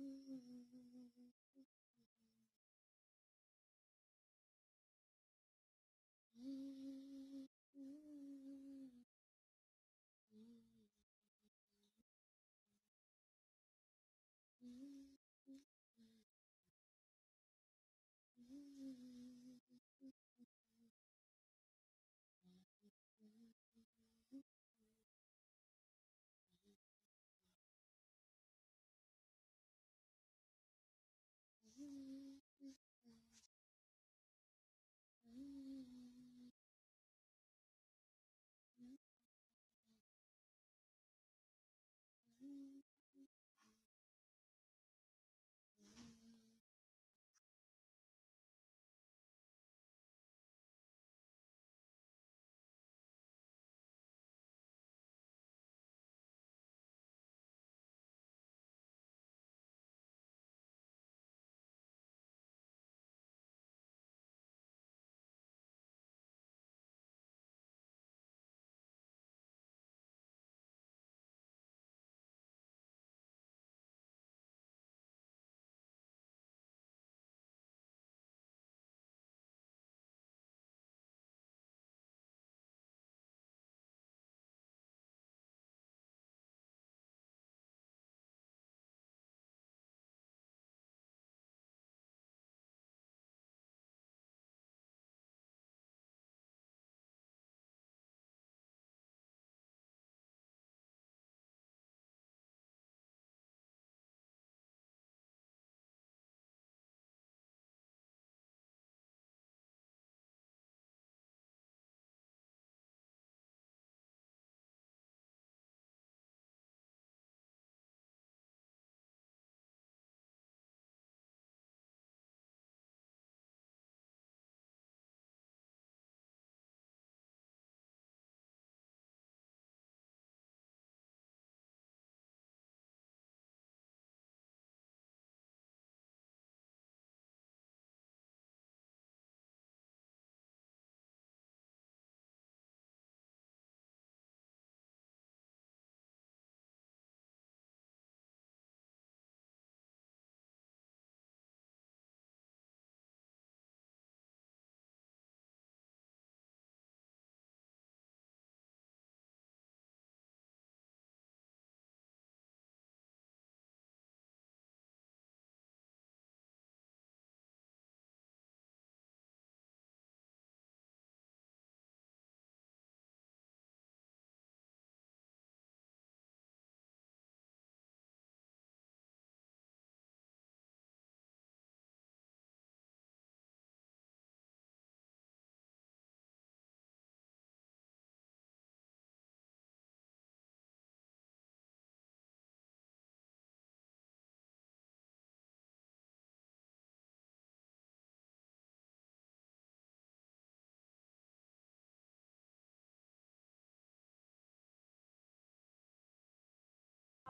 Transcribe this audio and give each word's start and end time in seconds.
Mm-hmm. 0.00 0.77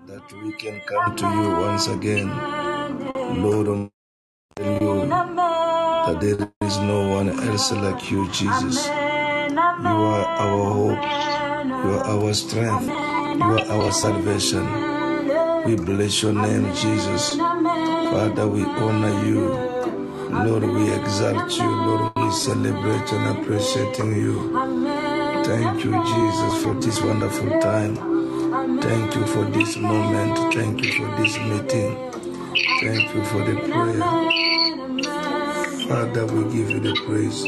That 0.09 0.33
we 0.43 0.53
can 0.53 0.81
come 0.89 1.17
to 1.17 1.27
you 1.27 1.51
once 1.61 1.87
again. 1.89 2.29
Lord, 3.43 3.69
I 3.69 4.63
tell 4.63 4.83
you 4.83 5.07
that 5.09 6.21
there 6.21 6.53
is 6.69 6.79
no 6.79 7.09
one 7.11 7.29
else 7.29 7.73
like 7.73 8.11
you, 8.11 8.29
Jesus. 8.33 8.87
You 8.87 9.99
are 10.15 10.27
our 10.45 10.65
hope. 10.73 11.05
You 11.85 11.91
are 11.99 12.05
our 12.05 12.35
strength. 12.35 12.87
You 12.89 13.45
are 13.45 13.67
our 13.73 13.93
salvation. 13.93 14.67
We 15.67 15.77
bless 15.77 16.23
your 16.23 16.33
name, 16.33 16.75
Jesus. 16.75 17.37
Father, 17.37 18.49
we 18.49 18.65
honor 18.65 19.27
you. 19.27 19.43
Lord, 20.31 20.65
we 20.65 20.93
exalt 20.95 21.53
you. 21.59 21.71
Lord, 21.71 22.13
we 22.17 22.31
celebrate 22.33 23.13
and 23.13 23.39
appreciating 23.39 24.17
you. 24.17 24.53
Thank 25.45 25.85
you, 25.85 25.93
Jesus, 26.05 26.63
for 26.65 26.75
this 26.75 27.03
wonderful 27.03 27.61
time. 27.61 28.18
Thank 28.89 29.17
you 29.17 29.27
for 29.27 29.45
this 29.45 29.77
moment. 29.77 30.55
Thank 30.55 30.83
you 30.83 30.93
for 30.93 31.09
this 31.21 31.37
meeting. 31.39 31.95
Thank 32.81 33.15
you 33.15 33.23
for 33.25 33.45
the 33.45 33.57
prayer. 33.69 34.01
Father, 35.89 36.25
we 36.27 36.45
give 36.55 36.71
you 36.71 36.81
the 36.81 36.95
praise. 37.05 37.45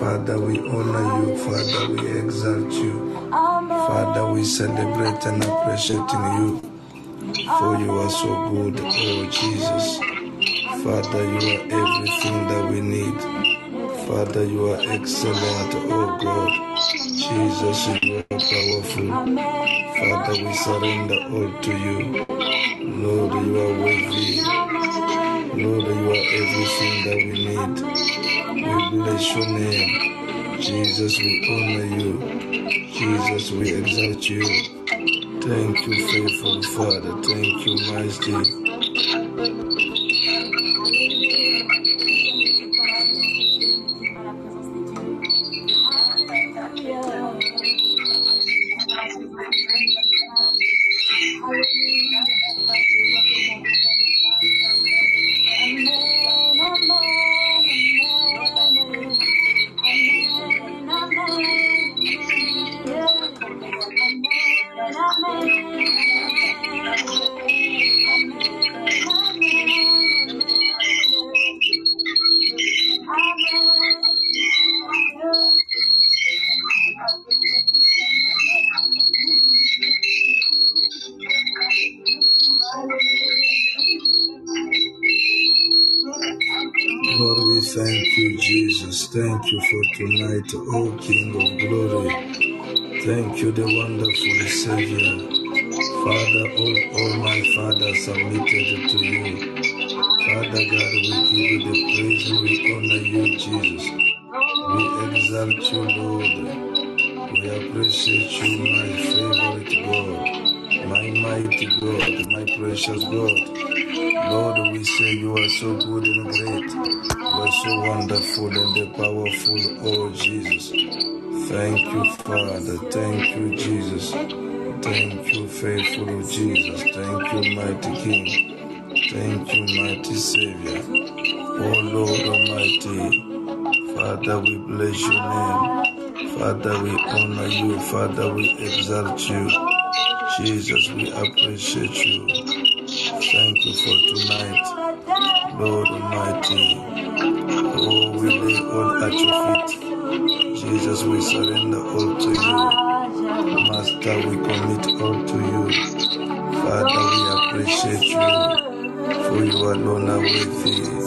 Father, 0.00 0.40
we 0.40 0.58
honor 0.68 1.06
you. 1.22 1.36
Father, 1.38 1.94
we 1.94 2.18
exalt 2.18 2.72
you. 2.72 3.14
Father, 3.30 4.26
we 4.32 4.42
celebrate 4.42 5.24
and 5.24 5.44
appreciating 5.44 6.24
you. 6.38 6.60
For 7.58 7.76
you 7.78 7.92
are 7.92 8.10
so 8.10 8.50
good, 8.50 8.80
oh 8.82 9.30
Jesus. 9.30 9.98
Father, 10.82 11.24
you 11.24 11.42
are 11.54 11.62
everything 11.80 12.48
that 12.48 12.68
we 12.72 12.80
need. 12.80 13.20
Father, 14.08 14.44
you 14.44 14.72
are 14.72 14.80
excellent, 14.80 15.74
oh 15.76 16.18
God. 16.20 16.73
Jesus, 17.28 17.86
you 18.04 18.18
are 18.18 18.24
powerful. 18.38 19.08
Father, 19.98 20.44
we 20.44 20.52
surrender 20.54 21.20
all 21.32 21.62
to 21.62 21.72
you. 21.78 22.26
Lord, 23.02 23.32
you 23.46 23.60
are 23.60 23.74
worthy. 23.82 24.40
Lord, 25.62 25.86
you 25.86 26.10
are 26.12 26.26
everything 26.40 26.96
that 27.06 27.16
we 27.16 27.34
need. 27.48 27.72
We 28.66 28.90
bless 28.90 29.36
your 29.36 29.46
name. 29.46 30.60
Jesus, 30.60 31.18
we 31.18 31.32
honor 31.50 31.96
you. 31.96 32.12
Jesus, 32.92 33.50
we 33.52 33.74
exalt 33.74 34.28
you. 34.28 34.44
Thank 35.40 35.86
you, 35.86 36.08
faithful 36.08 36.62
Father. 36.62 37.22
Thank 37.22 37.66
you, 37.66 37.74
Majesty. 37.92 38.64
Lord, 51.46 51.64
Thank 89.14 89.52
you 89.52 89.60
for 89.60 89.84
tonight, 89.94 90.52
O 90.54 90.98
King 91.00 91.30
of 91.36 91.70
glory. 91.70 92.10
Thank 93.06 93.38
you, 93.42 93.52
the 93.52 93.62
wonderful 93.62 94.48
Savior. 94.48 95.18
Father, 96.02 96.46
all, 96.58 96.78
all 96.98 97.14
my 97.22 97.40
Father 97.54 97.94
submitted 97.94 98.90
to 98.90 98.98
you. 98.98 99.54
Father 100.26 100.64
God, 100.66 100.92
we 100.98 101.12
give 101.30 101.32
you 101.32 101.58
the 101.62 101.74
praise 101.94 102.30
and 102.30 102.40
we 102.42 102.74
honor 102.74 103.04
you, 103.06 103.38
Jesus. 103.38 103.90
We 104.74 104.82
exalt 105.06 105.72
you, 105.72 105.82
Lord. 106.02 107.32
We 107.32 107.68
appreciate 107.68 108.32
you, 108.42 108.58
my 108.74 108.88
favorite 108.98 109.86
God, 109.86 110.88
my 110.88 111.10
mighty 111.22 111.66
God, 111.78 112.32
my 112.32 112.56
precious 112.58 113.04
God. 113.04 113.83
Lord, 114.30 114.58
we 114.72 114.84
say 114.84 115.12
you 115.14 115.36
are 115.38 115.48
so 115.48 115.76
good 115.76 116.06
and 116.06 116.32
great. 116.32 116.72
You 116.72 117.40
are 117.42 117.52
so 117.52 117.80
wonderful 117.80 118.58
and 118.58 118.94
powerful, 118.96 119.78
oh 119.82 120.10
Jesus. 120.12 120.70
Thank 121.48 121.92
you, 121.92 122.04
Father. 122.06 122.78
Thank 122.90 123.36
you, 123.36 123.56
Jesus. 123.56 124.18
Thank 124.82 125.32
you, 125.34 125.48
faithful 125.48 126.22
Jesus. 126.28 126.86
Thank 126.94 127.32
you, 127.32 127.44
mighty 127.44 127.94
King. 127.96 128.38
Thank 129.10 129.54
you, 129.54 129.66
mighty 129.66 130.14
Savior. 130.16 130.82
Oh 131.42 131.80
Lord 131.80 132.26
Almighty, 132.26 133.12
Father, 133.94 134.40
we 134.40 134.56
bless 134.58 135.08
your 135.08 135.20
name. 135.20 135.68
Father, 136.38 136.78
we 136.82 137.00
honor 137.06 137.48
you. 137.48 137.80
Father, 137.80 138.34
we 138.34 138.50
exalt 138.58 139.20
you. 139.28 139.50
Jesus, 140.38 140.90
we 140.90 141.10
appreciate 141.12 142.04
you. 142.06 142.63
For 143.84 143.90
tonight, 143.90 144.64
Lord 145.60 145.88
Almighty. 145.88 146.78
Oh, 147.76 148.18
we 148.18 148.30
lay 148.30 148.58
all 148.72 149.04
at 149.04 149.12
your 149.12 149.36
feet. 149.68 150.56
Jesus, 150.56 151.02
we 151.04 151.20
surrender 151.20 151.80
all 151.84 152.16
to 152.16 152.30
you. 152.30 152.58
Master, 153.68 154.16
we 154.26 154.36
commit 154.38 154.86
all 155.02 155.26
to 155.26 155.36
you. 155.36 155.64
Father, 156.64 157.04
we 157.12 157.22
appreciate 157.36 158.04
you, 158.04 159.24
for 159.28 159.44
you 159.44 159.58
alone 159.74 160.08
are 160.08 160.20
worthy. 160.20 161.03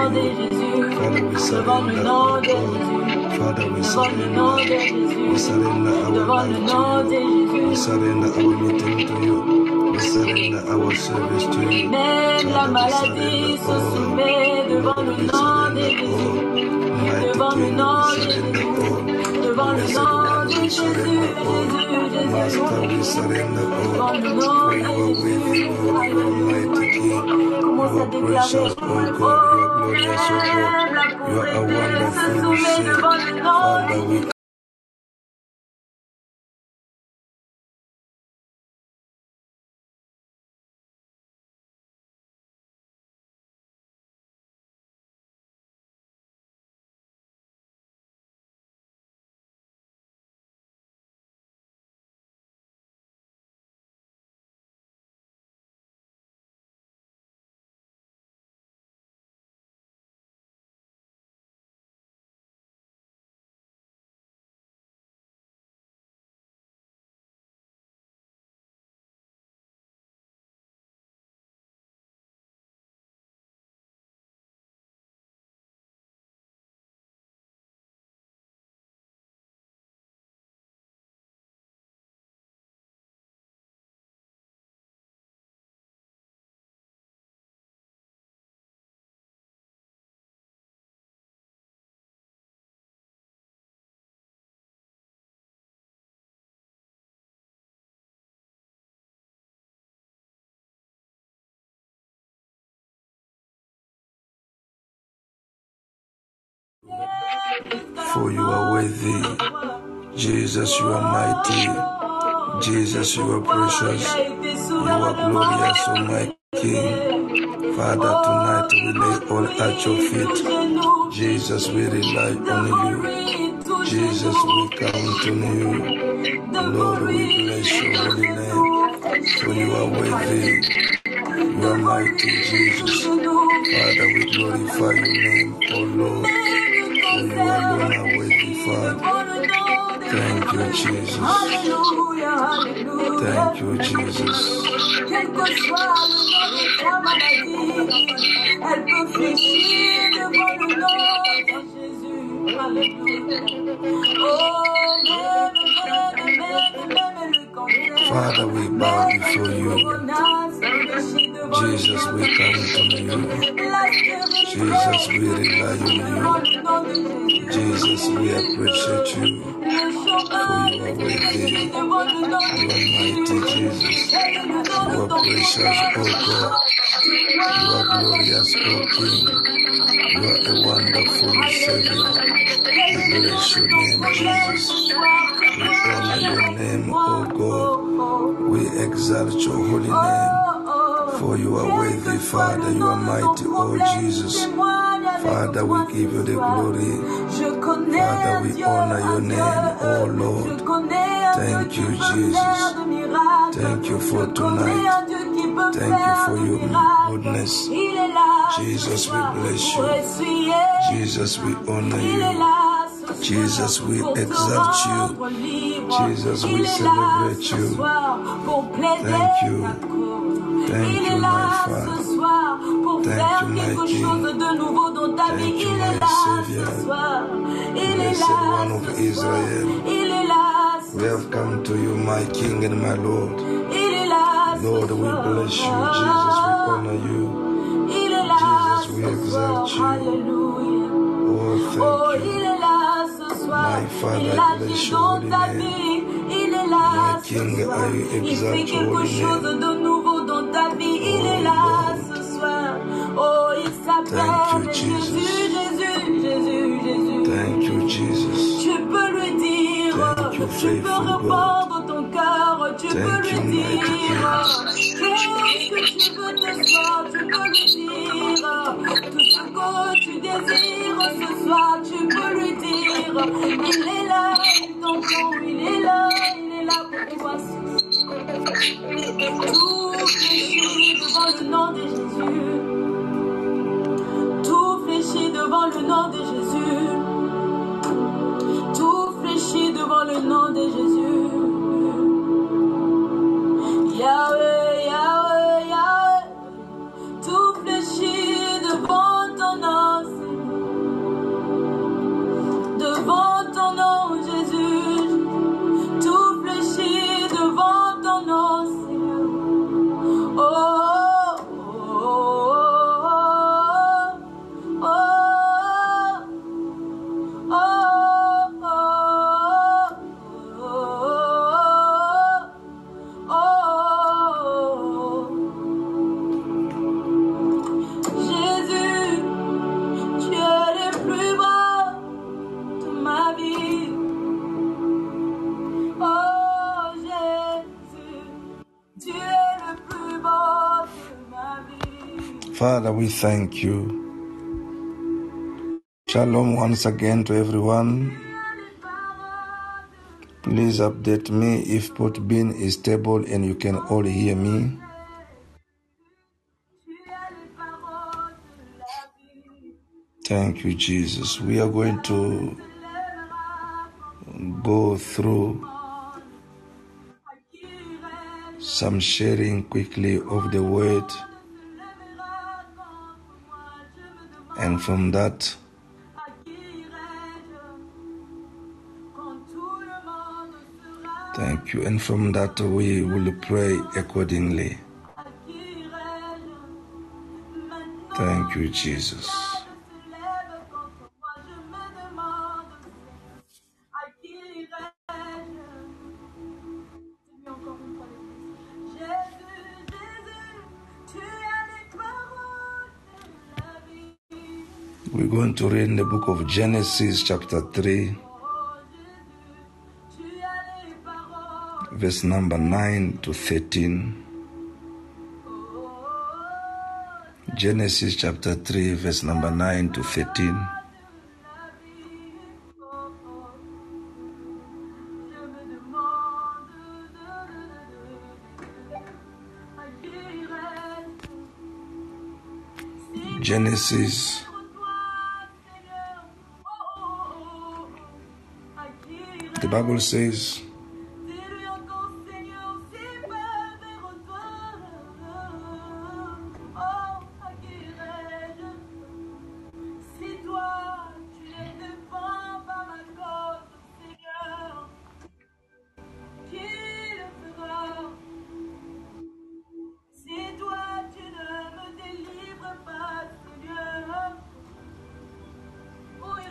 Father, 0.00 1.24
we 1.28 1.36
surrender 1.38 2.08
all. 2.08 2.42
Father, 3.38 3.66
we 3.72 3.82
surrender. 3.82 4.56
We 5.30 5.38
surrender 5.38 5.90
our 5.90 6.46
life 6.46 7.08
to 7.08 7.14
you. 7.14 7.68
We 7.68 7.76
surrender 7.76 8.28
our 8.28 8.56
meeting 8.60 9.06
to 9.08 9.14
you. 9.24 9.36
We 9.92 9.98
surrender 10.00 10.62
our 10.72 10.94
service 10.94 11.44
to 11.54 11.60
you. 11.70 11.90
Father, 11.92 12.72
we 12.72 13.58
surrender 13.58 14.88
all. 14.88 15.04
We 15.04 15.28
surrender 15.28 15.90
all. 16.08 16.34
Mighty 17.00 17.32
King, 17.52 17.76
we 17.76 18.02
surrender 18.16 18.64
all. 18.80 19.02
Blessed 19.76 19.98
One, 19.98 20.48
we 20.48 20.68
surrender 20.70 21.32
all. 21.44 21.66
Master, 22.32 22.80
we 22.88 23.02
surrender 23.04 23.66
all. 23.74 23.94
For 23.96 24.14
you 24.16 24.42
are 24.42 25.08
worthy, 25.20 25.68
Lord. 25.68 26.08
You 26.10 26.20
are 26.20 26.30
mighty 26.30 26.90
King. 26.92 27.28
You 27.28 27.82
are 27.82 28.06
precious, 28.26 28.74
oh 28.82 29.18
God. 29.18 29.49
Glorious, 29.90 30.20
oh 30.20 30.40
God. 30.54 31.30
You 31.30 31.40
are 31.40 31.48
a 31.48 31.62
wonderful 31.64 32.56
Savior. 32.56 32.94
Father, 33.42 34.04
we 34.04 34.39
for 108.20 108.30
you 108.30 108.42
are 108.42 108.72
worthy. 108.72 109.18
Jesus, 110.14 110.78
you 110.78 110.88
are 110.88 111.06
mighty. 111.16 111.62
Jesus, 112.66 113.16
you 113.16 113.24
are 113.32 113.40
precious. 113.40 114.04
You 114.14 115.04
are 115.08 115.14
glorious, 115.14 115.80
O 115.88 115.94
my 116.10 116.24
King. 116.60 117.74
Father, 117.76 118.14
tonight 118.26 118.70
we 118.72 118.92
lay 119.02 119.16
all 119.32 119.46
at 119.66 119.86
your 119.86 119.98
feet. 120.08 121.12
Jesus, 121.14 121.68
we 121.68 121.86
rely 121.86 122.32
on 122.56 122.66
you. 122.90 123.84
Jesus, 123.86 124.36
we 124.52 124.62
count 124.76 125.22
on 125.30 125.42
you. 125.58 125.72
Lord, 126.52 127.02
we 127.02 127.46
bless 127.46 127.72
your 127.80 127.96
holy 128.02 128.28
name. 128.38 128.66
For 129.40 129.54
you 129.54 129.72
are 129.80 129.88
worthy. 129.96 130.46
You 131.06 131.68
are 131.68 131.78
mighty, 131.78 132.32
Jesus. 132.50 133.04
Father, 133.04 134.06
we 134.14 134.22
glorify 134.34 134.92
your 134.92 135.14
name, 135.24 135.50
O 135.72 135.78
Lord. 136.00 136.69
Are 137.48 138.16
worthy. 138.16 138.54
Thank 140.10 140.52
you, 140.52 140.72
Jesus. 140.72 141.16
Thank 143.22 143.60
you, 143.60 143.78
Jesus. 143.78 144.56
Father, 158.08 158.46
we 158.48 158.68
bow 158.78 159.10
before 159.12 159.50
you. 159.50 161.29
Jesus, 161.58 162.06
we 162.12 162.22
come 162.36 162.54
to 162.54 162.82
you. 163.02 163.18
Jesus, 164.46 165.08
we 165.08 165.18
rely 165.28 165.78
on 165.82 166.44
you. 166.46 167.50
Jesus, 167.50 168.08
we 168.08 168.30
appreciate 168.30 169.16
you. 169.16 169.42
For 169.42 169.66
you 169.66 170.84
are 170.84 170.94
worthy. 170.94 171.50
You 171.50 171.94
are 171.94 172.86
mighty, 172.94 173.36
Jesus. 173.50 174.12
You 174.12 175.02
are 175.02 175.08
precious, 175.08 175.78
O 175.96 176.04
God. 176.04 176.52
You 177.04 177.72
are 177.74 177.86
glorious, 178.00 178.54
O 178.56 178.58
King. 178.92 179.26
You 180.10 180.20
are 180.30 180.40
a 180.46 180.66
wonderful 180.66 181.34
Savior. 181.50 182.04
We 182.96 183.20
bless 183.20 183.56
your 183.56 183.66
name, 183.68 184.02
Jesus. 184.14 184.70
We 185.56 185.68
honor 185.68 186.16
your 186.16 186.50
name, 186.58 186.94
O 186.94 187.26
God. 187.38 188.40
We 188.50 188.60
exalt 188.84 189.34
your 189.34 189.56
holy 189.56 189.88
name. 189.90 190.49
For 191.20 191.36
you 191.36 191.54
are 191.56 191.68
worthy, 191.76 192.16
Father. 192.16 192.72
You 192.72 192.86
are 192.86 192.96
mighty, 192.96 193.44
O 193.46 193.76
Jesus. 194.00 194.44
Father, 195.22 195.66
we 195.66 195.92
give 195.92 196.12
you 196.14 196.22
the 196.22 196.32
glory. 196.32 196.96
Father, 198.00 198.40
we 198.42 198.62
honor 198.64 199.00
your 199.00 199.20
name, 199.20 199.66
O 199.82 200.04
Lord. 200.16 200.46
Thank 201.36 201.76
you, 201.76 201.88
Jesus. 202.08 202.58
Thank 203.52 203.86
you 203.90 204.00
for 204.00 204.26
tonight. 204.32 205.08
Thank 205.74 205.98
you 206.08 206.16
for 206.24 206.36
your 206.46 206.58
goodness. 207.10 207.68
Jesus, 208.56 209.10
we 209.12 209.20
bless 209.36 209.76
you. 209.76 209.84
Jesus, 210.90 211.38
we 211.38 211.52
honor 211.68 212.00
you. 212.00 213.20
Jesus, 213.20 213.80
we 213.82 213.96
exalt 214.22 214.76
you. 214.88 215.04
Jesus, 215.98 216.44
we 216.46 216.64
celebrate 216.64 217.52
you. 217.52 217.68
Thank 219.02 219.42
you. 219.44 219.89
Thank 220.70 221.10
you, 221.10 221.16
my 221.18 221.30
Father. 221.66 221.98
Thank 223.04 223.42
you, 223.42 223.48
my 223.48 223.70
King. 223.86 224.04
Thank 225.16 225.60
you, 225.62 225.72
my 225.80 225.94
Savior. 226.22 226.70
Blessed 227.96 228.30
one 228.30 228.72
of 228.72 228.84
Israel. 229.00 229.66
We 230.94 231.02
have 231.04 231.26
come 231.30 231.62
to 231.64 231.74
you, 231.76 231.94
my 231.96 232.24
King 232.32 232.64
and 232.64 232.76
my 232.82 232.94
Lord. 232.94 233.36
Lord, 234.62 234.90
we 234.90 235.08
bless 235.24 235.56
you. 235.56 235.74
Jesus, 235.96 236.38
we 236.44 236.52
honor 236.70 236.98
you. 237.08 237.22
Jesus, 238.40 238.84
we 238.94 239.02
exalt 239.12 239.70
you. 239.72 239.80
Oh, 241.30 241.56
thank 241.72 242.24
you. 242.24 242.40
My 243.48 243.84
Father, 244.00 244.34
I 244.38 244.42
bless 244.58 244.84
your 244.90 244.98
holy 244.98 245.28
name. 245.58 246.02
My 246.70 247.20
King, 247.24 247.54
I 247.60 247.88
Il 247.96 248.04
fait 248.06 248.18
exalt 248.18 248.56
your 248.56 248.66
quelque 248.66 248.94
holy 248.94 249.08
chose 249.20 249.42
name. 249.42 249.44
de 249.44 249.52
nouveau 249.52 249.60
dans 249.60 249.76
ta 249.76 249.79
vie. 250.80 251.00
Il 251.02 251.26
est 251.26 251.42
là 251.42 251.94
ce 252.08 252.22
soir. 252.34 252.76
Oh, 253.16 253.52
il 253.58 253.70
Thank 253.70 254.08
s'appelle 254.08 254.64
you, 254.64 254.72
Jésus, 254.72 255.20
Jesus. 255.20 255.78
Jésus, 255.78 256.20
Jésus, 256.22 256.80
Jésus. 256.84 257.22
Thank 257.24 257.64
you, 257.64 257.88
Jesus. 257.88 258.62
Tu 258.62 258.72
peux 258.90 259.08
lui 259.12 259.30
dire, 259.38 259.94
Thank 260.16 260.38
you, 260.38 260.46
tu 260.60 260.68
peux 260.82 260.90
répandre 260.90 261.84
ton 261.86 262.04
cœur, 262.10 262.74
tu 262.78 262.88
Thank 262.88 262.96
peux 262.96 263.28
lui 263.28 263.40
dire 263.50 264.42
tout 264.70 264.76
ce 264.76 264.96
que 264.96 265.94
tu 265.98 266.10
veux 266.14 266.36
ce 266.36 266.72
soir, 266.72 267.04
tu 267.12 267.18
peux 267.18 267.48
lui 267.48 267.64
dire 267.76 268.74
tout 269.12 269.20
ce 269.20 269.40
que 269.40 270.00
tu 270.00 270.20
désires 270.20 271.10
ce 271.20 271.44
soir, 271.44 271.78
tu 271.84 272.08
peux 272.08 272.32
lui 272.38 272.52
dire. 272.56 273.28
Il 273.66 273.88
est 273.88 274.08
là, 274.08 274.34
il 274.62 274.80
t'entend, 274.80 275.32
il 275.46 275.66
est 275.66 275.80
là, 275.82 276.08
il 276.36 276.60
est 276.60 276.64
là 276.64 276.78
pour 276.90 277.18
toi. 277.18 277.34
Tout 279.46 280.59
devant 281.10 281.26
le 281.26 281.44
nom 281.48 281.72
de 281.72 281.82
Jésus. 281.82 282.38
Tout 284.44 284.84
fléchit 284.84 285.30
devant 285.32 285.66
le 285.66 285.80
nom 285.82 286.08
de 286.08 286.18
Jésus. 286.18 286.88
Tout 288.76 289.08
fléchit 289.20 289.72
devant 289.72 290.04
le 290.04 290.20
nom 290.20 290.50
de 290.50 290.64
Jésus. 290.76 291.30
Yahweh, 293.98 294.49
Father, 342.60 342.92
we 342.92 343.08
thank 343.08 343.62
you. 343.64 344.12
Shalom 346.08 346.56
once 346.56 346.84
again 346.84 347.24
to 347.24 347.34
everyone. 347.34 348.20
Please 350.42 350.78
update 350.80 351.30
me 351.30 351.60
if 351.62 351.94
Podbean 351.94 352.54
is 352.54 352.74
stable 352.74 353.24
and 353.24 353.46
you 353.46 353.54
can 353.54 353.76
all 353.76 354.04
hear 354.04 354.36
me. 354.36 354.78
Thank 360.26 360.62
you, 360.62 360.74
Jesus. 360.74 361.40
We 361.40 361.60
are 361.60 361.70
going 361.70 362.02
to 362.02 362.54
go 364.62 364.98
through 364.98 365.66
some 368.58 369.00
sharing 369.00 369.64
quickly 369.64 370.16
of 370.20 370.52
the 370.52 370.62
word, 370.62 371.10
and 374.60 374.80
from 374.82 375.10
that, 375.12 375.54
thank 381.34 381.72
you, 381.72 381.82
and 381.86 382.00
from 382.00 382.32
that, 382.32 382.60
we 382.60 383.02
will 383.02 383.32
pray 383.42 383.78
accordingly. 383.96 384.78
Thank 388.16 388.54
you, 388.56 388.68
Jesus. 388.68 389.49
Going 405.30 405.54
to 405.54 405.68
read 405.68 405.88
in 405.88 405.96
the 405.96 406.04
book 406.04 406.26
of 406.28 406.46
Genesis, 406.48 407.22
chapter 407.22 407.60
3, 407.60 407.72
Tu 407.72 408.16
as 410.22 410.26
les 410.84 410.94
paroles. 411.04 411.88
verse 411.92 412.24
number 412.24 412.58
9 412.58 413.18
to 413.22 413.32
13. 413.32 414.14
Genesis, 417.56 418.16
chapter 418.16 418.54
3, 418.54 418.94
verse 418.94 419.22
number 419.22 419.50
9 419.52 419.92
to 419.92 420.02
13. 420.02 420.56
Je 425.30 425.36
me 425.46 425.62
demande 425.70 426.66
à 427.28 427.46
qui 430.02 430.10
reste 430.10 431.30
si 433.14 433.22
Genesis, 433.42 434.46
où 439.70 439.94
irai-je 439.94 440.70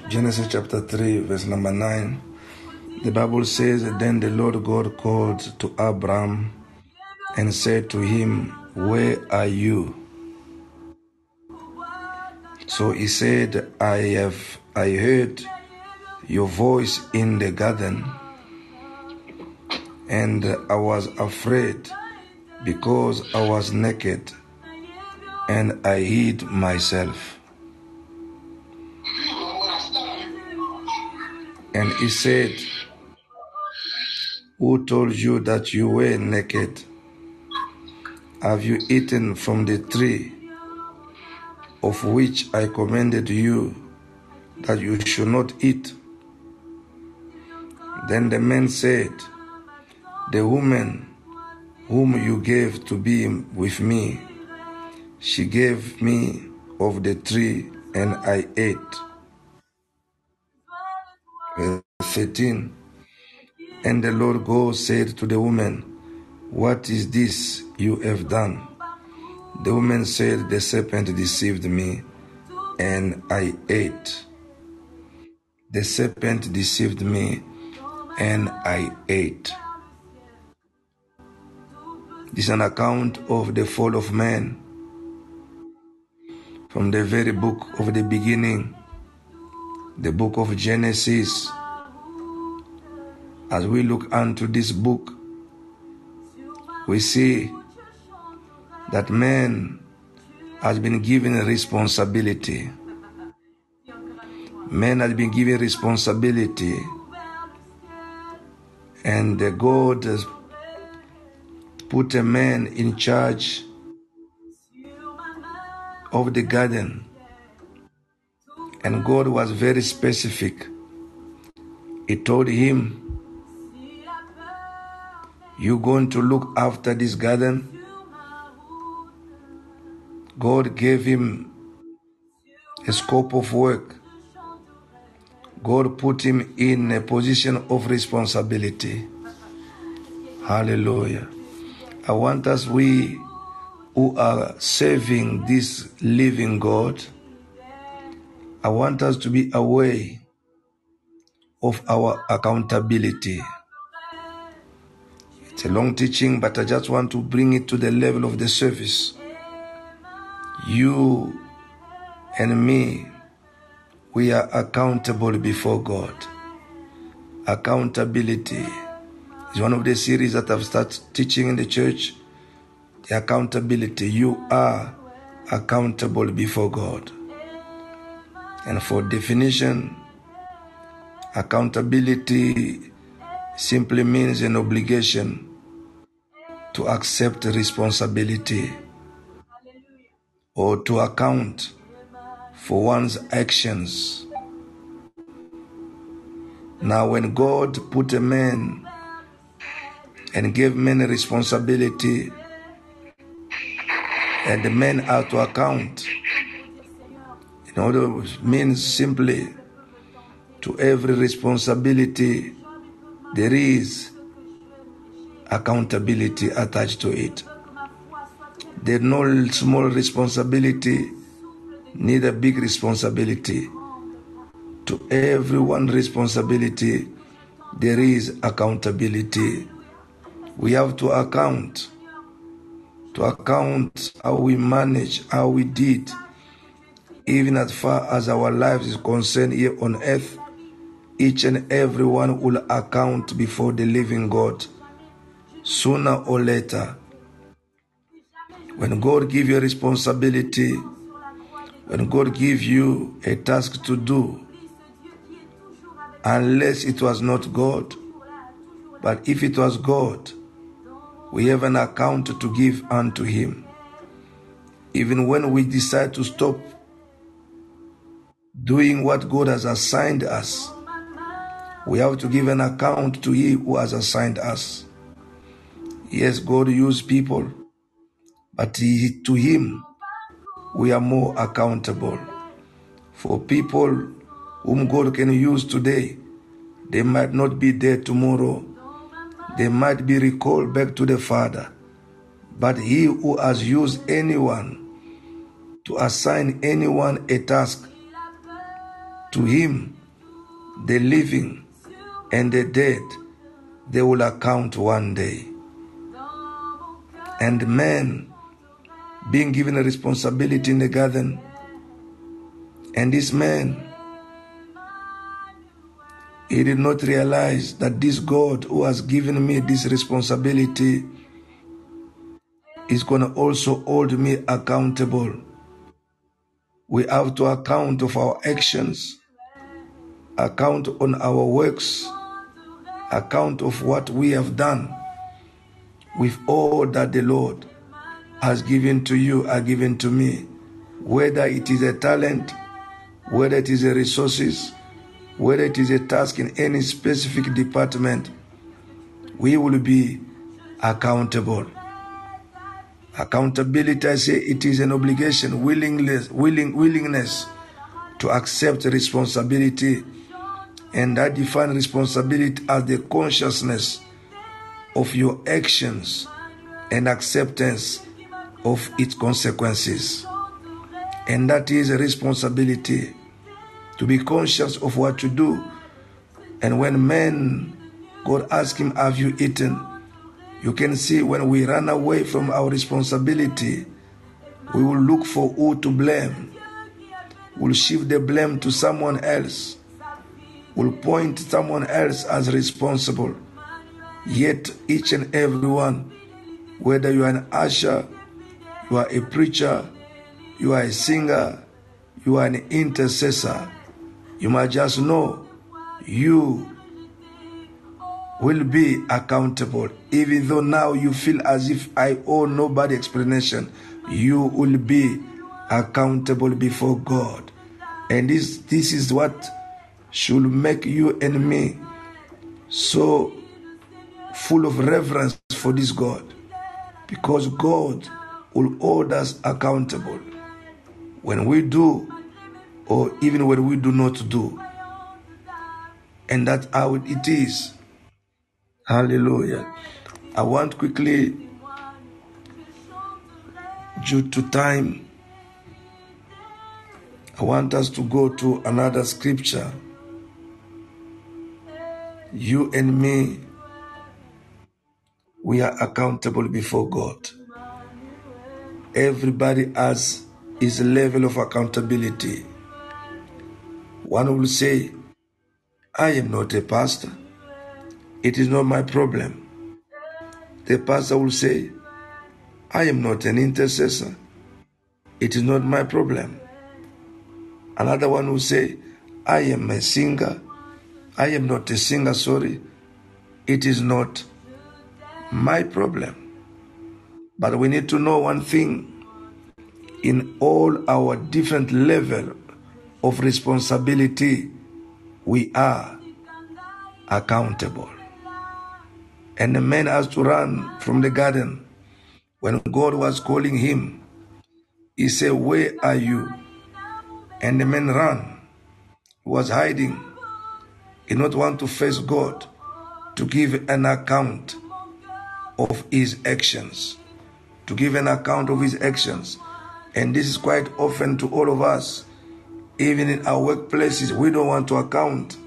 Genesis 0.10 0.48
chapter 0.50 0.82
3, 0.82 1.20
verse 1.20 1.46
number 1.46 1.72
9. 1.72 2.29
The 3.01 3.12
Bible 3.12 3.46
says, 3.46 3.84
Then 3.98 4.20
the 4.20 4.29
Lord 4.29 4.62
God 4.63 4.98
called 4.98 5.39
to 5.60 5.74
Adam 5.79 6.51
and 7.38 7.53
said 7.53 7.89
to 7.91 8.01
him, 8.01 8.50
Where 8.75 9.18
are 9.32 9.48
you? 9.48 9.96
So 12.68 12.91
he 12.91 13.08
said, 13.08 13.72
I 13.79 13.98
have 14.20 14.60
I 14.75 14.91
heard 14.91 15.41
your 16.27 16.48
voice 16.48 17.00
in 17.13 17.39
the 17.39 17.51
garden, 17.51 18.06
and 20.10 20.46
I 20.70 20.75
was 20.75 21.08
afraid 21.20 21.89
because 22.65 23.24
I 23.34 23.48
was 23.48 23.72
naked, 23.72 24.32
and 25.48 25.86
I 25.88 26.00
hid 26.01 26.44
myself. 26.44 27.39
And 31.74 31.93
he 31.93 32.10
said, 32.10 32.52
Who 34.60 34.86
told 34.86 35.15
you 35.15 35.39
that 35.41 35.74
you 35.74 35.88
were 35.89 36.17
naked? 36.17 36.84
Have 38.41 38.62
you 38.65 38.78
eaten 38.89 39.36
from 39.36 39.63
the 39.63 39.78
tree 39.80 40.34
of 41.82 42.04
which 42.04 42.54
I 42.54 42.67
commanded 42.67 43.30
you 43.30 43.74
that 44.58 44.82
you 44.82 45.00
should 45.00 45.30
not 45.30 45.54
eat? 45.63 45.93
Then 48.10 48.28
the 48.28 48.39
man 48.39 48.67
said, 48.67 49.13
The 50.34 50.45
woman 50.45 51.08
whom 51.88 52.22
you 52.22 52.41
gave 52.41 52.84
to 52.88 52.98
be 52.98 53.30
with 53.30 53.80
me, 53.80 54.19
she 55.19 55.45
gave 55.45 56.02
me 56.02 56.50
of 56.82 57.04
the 57.04 57.15
tree, 57.15 57.72
and 57.95 58.15
I 58.15 58.45
ate. 58.58 58.95
Verse 61.58 61.82
13 62.02 62.79
And 63.84 64.04
the 64.04 64.12
Lord 64.12 64.44
God 64.44 64.76
said 64.76 65.18
to 65.18 65.26
the 65.26 65.39
woman, 65.39 65.82
What 66.52 66.89
is 66.89 67.10
this 67.10 67.63
you 67.78 67.96
have 67.98 68.28
done? 68.28 68.68
The 69.63 69.74
woman 69.74 70.06
said, 70.06 70.50
The 70.50 70.60
serpent 70.60 71.15
deceived 71.15 71.63
me, 71.65 72.02
and 72.78 73.24
I 73.30 73.54
ate. 73.70 74.26
The 75.72 75.84
serpent 75.84 76.52
deceived 76.52 77.02
me, 77.02 77.44
and 78.20 78.50
I 78.50 78.92
ate. 79.08 79.52
This 82.34 82.46
is 82.46 82.50
an 82.50 82.62
account 82.62 83.18
of 83.30 83.56
the 83.56 83.65
fall 83.65 83.96
of 83.96 84.12
man 84.12 84.62
from 86.70 86.92
the 86.92 87.04
very 87.04 87.32
book 87.32 87.80
of 87.80 87.94
the 87.94 88.04
beginning, 88.04 88.76
the 89.98 90.12
book 90.12 90.38
of 90.38 90.56
Genesis. 90.56 91.50
As 93.52 93.66
we 93.66 93.84
look 93.84 94.14
unto 94.14 94.46
this 94.48 94.72
book, 94.72 95.12
we 96.88 97.00
see 97.00 97.52
that 98.92 99.10
man 99.10 99.80
has 100.62 100.78
been 100.80 101.02
given 101.02 101.34
responsibility. 101.46 102.70
Man 104.70 105.00
has 105.00 105.14
been 105.14 105.32
given 105.32 105.58
responsibility, 105.58 106.78
and 109.04 109.40
God 109.58 110.04
has 110.04 110.26
put 111.90 112.14
a 112.14 112.22
man 112.22 112.68
in 112.68 112.96
charge 112.96 113.64
of 116.12 116.34
the 116.36 116.44
garden. 116.44 117.06
And 118.84 119.04
God 119.04 119.28
was 119.28 119.52
very 119.52 119.82
specific. 119.82 120.68
He 122.08 122.16
told 122.16 122.48
him, 122.48 122.99
You're 125.60 125.80
going 125.80 126.10
to 126.12 126.22
look 126.22 126.54
after 126.56 126.93
this 126.93 127.15
garden. 127.15 127.84
God 130.38 130.78
gave 130.78 131.04
him 131.04 131.52
a 132.88 132.93
scope 132.93 133.34
of 133.34 133.52
work. 133.54 133.95
God 135.62 135.98
put 135.98 136.22
him 136.22 136.54
in 136.58 136.91
a 136.93 137.02
position 137.02 137.58
of 137.69 137.89
responsibility. 137.89 139.06
Hallelujah. 140.48 141.28
I 142.08 142.13
want 142.13 142.48
us, 142.48 142.65
we 142.65 143.19
who 143.95 144.17
are 144.17 144.56
serving 144.60 145.45
this 145.45 145.89
living 146.02 146.60
God, 146.60 147.04
I 148.63 148.69
want 148.69 149.02
us 149.02 149.17
to 149.17 149.30
be 149.30 149.52
aware 149.54 150.22
of 151.62 151.82
our 151.89 152.24
accountability. 152.30 153.41
It's 155.60 155.65
a 155.65 155.69
long 155.74 155.93
teaching, 155.93 156.39
but 156.39 156.58
I 156.58 156.63
just 156.63 156.89
want 156.89 157.12
to 157.12 157.17
bring 157.17 157.52
it 157.52 157.67
to 157.67 157.76
the 157.76 157.91
level 157.91 158.24
of 158.24 158.39
the 158.39 158.48
service. 158.48 159.15
You 160.69 161.38
and 162.38 162.65
me, 162.65 163.06
we 164.13 164.32
are 164.32 164.48
accountable 164.54 165.38
before 165.38 165.84
God. 165.84 166.15
Accountability 167.45 168.65
is 169.54 169.60
one 169.60 169.74
of 169.74 169.84
the 169.84 169.95
series 169.98 170.32
that 170.32 170.50
I've 170.50 170.63
started 170.63 170.98
teaching 171.12 171.50
in 171.50 171.58
the 171.58 171.65
church. 171.65 172.13
The 173.10 173.17
accountability. 173.17 174.10
You 174.10 174.41
are 174.50 174.95
accountable 175.52 176.32
before 176.32 176.72
God. 176.72 177.12
And 178.65 178.82
for 178.82 179.02
definition, 179.02 179.93
accountability 181.36 182.93
simply 183.58 184.06
means 184.06 184.41
an 184.41 184.56
obligation 184.56 185.48
to 186.73 186.88
accept 186.88 187.45
responsibility 187.45 188.71
or 190.55 190.84
to 190.84 190.99
account 190.99 191.73
for 192.53 192.84
one's 192.84 193.17
actions. 193.32 194.25
Now, 196.82 197.10
when 197.10 197.34
God 197.34 197.91
put 197.91 198.13
a 198.13 198.19
man 198.19 198.88
and 200.34 200.53
gave 200.53 200.75
men 200.75 200.99
responsibility, 200.99 202.32
and 204.45 204.63
the 204.63 204.69
men 204.69 205.01
are 205.01 205.27
to 205.29 205.39
account, 205.39 206.08
in 207.67 207.82
other 207.82 208.10
words, 208.10 208.41
means 208.41 208.84
simply 208.84 209.53
to 210.62 210.79
every 210.79 211.13
responsibility 211.13 212.53
there 213.36 213.53
is 213.53 214.09
accountability 215.52 216.50
attached 216.50 217.02
to 217.02 217.12
it. 217.12 217.44
There's 218.82 219.02
no 219.02 219.48
small 219.48 219.84
responsibility, 219.84 221.12
neither 221.94 222.32
big 222.32 222.58
responsibility. 222.58 223.70
To 224.86 225.08
everyone 225.12 225.88
responsibility, 225.88 227.08
there 227.78 228.00
is 228.00 228.38
accountability. 228.42 229.68
We 230.58 230.74
have 230.74 230.98
to 230.98 231.10
account, 231.12 231.90
to 233.14 233.24
account 233.24 234.14
how 234.24 234.36
we 234.36 234.56
manage, 234.56 235.28
how 235.30 235.50
we 235.50 235.64
did 235.64 236.10
even 237.30 237.58
as 237.58 237.72
far 237.72 238.12
as 238.12 238.28
our 238.28 238.50
lives 238.50 238.88
is 238.88 238.98
concerned 238.98 239.54
here 239.54 239.78
on 239.84 240.02
earth, 240.02 240.40
each 241.20 241.44
and 241.44 241.72
every 241.72 242.06
one 242.06 242.42
will 242.42 242.58
account 242.72 243.38
before 243.38 243.72
the 243.72 243.86
living 243.86 244.30
God 244.30 244.66
sooner 245.69 246.15
or 246.23 246.39
later. 246.41 246.95
When 248.77 248.99
God 248.99 249.29
give 249.29 249.47
you 249.49 249.58
a 249.58 249.62
responsibility, 249.62 250.71
when 251.86 252.10
God 252.10 252.34
give 252.34 252.63
you 252.63 253.19
a 253.23 253.36
task 253.36 253.84
to 253.86 253.95
do, 253.95 254.45
unless 256.23 256.86
it 256.86 257.01
was 257.03 257.21
not 257.21 257.53
God, 257.53 257.93
but 259.03 259.29
if 259.29 259.43
it 259.43 259.58
was 259.60 259.77
God, 259.77 260.32
we 261.32 261.45
have 261.47 261.62
an 261.62 261.75
account 261.75 262.39
to 262.41 262.55
give 262.58 262.84
unto 262.89 263.23
Him. 263.23 263.63
Even 264.95 265.27
when 265.27 265.51
we 265.51 265.63
decide 265.63 266.15
to 266.15 266.23
stop 266.23 266.58
doing 268.63 269.03
what 269.03 269.29
God 269.29 269.47
has 269.47 269.65
assigned 269.65 270.23
us, 270.23 270.71
we 271.86 271.99
have 271.99 272.17
to 272.17 272.27
give 272.27 272.47
an 272.47 272.60
account 272.60 273.23
to 273.23 273.32
He 273.32 273.51
who 273.51 273.77
has 273.77 273.93
assigned 273.93 274.39
us. 274.39 274.86
Yes, 276.12 276.39
God 276.39 276.69
used 276.69 277.08
people, 277.08 277.52
but 278.56 278.78
he, 278.78 279.22
to 279.26 279.36
Him 279.36 279.84
we 280.76 280.91
are 280.91 281.00
more 281.00 281.36
accountable. 281.38 282.17
For 283.13 283.39
people 283.39 284.08
whom 284.63 284.88
God 284.88 285.13
can 285.13 285.32
use 285.32 285.65
today, 285.65 286.17
they 286.89 287.04
might 287.04 287.34
not 287.34 287.60
be 287.60 287.72
there 287.72 287.98
tomorrow. 288.02 288.65
They 289.58 289.67
might 289.67 290.06
be 290.08 290.17
recalled 290.17 290.74
back 290.74 290.95
to 290.95 291.06
the 291.06 291.19
Father. 291.19 291.72
But 292.58 292.80
He 292.80 293.04
who 293.06 293.38
has 293.38 293.67
used 293.67 294.10
anyone 294.10 294.89
to 295.86 295.98
assign 295.98 296.60
anyone 296.63 297.24
a 297.30 297.38
task, 297.39 297.88
to 299.34 299.45
Him, 299.45 299.95
the 300.86 300.98
living 300.98 301.65
and 302.32 302.52
the 302.52 302.63
dead, 302.63 303.02
they 303.91 304.02
will 304.02 304.22
account 304.24 304.76
one 304.76 305.13
day. 305.13 305.49
And 307.39 307.67
man 307.67 308.34
being 309.32 309.52
given 309.52 309.78
a 309.78 309.84
responsibility 309.84 310.71
in 310.71 310.80
the 310.80 310.89
garden, 310.89 311.39
and 312.95 313.13
this 313.13 313.32
man 313.32 313.89
he 316.49 316.63
did 316.63 316.80
not 316.80 317.04
realize 317.04 317.75
that 317.75 318.02
this 318.02 318.17
God 318.17 318.63
who 318.63 318.84
has 318.84 319.02
given 319.02 319.45
me 319.45 319.60
this 319.60 319.86
responsibility 319.86 321.06
is 322.89 323.04
going 323.04 323.21
to 323.21 323.32
also 323.34 323.82
hold 323.82 324.17
me 324.17 324.43
accountable. 324.47 325.32
We 326.88 327.06
have 327.06 327.36
to 327.36 327.45
account 327.45 328.02
of 328.02 328.17
our 328.17 328.39
actions, 328.43 329.19
account 330.39 330.88
on 330.99 331.21
our 331.21 331.45
works, 331.45 332.10
account 333.12 333.62
of 333.62 333.84
what 333.84 334.10
we 334.10 334.32
have 334.32 334.56
done 334.56 334.99
with 336.17 336.38
all 336.48 336.86
that 336.88 337.12
the 337.12 337.22
Lord 337.22 337.65
has 338.41 338.62
given 338.62 339.04
to 339.06 339.15
you 339.15 339.48
are 339.48 339.62
given 339.62 339.98
to 340.00 340.10
me, 340.10 340.45
whether 341.02 341.45
it 341.45 341.69
is 341.69 341.82
a 341.82 341.93
talent, 341.93 342.54
whether 343.32 343.58
it 343.58 343.69
is 343.69 343.84
a 343.84 343.93
resources, 343.93 344.72
whether 345.38 345.63
it 345.63 345.78
is 345.78 345.89
a 345.89 346.00
task 346.00 346.39
in 346.39 346.52
any 346.58 346.82
specific 346.82 347.54
department, 347.54 348.30
we 349.38 349.58
will 349.58 349.80
be 349.80 350.19
accountable. 350.82 351.65
Accountability, 353.17 354.08
I 354.08 354.15
say 354.15 354.36
it 354.36 354.63
is 354.65 354.80
an 354.80 354.91
obligation, 354.91 355.62
willingness, 355.63 356.30
willing, 356.32 356.76
willingness 356.76 357.45
to 358.19 358.30
accept 358.30 358.86
responsibility. 358.86 360.04
And 360.93 361.19
I 361.19 361.30
define 361.30 361.72
responsibility 361.72 362.63
as 362.67 362.86
the 362.86 363.00
consciousness 363.00 364.02
of 364.95 365.15
your 365.15 365.41
actions 365.47 366.28
and 366.91 367.08
acceptance 367.08 368.06
of 368.65 368.89
its 368.97 369.15
consequences. 369.15 370.25
And 371.28 371.49
that 371.49 371.69
is 371.71 371.89
a 371.89 371.97
responsibility 371.97 373.15
to 373.97 374.06
be 374.06 374.17
conscious 374.17 374.78
of 374.78 374.97
what 374.97 375.21
you 375.21 375.30
do. 375.30 375.63
And 376.62 376.80
when 376.80 377.06
men, 377.06 377.78
God 378.25 378.47
ask 378.52 378.78
him, 378.78 378.95
Have 378.95 379.17
you 379.17 379.36
eaten? 379.39 379.80
You 380.62 380.73
can 380.73 380.95
see 380.95 381.21
when 381.21 381.47
we 381.47 381.65
run 381.65 381.88
away 381.88 382.23
from 382.23 382.49
our 382.49 382.69
responsibility, 382.69 383.86
we 384.73 384.84
will 384.84 384.99
look 384.99 385.25
for 385.25 385.49
who 385.49 385.80
to 385.82 385.91
blame. 385.91 386.54
We'll 387.56 387.73
shift 387.73 388.10
the 388.10 388.19
blame 388.19 388.60
to 388.62 388.71
someone 388.71 389.23
else. 389.23 389.78
We'll 390.75 390.91
point 390.91 391.39
someone 391.39 391.88
else 391.88 392.25
as 392.25 392.54
responsible. 392.54 393.36
Yet 394.30 394.70
each 394.88 395.12
and 395.12 395.34
every 395.36 395.68
one, 395.68 396.12
whether 396.80 397.12
you 397.12 397.26
are 397.26 397.30
an 397.30 397.48
usher, 397.52 398.08
you 398.89 398.98
are 398.98 399.08
a 399.10 399.22
preacher, 399.22 399.89
you 400.60 400.74
are 400.74 400.84
a 400.84 400.92
singer, 400.92 401.63
you 402.26 402.38
are 402.38 402.46
an 402.46 402.56
intercessor, 402.70 403.72
you 404.39 404.50
must 404.50 404.72
just 404.72 405.00
know 405.00 405.48
you 406.06 406.70
will 408.39 408.63
be 408.63 409.04
accountable. 409.10 409.89
Even 410.12 410.48
though 410.48 410.62
now 410.62 410.94
you 410.94 411.12
feel 411.13 411.42
as 411.46 411.70
if 411.70 411.89
I 411.98 412.18
owe 412.26 412.46
nobody 412.46 412.96
explanation, 412.96 413.72
you 414.10 414.42
will 414.42 414.78
be 414.78 415.20
accountable 415.70 416.52
before 416.56 417.00
God. 417.00 417.52
And 418.10 418.30
this 418.30 418.58
this 418.70 418.94
is 418.94 419.12
what 419.13 419.34
should 420.12 420.44
make 420.44 420.86
you 420.86 421.18
and 421.20 421.48
me 421.48 421.78
so 422.70 423.38
full 424.39 424.65
of 424.65 424.80
reverence 424.80 425.39
for 425.52 425.73
this 425.73 425.91
God. 425.91 426.23
Because 427.08 427.47
God 427.47 428.08
will 428.54 428.78
hold 428.80 429.13
us 429.13 429.39
accountable 429.43 430.19
when 431.21 431.45
we 431.45 431.62
do 431.62 432.12
or 432.88 433.15
even 433.21 433.45
when 433.47 433.65
we 433.67 433.75
do 433.75 433.91
not 433.91 434.28
do. 434.30 434.60
And 436.30 436.47
that's 436.47 436.67
how 436.73 436.95
it 436.95 437.28
is. 437.28 437.73
Hallelujah. 438.86 439.71
I 440.36 440.41
want 440.43 440.78
quickly, 440.78 441.36
due 444.06 444.30
to 444.30 444.49
time, 444.49 445.08
I 447.39 447.43
want 447.43 447.73
us 447.73 447.89
to 447.91 448.04
go 448.04 448.30
to 448.30 448.62
another 448.65 449.04
scripture. 449.04 449.71
You 452.34 452.71
and 452.73 453.02
me, 453.02 453.39
we 455.43 455.62
are 455.62 455.75
accountable 455.82 456.47
before 456.47 456.89
God. 456.89 457.30
Everybody 458.93 459.71
has 459.73 460.25
his 460.60 460.82
level 460.82 461.25
of 461.25 461.38
accountability. 461.38 462.45
One 464.04 464.38
will 464.38 464.47
say, 464.47 464.91
I 465.97 466.12
am 466.12 466.32
not 466.32 466.54
a 466.54 466.62
pastor. 466.62 467.12
It 468.23 468.38
is 468.38 468.47
not 468.49 468.63
my 468.63 468.82
problem. 468.82 469.78
The 470.65 470.80
pastor 470.80 471.17
will 471.17 471.32
say, 471.32 471.71
I 472.71 472.84
am 472.84 473.02
not 473.02 473.25
an 473.25 473.38
intercessor. 473.38 474.15
It 475.19 475.36
is 475.36 475.43
not 475.43 475.63
my 475.63 475.84
problem. 475.84 476.39
Another 477.78 478.10
one 478.10 478.32
will 478.32 478.39
say, 478.39 478.78
I 479.25 479.39
am 479.41 479.69
a 479.69 479.82
singer. 479.82 480.41
I 481.17 481.28
am 481.28 481.47
not 481.47 481.69
a 481.69 481.78
singer, 481.78 482.13
sorry. 482.13 482.62
It 483.47 483.65
is 483.65 483.82
not 483.82 484.23
my 485.32 485.63
problem. 485.63 486.15
But 487.38 487.58
we 487.58 487.68
need 487.68 487.88
to 487.89 488.00
know 488.00 488.20
one 488.20 488.42
thing. 488.42 488.96
In 490.04 490.38
all 490.39 490.89
our 490.89 491.15
different 491.18 491.72
level 491.72 492.34
of 493.04 493.20
responsibility, 493.20 494.50
we 495.26 495.52
are 495.54 496.00
accountable. 497.10 497.89
And 499.38 499.56
the 499.56 499.62
man 499.62 499.88
has 499.88 500.08
to 500.10 500.24
run 500.24 500.80
from 500.80 501.02
the 501.02 501.10
garden. 501.10 501.65
When 502.39 502.60
God 502.60 502.94
was 502.94 503.20
calling 503.20 503.58
him, 503.58 504.02
he 504.96 505.10
said, 505.10 505.34
Where 505.34 505.74
are 505.82 505.96
you? 505.96 506.30
And 507.42 507.60
the 507.60 507.65
man 507.65 507.88
ran. 507.88 508.39
He 509.24 509.30
was 509.30 509.50
hiding. 509.50 510.00
He 511.08 511.15
not 511.15 511.36
want 511.36 511.60
to 511.60 511.68
face 511.68 512.00
God 512.00 512.46
to 513.15 513.26
give 513.26 513.70
an 513.70 513.86
account 513.86 514.56
of 515.60 515.84
his 515.91 516.17
actions. 516.26 516.98
To 517.67 517.76
give 517.76 517.93
an 517.95 518.08
account 518.08 518.50
of 518.50 518.62
his 518.62 518.82
actions. 518.82 519.38
And 519.93 520.15
this 520.15 520.28
is 520.28 520.38
quite 520.38 520.72
often 520.80 521.17
to 521.19 521.30
all 521.30 521.52
of 521.52 521.62
us. 521.62 522.06
Even 522.80 523.10
in 523.10 523.28
our 523.28 523.56
workplaces, 523.56 524.12
we 524.12 524.32
don't 524.32 524.48
want 524.48 524.67
to 524.69 524.78
account. 524.78 525.38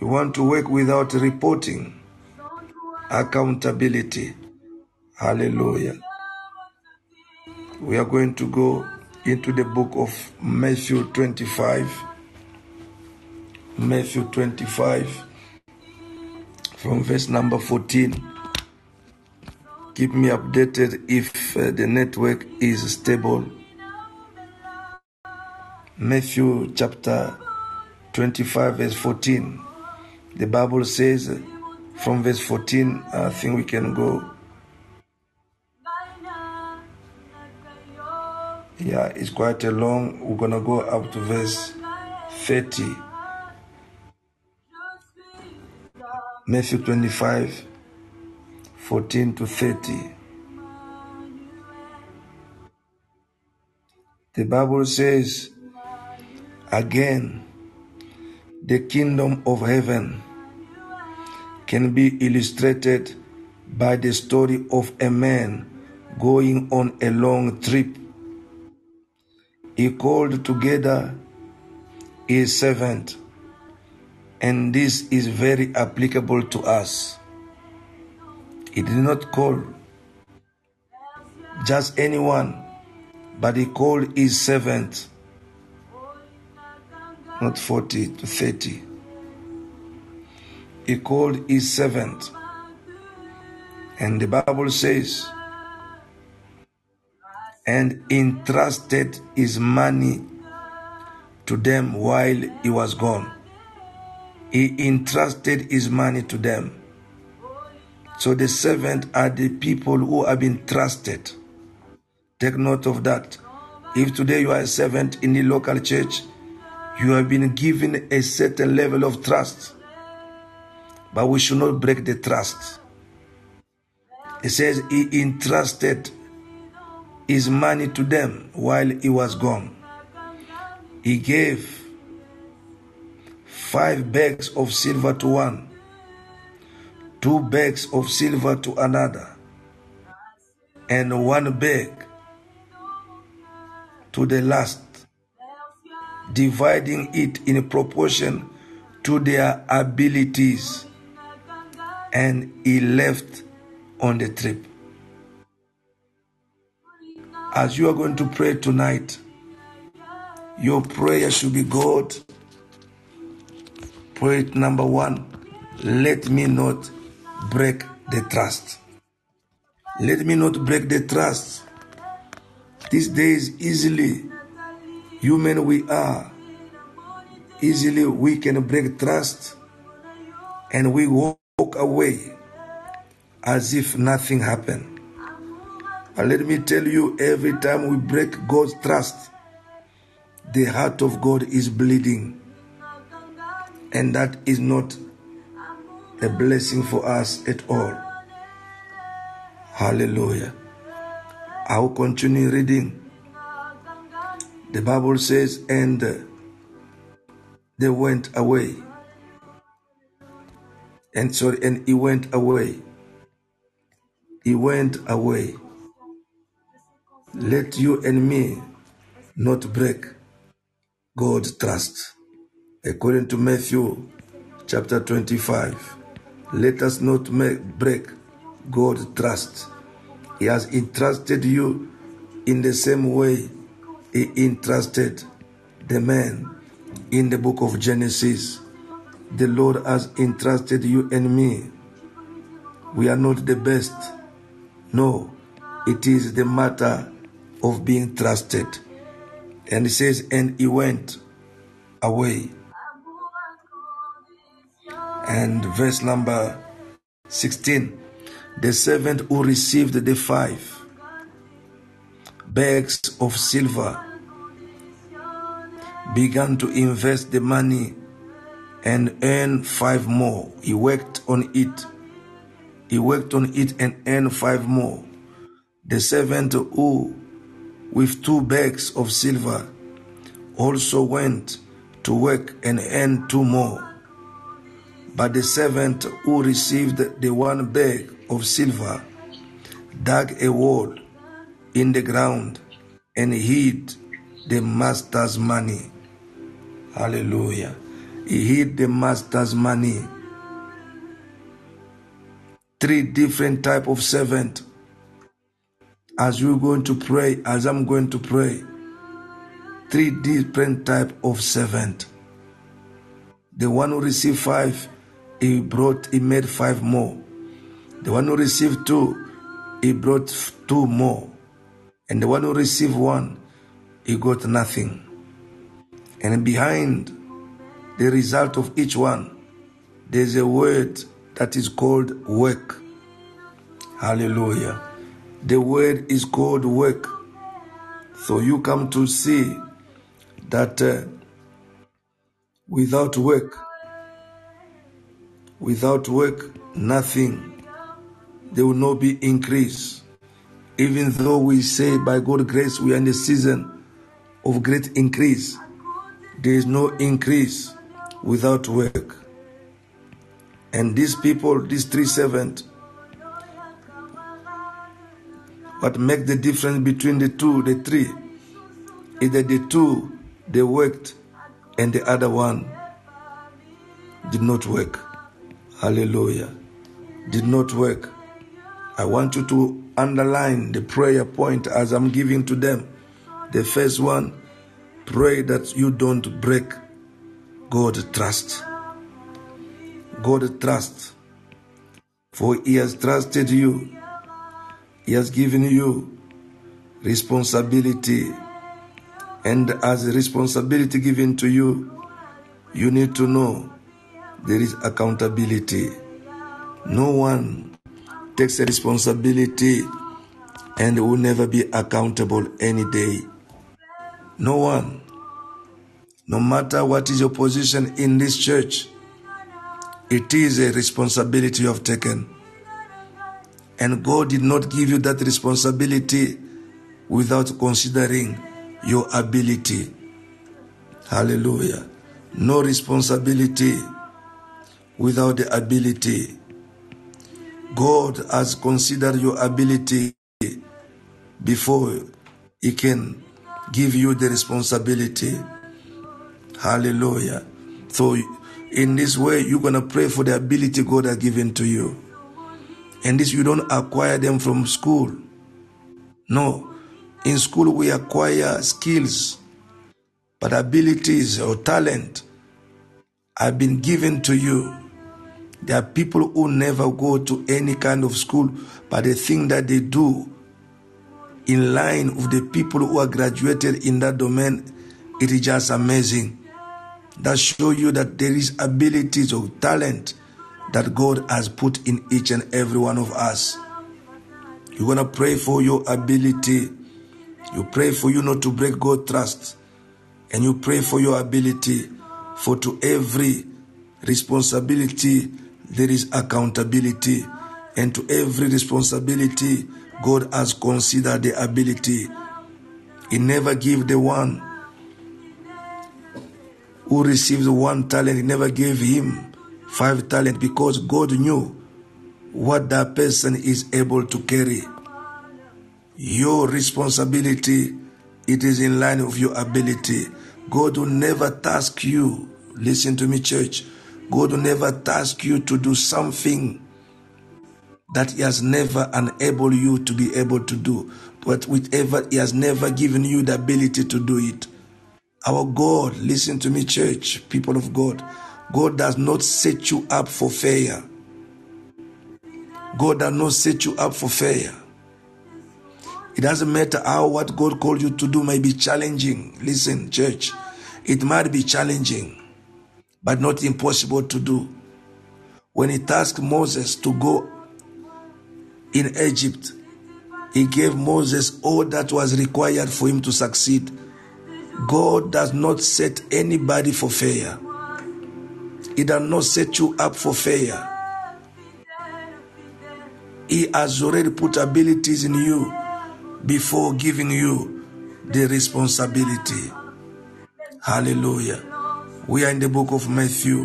We 0.00 0.08
want 0.08 0.34
to 0.36 0.48
work 0.48 0.68
without 0.68 1.12
reporting. 1.12 2.00
Accountability. 3.10 4.34
Hallelujah. 5.16 6.00
We 7.80 7.98
are 7.98 8.04
going 8.04 8.34
to 8.36 8.48
go 8.48 8.88
into 9.24 9.52
the 9.52 9.64
book 9.64 9.92
of 9.94 10.32
Matthew 10.42 11.04
25. 11.12 12.02
Matthew 13.76 14.24
25 14.24 15.24
from 16.76 17.02
verse 17.02 17.28
number 17.28 17.58
14. 17.58 18.33
Keep 19.94 20.14
me 20.14 20.28
updated 20.28 21.08
if 21.08 21.56
uh, 21.56 21.70
the 21.70 21.86
network 21.86 22.46
is 22.60 22.94
stable. 22.94 23.44
Matthew 25.96 26.72
chapter 26.74 27.36
25, 28.12 28.76
verse 28.76 28.94
14. 28.94 29.60
The 30.34 30.48
Bible 30.48 30.84
says 30.84 31.40
from 31.94 32.24
verse 32.24 32.40
14, 32.40 33.04
I 33.12 33.30
think 33.30 33.56
we 33.56 33.62
can 33.62 33.94
go. 33.94 34.28
Yeah, 38.80 39.06
it's 39.14 39.30
quite 39.30 39.62
a 39.62 39.70
long. 39.70 40.18
We're 40.18 40.36
gonna 40.36 40.60
go 40.60 40.80
up 40.80 41.12
to 41.12 41.20
verse 41.20 41.72
30. 42.46 42.96
Matthew 46.48 46.78
25, 46.78 47.64
14 48.84 49.34
to 49.34 49.46
30. 49.46 50.14
The 54.34 54.44
Bible 54.44 54.84
says, 54.84 55.48
again, 56.70 57.46
the 58.62 58.80
kingdom 58.80 59.42
of 59.46 59.62
heaven 59.62 60.22
can 61.66 61.94
be 61.94 62.08
illustrated 62.26 63.14
by 63.66 63.96
the 63.96 64.12
story 64.12 64.66
of 64.70 64.92
a 65.00 65.10
man 65.10 65.64
going 66.20 66.68
on 66.70 66.98
a 67.00 67.08
long 67.08 67.62
trip. 67.62 67.96
He 69.76 69.92
called 69.92 70.44
together 70.44 71.14
his 72.28 72.60
servant, 72.60 73.16
and 74.42 74.74
this 74.74 75.08
is 75.08 75.26
very 75.26 75.74
applicable 75.74 76.42
to 76.48 76.60
us. 76.64 77.18
He 78.74 78.82
did 78.82 78.96
not 78.96 79.30
call 79.30 79.62
just 81.64 81.96
anyone, 81.96 82.60
but 83.40 83.56
he 83.56 83.66
called 83.66 84.16
his 84.18 84.40
servant, 84.40 85.06
not 87.40 87.56
40 87.56 88.16
to 88.16 88.26
30. 88.26 88.82
He 90.86 90.98
called 90.98 91.48
his 91.48 91.72
servant, 91.72 92.32
and 94.00 94.20
the 94.20 94.26
Bible 94.26 94.68
says, 94.72 95.24
and 97.64 98.02
entrusted 98.10 99.20
his 99.36 99.60
money 99.60 100.20
to 101.46 101.56
them 101.56 101.92
while 101.92 102.42
he 102.64 102.70
was 102.70 102.94
gone. 102.94 103.32
He 104.50 104.74
entrusted 104.84 105.70
his 105.70 105.88
money 105.88 106.22
to 106.22 106.36
them. 106.36 106.83
So 108.18 108.34
the 108.34 108.48
servant 108.48 109.06
are 109.14 109.30
the 109.30 109.48
people 109.48 109.98
who 109.98 110.24
have 110.24 110.40
been 110.40 110.64
trusted. 110.66 111.30
Take 112.38 112.56
note 112.56 112.86
of 112.86 113.04
that. 113.04 113.36
If 113.96 114.14
today 114.14 114.40
you 114.40 114.50
are 114.50 114.60
a 114.60 114.66
servant 114.66 115.22
in 115.22 115.32
the 115.32 115.42
local 115.42 115.78
church, 115.80 116.22
you 117.00 117.12
have 117.12 117.28
been 117.28 117.54
given 117.54 118.08
a 118.10 118.22
certain 118.22 118.76
level 118.76 119.04
of 119.04 119.22
trust. 119.22 119.74
But 121.12 121.26
we 121.28 121.38
should 121.38 121.58
not 121.58 121.80
break 121.80 122.04
the 122.04 122.14
trust. 122.16 122.80
It 124.42 124.50
says 124.50 124.82
he 124.90 125.22
entrusted 125.22 126.10
his 127.26 127.48
money 127.48 127.88
to 127.88 128.04
them 128.04 128.50
while 128.52 128.88
he 128.88 129.08
was 129.08 129.34
gone. 129.34 129.74
He 131.02 131.18
gave 131.18 131.82
five 133.46 134.10
bags 134.12 134.50
of 134.56 134.72
silver 134.72 135.14
to 135.14 135.26
one, 135.28 135.68
two 137.24 137.40
bags 137.40 137.90
of 137.94 138.10
silver 138.10 138.54
to 138.54 138.74
another, 138.74 139.26
and 140.90 141.24
one 141.26 141.58
bag 141.58 141.90
to 144.12 144.26
the 144.26 144.42
last, 144.42 144.82
dividing 146.34 147.08
it 147.14 147.40
in 147.48 147.66
proportion 147.70 148.46
to 149.02 149.18
their 149.20 149.64
abilities. 149.70 150.84
And 152.12 152.60
he 152.62 152.80
left 152.80 153.42
on 154.00 154.18
the 154.18 154.28
trip. 154.28 154.62
As 157.54 157.78
you 157.78 157.88
are 157.88 157.94
going 157.94 158.16
to 158.16 158.26
pray 158.26 158.56
tonight, 158.56 159.16
your 160.60 160.82
prayer 160.82 161.30
should 161.30 161.54
be 161.54 161.62
God. 161.62 162.14
Point 164.14 164.54
number 164.54 164.84
one 164.84 165.24
let 165.82 166.28
me 166.28 166.46
not 166.46 166.90
break 167.50 167.84
the 168.10 168.22
trust. 168.30 168.78
Let 170.00 170.26
me 170.26 170.34
not 170.36 170.64
break 170.64 170.88
the 170.88 171.06
trust. 171.06 171.64
These 172.90 173.10
days, 173.10 173.60
easily, 173.60 174.24
human 175.20 175.64
we 175.66 175.88
are, 175.90 176.32
easily 177.62 178.06
we 178.06 178.38
can 178.38 178.62
break 178.66 178.98
trust 178.98 179.56
and 180.72 180.92
we 180.94 181.06
walk 181.06 181.38
away 181.76 182.36
as 183.44 183.74
if 183.74 183.98
nothing 183.98 184.40
happened. 184.40 185.00
But 186.16 186.26
let 186.28 186.40
me 186.46 186.58
tell 186.58 186.86
you, 186.86 187.16
every 187.20 187.54
time 187.60 187.88
we 187.88 187.96
break 187.96 188.46
God's 188.48 188.74
trust, 188.82 189.30
the 190.54 190.66
heart 190.66 191.02
of 191.02 191.20
God 191.20 191.44
is 191.44 191.68
bleeding. 191.68 192.40
And 193.92 194.14
that 194.14 194.36
is 194.46 194.60
not 194.60 194.96
a 196.24 196.28
blessing 196.28 196.82
for 196.82 197.06
us 197.06 197.46
at 197.46 197.68
all. 197.68 197.94
Hallelujah. 199.72 200.54
I 201.68 201.78
will 201.78 201.90
continue 201.90 202.48
reading. 202.48 203.10
The 204.72 204.80
Bible 204.80 205.18
says, 205.18 205.62
and 205.68 206.00
they 207.78 207.88
went 207.88 208.30
away. 208.36 208.74
And 211.14 211.34
sorry, 211.34 211.58
and 211.62 211.86
he 211.86 211.94
went 211.94 212.34
away. 212.34 212.76
He 214.42 214.54
went 214.54 214.98
away. 215.06 215.54
Let 217.34 217.78
you 217.78 218.02
and 218.02 218.28
me 218.28 218.62
not 219.36 219.72
break 219.72 220.06
God's 221.16 221.56
trust. 221.56 222.12
According 222.84 223.28
to 223.28 223.36
Matthew 223.36 224.08
chapter 224.66 225.00
25, 225.00 226.03
let 226.54 226.82
us 226.82 227.00
not 227.00 227.30
make, 227.30 227.62
break 227.78 228.06
God's 228.70 229.06
trust. 229.14 229.66
He 230.38 230.46
has 230.46 230.66
entrusted 230.72 231.44
you 231.44 231.90
in 232.46 232.62
the 232.62 232.72
same 232.72 233.12
way 233.12 233.48
He 234.12 234.30
entrusted 234.36 235.24
the 235.88 236.00
man 236.00 236.48
in 237.10 237.30
the 237.30 237.38
book 237.38 237.60
of 237.60 237.80
Genesis. 237.80 238.60
The 239.36 239.48
Lord 239.48 239.84
has 239.84 240.08
entrusted 240.16 240.84
you 240.84 241.08
and 241.10 241.34
me. 241.34 241.70
We 242.94 243.08
are 243.08 243.16
not 243.16 243.44
the 243.44 243.56
best. 243.56 243.92
No, 244.92 245.34
it 245.88 246.06
is 246.06 246.34
the 246.34 246.44
matter 246.44 247.10
of 247.64 247.84
being 247.84 248.14
trusted. 248.14 248.78
And 249.66 249.86
he 249.86 249.90
says, 249.90 250.28
and 250.30 250.60
he 250.60 250.68
went 250.68 251.18
away. 252.00 252.50
And 255.28 255.64
verse 255.76 256.02
number 256.02 256.58
16 257.28 258.00
the 258.60 258.72
servant 258.72 259.22
who 259.22 259.42
received 259.42 259.94
the 259.94 260.14
five 260.14 260.84
bags 262.46 263.00
of 263.20 263.36
silver 263.36 264.00
began 266.14 266.56
to 266.56 266.68
invest 266.70 267.32
the 267.32 267.40
money 267.40 267.94
and 268.84 269.18
earn 269.22 269.64
five 269.64 270.06
more. 270.06 270.52
He 270.62 270.72
worked 270.72 271.22
on 271.26 271.50
it. 271.54 271.86
He 272.88 272.98
worked 272.98 273.34
on 273.34 273.52
it 273.54 273.74
and 273.80 273.96
earned 274.06 274.34
five 274.34 274.68
more. 274.68 275.02
The 275.84 276.00
servant 276.00 276.52
who, 276.52 277.16
with 277.92 278.22
two 278.22 278.40
bags 278.42 278.94
of 278.94 279.10
silver, 279.10 279.66
also 280.56 281.02
went 281.02 281.58
to 282.04 282.14
work 282.14 282.54
and 282.64 282.78
earned 282.78 283.28
two 283.28 283.44
more. 283.44 283.93
But 285.16 285.32
the 285.32 285.42
servant 285.42 286.04
who 286.24 286.42
received 286.42 287.20
the 287.20 287.30
one 287.30 287.72
bag 287.72 288.10
of 288.28 288.46
silver 288.46 289.04
dug 290.02 290.32
a 290.42 290.50
hole 290.50 290.94
in 291.74 291.92
the 291.92 292.02
ground 292.02 292.58
and 293.16 293.32
hid 293.32 293.94
the 294.48 294.60
master's 294.60 295.38
money. 295.38 295.90
Hallelujah. 296.94 297.76
He 298.26 298.56
hid 298.56 298.76
the 298.76 298.88
master's 298.88 299.54
money. 299.54 300.00
Three 302.80 303.02
different 303.02 303.62
type 303.62 303.86
of 303.86 304.02
servant. 304.02 304.62
As 306.18 306.40
you're 306.40 306.58
going 306.58 306.84
to 306.84 306.94
pray, 306.94 307.40
as 307.44 307.66
I'm 307.66 307.84
going 307.84 308.10
to 308.10 308.18
pray, 308.18 308.62
three 309.90 310.10
different 310.10 310.86
type 310.86 311.12
of 311.24 311.40
servant. 311.40 312.06
The 313.56 313.70
one 313.70 313.90
who 313.90 314.00
received 314.00 314.38
five, 314.38 314.88
he 315.44 315.60
brought, 315.60 316.06
he 316.12 316.20
made 316.20 316.48
five 316.48 316.82
more. 316.82 317.18
The 318.02 318.12
one 318.12 318.26
who 318.28 318.36
received 318.36 318.86
two, 318.86 319.26
he 319.82 319.92
brought 319.92 320.28
two 320.68 320.86
more. 320.86 321.30
And 322.08 322.22
the 322.22 322.28
one 322.28 322.42
who 322.42 322.54
received 322.54 322.96
one, 322.96 323.38
he 324.04 324.16
got 324.16 324.46
nothing. 324.46 325.04
And 326.22 326.44
behind 326.44 327.08
the 327.98 328.06
result 328.10 328.56
of 328.58 328.78
each 328.78 328.96
one, 328.96 329.36
there's 330.10 330.36
a 330.36 330.46
word 330.46 331.02
that 331.36 331.56
is 331.56 331.68
called 331.68 332.26
work. 332.28 332.82
Hallelujah. 334.00 334.80
The 335.44 335.60
word 335.60 336.10
is 336.10 336.24
called 336.24 336.64
work. 336.64 337.08
So 338.16 338.40
you 338.40 338.60
come 338.62 338.90
to 338.90 339.06
see 339.06 339.56
that 340.50 340.82
uh, 340.82 341.02
without 342.68 343.16
work, 343.18 343.56
without 345.64 346.10
work, 346.10 346.54
nothing. 346.76 347.64
There 348.52 348.66
will 348.66 348.74
not 348.74 349.00
be 349.00 349.16
increase. 349.24 350.02
Even 350.76 351.10
though 351.12 351.38
we 351.38 351.62
say 351.62 351.96
by 351.96 352.20
God's 352.20 352.44
grace 352.44 352.78
we 352.78 352.92
are 352.92 352.96
in 352.96 353.08
a 353.08 353.14
season 353.14 353.82
of 354.44 354.62
great 354.62 354.88
increase, 354.88 355.56
there 356.42 356.52
is 356.52 356.66
no 356.66 356.88
increase 356.96 357.72
without 358.22 358.68
work. 358.68 359.16
And 360.74 360.94
these 360.94 361.14
people, 361.16 361.62
these 361.62 361.86
three 361.86 362.04
servants, 362.04 362.64
what 365.80 365.98
make 365.98 366.26
the 366.26 366.36
difference 366.36 366.84
between 366.84 367.18
the 367.18 367.30
two, 367.30 367.62
the 367.62 367.76
three, 367.76 368.10
is 369.22 369.30
that 369.30 369.48
the 369.48 369.66
two 369.70 370.18
they 370.46 370.62
worked 370.62 371.14
and 371.78 371.90
the 371.90 372.04
other 372.04 372.28
one 372.28 372.68
did 374.30 374.42
not 374.42 374.66
work. 374.66 375.13
Hallelujah. 375.80 376.54
Did 377.30 377.46
not 377.46 377.72
work. 377.74 378.10
I 378.96 379.04
want 379.04 379.34
you 379.34 379.44
to 379.46 379.84
underline 379.96 380.72
the 380.72 380.80
prayer 380.82 381.24
point 381.24 381.66
as 381.66 381.92
I'm 381.92 382.10
giving 382.10 382.46
to 382.46 382.54
them. 382.54 382.88
The 383.52 383.64
first 383.64 383.98
one, 383.98 384.40
pray 385.04 385.42
that 385.42 385.76
you 385.76 385.90
don't 385.90 386.40
break 386.40 386.72
God 387.70 388.12
trust. 388.14 388.62
God 390.22 390.60
trust. 390.60 391.12
For 392.32 392.60
He 392.64 392.76
has 392.76 392.94
trusted 392.94 393.50
you. 393.50 393.96
He 395.06 395.12
has 395.14 395.30
given 395.30 395.64
you 395.64 396.16
responsibility. 397.02 398.32
And 399.44 399.70
as 399.82 400.06
a 400.06 400.12
responsibility 400.12 401.00
given 401.00 401.36
to 401.38 401.48
you, 401.48 402.02
you 402.72 402.90
need 402.90 403.14
to 403.16 403.26
know 403.26 403.73
there 404.46 404.60
is 404.60 404.74
accountability. 404.84 405.90
No 406.86 407.10
one 407.10 407.76
takes 408.36 408.60
a 408.60 408.66
responsibility 408.66 409.82
and 410.78 410.98
will 410.98 411.16
never 411.16 411.46
be 411.46 411.62
accountable 411.72 412.46
any 412.60 412.84
day. 412.90 413.20
No 414.38 414.58
one. 414.58 415.00
No 416.26 416.40
matter 416.40 416.84
what 416.84 417.10
is 417.10 417.20
your 417.20 417.30
position 417.30 417.94
in 417.96 418.18
this 418.18 418.36
church, 418.36 418.88
it 420.10 420.34
is 420.34 420.58
a 420.58 420.72
responsibility 420.72 421.62
you 421.62 421.68
have 421.68 421.82
taken. 421.82 422.28
And 423.78 424.04
God 424.04 424.30
did 424.30 424.42
not 424.42 424.70
give 424.70 424.90
you 424.90 424.98
that 424.98 425.20
responsibility 425.20 426.38
without 427.08 427.58
considering 427.58 428.38
your 428.86 429.06
ability. 429.14 429.92
Hallelujah. 431.08 431.88
No 432.34 432.62
responsibility 432.62 433.74
without 434.98 435.36
the 435.38 435.56
ability. 435.56 436.38
God 437.74 438.18
has 438.30 438.54
considered 438.54 439.16
your 439.16 439.42
ability 439.42 440.14
before 441.42 442.00
He 442.60 442.72
can 442.72 443.22
give 443.72 443.94
you 443.94 444.14
the 444.14 444.28
responsibility. 444.28 445.38
Hallelujah. 446.60 447.44
So, 447.88 448.16
in 448.70 448.96
this 448.96 449.18
way, 449.18 449.40
you're 449.40 449.60
going 449.60 449.74
to 449.74 449.82
pray 449.82 450.08
for 450.08 450.24
the 450.24 450.36
ability 450.36 450.82
God 450.84 451.04
has 451.06 451.16
given 451.16 451.54
to 451.54 451.64
you. 451.64 452.02
And 453.04 453.20
this, 453.20 453.32
you 453.32 453.42
don't 453.42 453.70
acquire 453.70 454.18
them 454.18 454.38
from 454.38 454.66
school. 454.66 455.14
No. 456.28 456.74
In 457.24 457.38
school, 457.38 457.72
we 457.74 457.90
acquire 457.90 458.60
skills, 458.62 459.38
but 460.40 460.52
abilities 460.52 461.40
or 461.40 461.56
talent 461.56 462.22
have 463.38 463.58
been 463.58 463.80
given 463.80 464.22
to 464.22 464.36
you. 464.36 464.83
There 465.64 465.78
are 465.78 465.82
people 465.82 466.28
who 466.28 466.50
never 466.50 466.90
go 466.90 467.16
to 467.18 467.44
any 467.48 467.74
kind 467.74 468.04
of 468.04 468.16
school, 468.16 468.50
but 468.90 469.04
the 469.04 469.14
thing 469.14 469.48
that 469.48 469.66
they 469.66 469.80
do 469.80 470.30
in 471.46 471.74
line 471.74 472.14
with 472.16 472.30
the 472.30 472.42
people 472.52 472.80
who 472.80 472.98
are 472.98 473.06
graduated 473.06 473.86
in 473.86 473.98
that 474.00 474.18
domain, 474.18 474.64
it 475.20 475.30
is 475.32 475.40
just 475.40 475.70
amazing. 475.70 476.38
That 477.20 477.38
show 477.38 477.70
you 477.70 477.92
that 477.92 478.18
there 478.18 478.32
is 478.32 478.54
abilities 478.58 479.32
or 479.32 479.48
talent 479.60 480.14
that 480.72 480.94
God 480.94 481.24
has 481.30 481.48
put 481.48 481.86
in 481.88 482.04
each 482.10 482.30
and 482.30 482.52
every 482.54 482.78
one 482.78 482.98
of 482.98 483.12
us. 483.12 483.56
You're 484.72 484.88
gonna 484.88 485.04
pray 485.04 485.36
for 485.36 485.62
your 485.62 485.82
ability. 485.86 486.68
You 487.54 487.64
pray 487.70 487.92
for 487.92 488.10
you 488.10 488.22
not 488.22 488.42
to 488.42 488.52
break 488.52 488.78
God 488.78 489.06
trust. 489.06 489.56
And 490.32 490.42
you 490.42 490.54
pray 490.54 490.80
for 490.80 491.00
your 491.00 491.20
ability. 491.20 491.88
For 492.36 492.56
to 492.58 492.78
every 492.82 493.44
responsibility 494.02 495.30
there 495.74 495.90
is 495.90 496.08
accountability. 496.12 497.24
And 497.76 497.94
to 497.94 498.06
every 498.08 498.48
responsibility, 498.48 499.66
God 500.02 500.32
has 500.32 500.54
considered 500.54 501.22
the 501.22 501.42
ability. 501.42 502.08
He 503.10 503.18
never 503.18 503.54
gave 503.54 503.86
the 503.86 503.98
one 503.98 504.42
who 506.84 507.02
received 507.02 507.48
one 507.48 507.88
talent, 507.88 508.16
he 508.16 508.22
never 508.22 508.50
gave 508.50 508.78
him 508.78 509.32
five 509.68 510.08
talent 510.08 510.38
because 510.38 510.78
God 510.78 511.12
knew 511.12 511.56
what 512.32 512.68
that 512.70 512.94
person 512.94 513.36
is 513.36 513.66
able 513.72 514.06
to 514.06 514.18
carry. 514.20 514.62
Your 515.96 516.48
responsibility, 516.48 517.74
it 518.26 518.44
is 518.44 518.60
in 518.60 518.80
line 518.80 519.04
with 519.04 519.18
your 519.18 519.32
ability. 519.38 520.06
God 520.50 520.76
will 520.76 520.86
never 520.86 521.30
task 521.30 521.84
you. 521.84 522.28
Listen 522.54 522.96
to 522.96 523.06
me, 523.06 523.20
church. 523.20 523.64
God 524.10 524.32
will 524.32 524.38
never 524.38 524.70
task 524.72 525.24
you 525.24 525.38
to 525.40 525.58
do 525.58 525.74
something 525.74 526.60
that 527.94 528.10
He 528.12 528.22
has 528.22 528.42
never 528.42 528.90
enabled 528.94 529.54
you 529.54 529.78
to 529.84 529.92
be 529.92 530.14
able 530.14 530.44
to 530.44 530.56
do. 530.56 530.90
But 531.24 531.46
whatever 531.46 532.06
He 532.10 532.16
has 532.16 532.34
never 532.34 532.70
given 532.70 533.04
you 533.04 533.22
the 533.22 533.34
ability 533.34 533.84
to 533.84 534.04
do 534.04 534.18
it. 534.18 534.46
Our 535.26 535.44
God, 535.46 535.96
listen 535.96 536.38
to 536.40 536.50
me, 536.50 536.64
church, 536.64 537.26
people 537.28 537.56
of 537.56 537.72
God. 537.72 538.04
God 538.52 538.76
does 538.76 538.98
not 538.98 539.22
set 539.22 539.70
you 539.70 539.86
up 539.90 540.08
for 540.08 540.30
failure. 540.30 540.82
God 542.76 542.98
does 542.98 543.14
not 543.14 543.32
set 543.32 543.64
you 543.64 543.74
up 543.76 543.94
for 543.94 544.08
failure. 544.08 544.54
It 546.16 546.20
doesn't 546.20 546.52
matter 546.52 546.80
how 546.84 547.08
what 547.08 547.34
God 547.34 547.58
called 547.58 547.82
you 547.82 547.90
to 547.90 548.06
do 548.06 548.22
may 548.22 548.38
be 548.38 548.52
challenging. 548.52 549.36
Listen, 549.42 549.90
church, 549.90 550.32
it 550.84 551.02
might 551.02 551.32
be 551.32 551.42
challenging, 551.42 552.20
but 553.04 553.20
not 553.20 553.44
impossible 553.44 554.02
to 554.02 554.18
do. 554.18 554.48
When 555.52 555.70
he 555.70 555.78
tasked 555.78 556.20
Moses 556.20 556.74
to 556.76 556.92
go 556.94 557.30
in 558.72 558.96
Egypt, 558.98 559.52
he 560.32 560.46
gave 560.46 560.74
Moses 560.74 561.38
all 561.42 561.64
that 561.66 561.92
was 561.92 562.18
required 562.18 562.68
for 562.70 562.88
him 562.88 563.00
to 563.02 563.12
succeed. 563.12 563.70
God 564.66 565.12
does 565.12 565.32
not 565.32 565.60
set 565.60 566.00
anybody 566.10 566.72
for 566.72 566.90
failure. 566.90 567.38
He 568.74 568.82
does 568.82 569.08
not 569.08 569.22
set 569.22 569.58
you 569.58 569.76
up 569.78 569.94
for 569.94 570.12
failure. 570.12 570.68
He 573.28 573.48
has 573.52 573.82
already 573.82 574.10
put 574.10 574.36
abilities 574.36 575.04
in 575.04 575.14
you 575.14 575.54
before 576.26 576.74
giving 576.74 577.10
you 577.10 577.64
the 578.06 578.26
responsibility. 578.26 579.52
Hallelujah. 580.62 581.53
We 582.06 582.22
are 582.26 582.28
in 582.30 582.38
the 582.38 582.50
book 582.50 582.70
of 582.70 582.88
Matthew. 582.88 583.44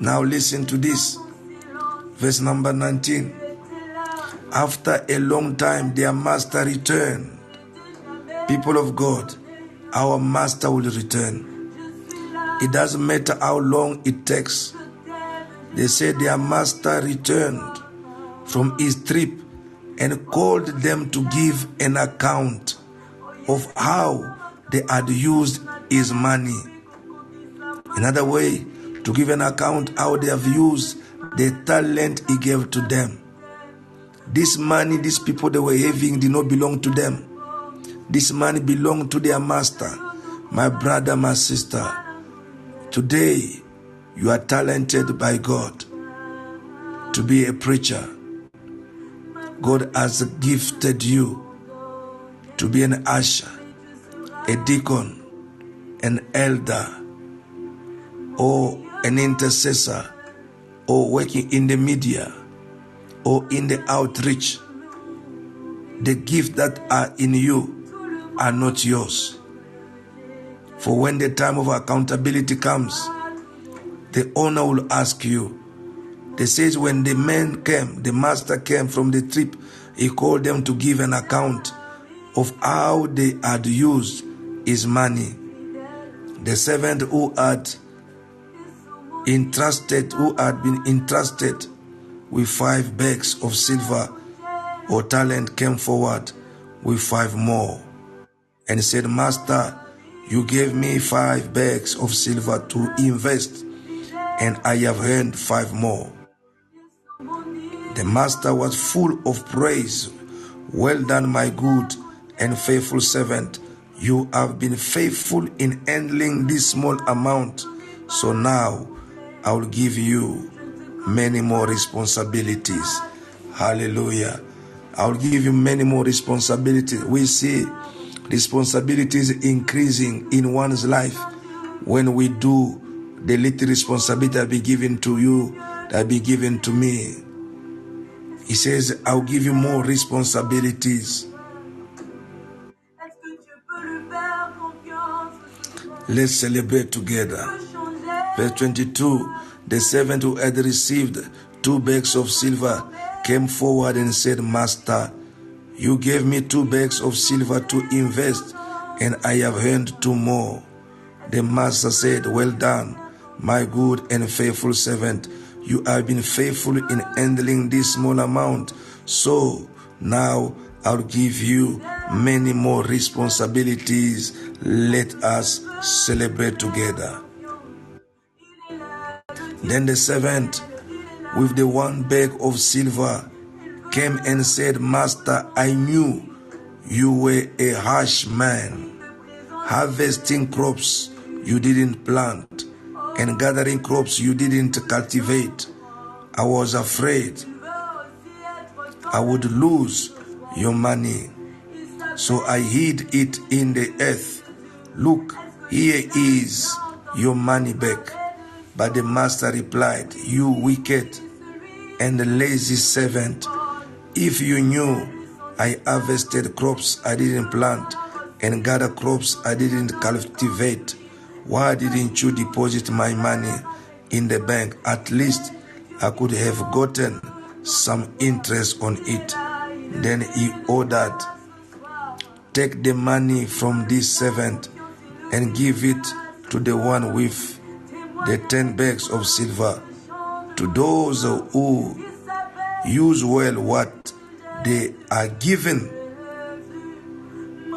Now 0.00 0.22
listen 0.22 0.66
to 0.66 0.76
this. 0.76 1.18
Verse 2.16 2.40
number 2.40 2.74
19. 2.74 3.34
After 4.52 5.04
a 5.08 5.18
long 5.18 5.56
time, 5.56 5.94
their 5.94 6.12
master 6.12 6.64
returned. 6.64 7.38
People 8.48 8.76
of 8.76 8.94
God, 8.94 9.34
our 9.94 10.18
master 10.18 10.70
will 10.70 10.90
return. 10.90 11.46
It 12.60 12.70
doesn't 12.70 13.04
matter 13.04 13.36
how 13.40 13.58
long 13.60 14.02
it 14.04 14.26
takes. 14.26 14.74
They 15.74 15.86
said 15.86 16.18
their 16.18 16.36
master 16.36 17.00
returned 17.00 17.78
from 18.44 18.78
his 18.78 19.02
trip 19.04 19.30
and 19.98 20.26
called 20.26 20.66
them 20.66 21.08
to 21.10 21.26
give 21.30 21.66
an 21.80 21.96
account 21.96 22.76
of 23.48 23.72
how 23.74 24.36
they 24.70 24.82
had 24.88 25.08
used 25.08 25.62
his 25.88 26.12
money. 26.12 26.58
Another 27.96 28.24
way 28.24 28.64
to 29.04 29.12
give 29.12 29.28
an 29.28 29.40
account 29.42 29.96
how 29.98 30.16
they 30.16 30.28
have 30.28 30.46
used 30.46 30.98
the 31.36 31.62
talent 31.64 32.22
he 32.28 32.36
gave 32.38 32.70
to 32.70 32.80
them. 32.82 33.22
This 34.26 34.58
money, 34.58 34.98
these 34.98 35.18
people 35.18 35.50
they 35.50 35.58
were 35.58 35.76
having 35.76 36.20
did 36.20 36.30
not 36.30 36.48
belong 36.48 36.80
to 36.80 36.90
them. 36.90 37.24
This 38.10 38.30
money 38.32 38.60
belonged 38.60 39.10
to 39.12 39.20
their 39.20 39.40
master. 39.40 39.90
My 40.50 40.68
brother, 40.68 41.16
my 41.16 41.34
sister, 41.34 41.86
today 42.90 43.62
you 44.16 44.30
are 44.30 44.38
talented 44.38 45.18
by 45.18 45.38
God 45.38 45.84
to 47.14 47.22
be 47.22 47.46
a 47.46 47.52
preacher. 47.52 48.08
God 49.60 49.90
has 49.94 50.22
gifted 50.40 51.02
you 51.02 51.44
to 52.58 52.68
be 52.68 52.82
an 52.82 53.06
usher, 53.06 53.50
a 54.46 54.56
deacon, 54.64 55.24
an 56.02 56.26
elder, 56.34 56.86
or 58.38 58.78
an 59.04 59.18
intercessor, 59.18 60.14
or 60.86 61.10
working 61.10 61.52
in 61.52 61.66
the 61.66 61.76
media, 61.76 62.32
or 63.24 63.46
in 63.50 63.66
the 63.66 63.84
outreach. 63.90 64.58
The 66.00 66.14
gifts 66.14 66.50
that 66.50 66.80
are 66.90 67.12
in 67.18 67.34
you 67.34 68.34
are 68.38 68.52
not 68.52 68.84
yours. 68.84 69.38
For 70.78 70.96
when 70.96 71.18
the 71.18 71.30
time 71.30 71.58
of 71.58 71.66
accountability 71.66 72.54
comes, 72.56 72.94
the 74.12 74.32
owner 74.36 74.64
will 74.64 74.92
ask 74.92 75.24
you. 75.24 75.58
They 76.36 76.46
says 76.46 76.78
when 76.78 77.02
the 77.02 77.14
man 77.14 77.64
came, 77.64 78.02
the 78.02 78.12
master 78.12 78.58
came 78.60 78.86
from 78.86 79.10
the 79.10 79.22
trip, 79.22 79.56
he 79.96 80.08
called 80.08 80.44
them 80.44 80.62
to 80.64 80.74
give 80.76 81.00
an 81.00 81.12
account 81.12 81.72
of 82.36 82.56
how 82.60 83.08
they 83.08 83.34
had 83.42 83.66
used 83.66 84.24
his 84.64 84.86
money. 84.86 85.34
The 86.44 86.54
servant 86.54 87.02
who 87.02 87.34
had 87.34 87.74
entrusted, 89.34 90.12
who 90.12 90.34
had 90.36 90.62
been 90.62 90.84
entrusted 90.86 91.66
with 92.30 92.48
five 92.48 92.96
bags 92.96 93.42
of 93.42 93.54
silver 93.54 94.14
or 94.90 95.02
talent 95.02 95.56
came 95.56 95.76
forward 95.76 96.32
with 96.82 97.00
five 97.00 97.34
more 97.34 97.82
and 98.68 98.82
said, 98.82 99.06
Master, 99.06 99.78
you 100.28 100.44
gave 100.44 100.74
me 100.74 100.98
five 100.98 101.52
bags 101.52 101.94
of 101.96 102.14
silver 102.14 102.64
to 102.68 102.94
invest, 102.98 103.64
and 104.40 104.60
I 104.64 104.76
have 104.78 105.00
earned 105.00 105.38
five 105.38 105.72
more. 105.72 106.12
The 107.94 108.04
master 108.04 108.54
was 108.54 108.92
full 108.92 109.18
of 109.26 109.44
praise. 109.46 110.10
Well 110.72 111.02
done, 111.02 111.28
my 111.28 111.50
good 111.50 111.94
and 112.38 112.56
faithful 112.56 113.00
servant. 113.00 113.58
You 113.96 114.28
have 114.32 114.58
been 114.58 114.76
faithful 114.76 115.48
in 115.58 115.82
handling 115.86 116.46
this 116.46 116.70
small 116.70 116.98
amount, 117.08 117.64
so 118.08 118.32
now 118.32 118.86
I 119.44 119.52
will 119.52 119.66
give 119.66 119.96
you 119.96 120.50
many 121.06 121.40
more 121.40 121.66
responsibilities. 121.66 123.00
Hallelujah. 123.54 124.40
I 124.96 125.06
will 125.06 125.14
give 125.14 125.44
you 125.44 125.52
many 125.52 125.84
more 125.84 126.04
responsibilities. 126.04 127.04
We 127.04 127.26
see 127.26 127.64
responsibilities 128.28 129.30
increasing 129.44 130.30
in 130.32 130.52
one's 130.52 130.84
life 130.84 131.16
when 131.84 132.14
we 132.14 132.28
do 132.28 132.82
the 133.24 133.36
little 133.36 133.68
responsibility 133.68 134.38
that 134.38 134.48
be 134.48 134.60
given 134.60 134.98
to 134.98 135.18
you, 135.18 135.54
that 135.90 136.08
be 136.08 136.20
given 136.20 136.60
to 136.60 136.70
me. 136.70 137.16
He 138.46 138.54
says, 138.54 139.00
I'll 139.06 139.22
give 139.22 139.44
you 139.44 139.54
more 139.54 139.82
responsibilities. 139.84 141.26
Let's 146.08 146.32
celebrate 146.32 146.90
together. 146.90 147.67
Verse 148.38 148.52
22 148.52 149.34
The 149.66 149.80
servant 149.80 150.22
who 150.22 150.36
had 150.36 150.56
received 150.58 151.18
two 151.60 151.80
bags 151.80 152.14
of 152.14 152.30
silver 152.30 152.84
came 153.24 153.48
forward 153.48 153.96
and 153.96 154.14
said, 154.14 154.38
Master, 154.40 155.10
you 155.74 155.98
gave 155.98 156.24
me 156.24 156.42
two 156.42 156.64
bags 156.64 157.00
of 157.00 157.16
silver 157.16 157.58
to 157.58 157.80
invest, 157.90 158.54
and 159.00 159.16
I 159.24 159.38
have 159.38 159.56
earned 159.66 160.00
two 160.00 160.14
more. 160.14 160.62
The 161.30 161.42
master 161.42 161.90
said, 161.90 162.26
Well 162.26 162.52
done, 162.52 162.96
my 163.40 163.64
good 163.64 164.06
and 164.12 164.30
faithful 164.30 164.72
servant. 164.72 165.26
You 165.64 165.82
have 165.84 166.06
been 166.06 166.22
faithful 166.22 166.76
in 166.76 167.00
handling 167.16 167.70
this 167.70 167.94
small 167.94 168.20
amount, 168.20 168.72
so 169.04 169.68
now 170.00 170.54
I'll 170.84 171.02
give 171.02 171.42
you 171.42 171.82
many 172.12 172.52
more 172.52 172.84
responsibilities. 172.84 174.32
Let 174.62 175.12
us 175.24 175.66
celebrate 175.82 176.60
together. 176.60 177.24
Then 179.62 179.86
the 179.86 179.96
servant 179.96 180.62
with 181.36 181.56
the 181.56 181.66
one 181.66 182.02
bag 182.02 182.30
of 182.40 182.58
silver 182.58 183.30
came 183.90 184.18
and 184.26 184.44
said, 184.44 184.80
Master, 184.80 185.46
I 185.56 185.72
knew 185.74 186.36
you 186.86 187.12
were 187.12 187.46
a 187.58 187.72
harsh 187.72 188.26
man, 188.26 189.00
harvesting 189.50 190.50
crops 190.50 191.10
you 191.44 191.60
didn't 191.60 192.04
plant 192.04 192.64
and 193.18 193.38
gathering 193.38 193.82
crops 193.82 194.20
you 194.20 194.34
didn't 194.34 194.78
cultivate. 194.88 195.66
I 196.34 196.44
was 196.44 196.74
afraid 196.74 197.42
I 199.12 199.20
would 199.20 199.44
lose 199.46 200.12
your 200.56 200.72
money, 200.72 201.30
so 202.16 202.44
I 202.44 202.60
hid 202.60 203.14
it 203.14 203.38
in 203.50 203.72
the 203.72 203.92
earth. 204.00 204.48
Look, 204.94 205.34
here 205.70 206.08
is 206.16 206.74
your 207.16 207.34
money 207.34 207.72
back. 207.72 208.17
But 208.78 208.94
the 208.94 209.02
master 209.02 209.50
replied, 209.50 210.14
You 210.14 210.50
wicked 210.50 211.18
and 211.98 212.38
lazy 212.38 212.76
servant, 212.76 213.44
if 214.14 214.40
you 214.40 214.60
knew 214.60 215.08
I 215.58 215.80
harvested 215.84 216.54
crops 216.54 217.00
I 217.04 217.16
didn't 217.16 217.50
plant 217.50 217.96
and 218.40 218.62
gather 218.62 218.88
crops 218.88 219.36
I 219.44 219.56
didn't 219.56 220.00
cultivate, 220.00 220.92
why 221.44 221.74
didn't 221.74 222.22
you 222.22 222.30
deposit 222.30 222.88
my 222.88 223.14
money 223.14 223.52
in 224.10 224.28
the 224.28 224.38
bank? 224.38 224.76
At 224.84 225.10
least 225.10 225.52
I 226.00 226.10
could 226.12 226.30
have 226.30 226.70
gotten 226.70 227.20
some 227.64 228.14
interest 228.20 228.80
on 228.80 228.96
it. 229.08 229.34
Then 230.02 230.20
he 230.20 230.52
ordered, 230.68 231.18
Take 232.52 232.84
the 232.84 232.94
money 232.94 233.44
from 233.44 233.88
this 233.88 234.16
servant 234.16 234.68
and 235.32 235.56
give 235.56 235.82
it 235.84 236.06
to 236.50 236.60
the 236.60 236.76
one 236.76 237.12
with 237.12 237.57
the 238.28 238.36
ten 238.36 238.76
bags 238.76 239.08
of 239.08 239.26
silver. 239.26 239.82
To 240.56 240.66
those 240.74 241.22
who 241.22 241.96
use 242.84 243.24
well 243.24 243.54
what 243.54 244.12
they 244.64 244.92
are 245.10 245.28
given, 245.28 245.88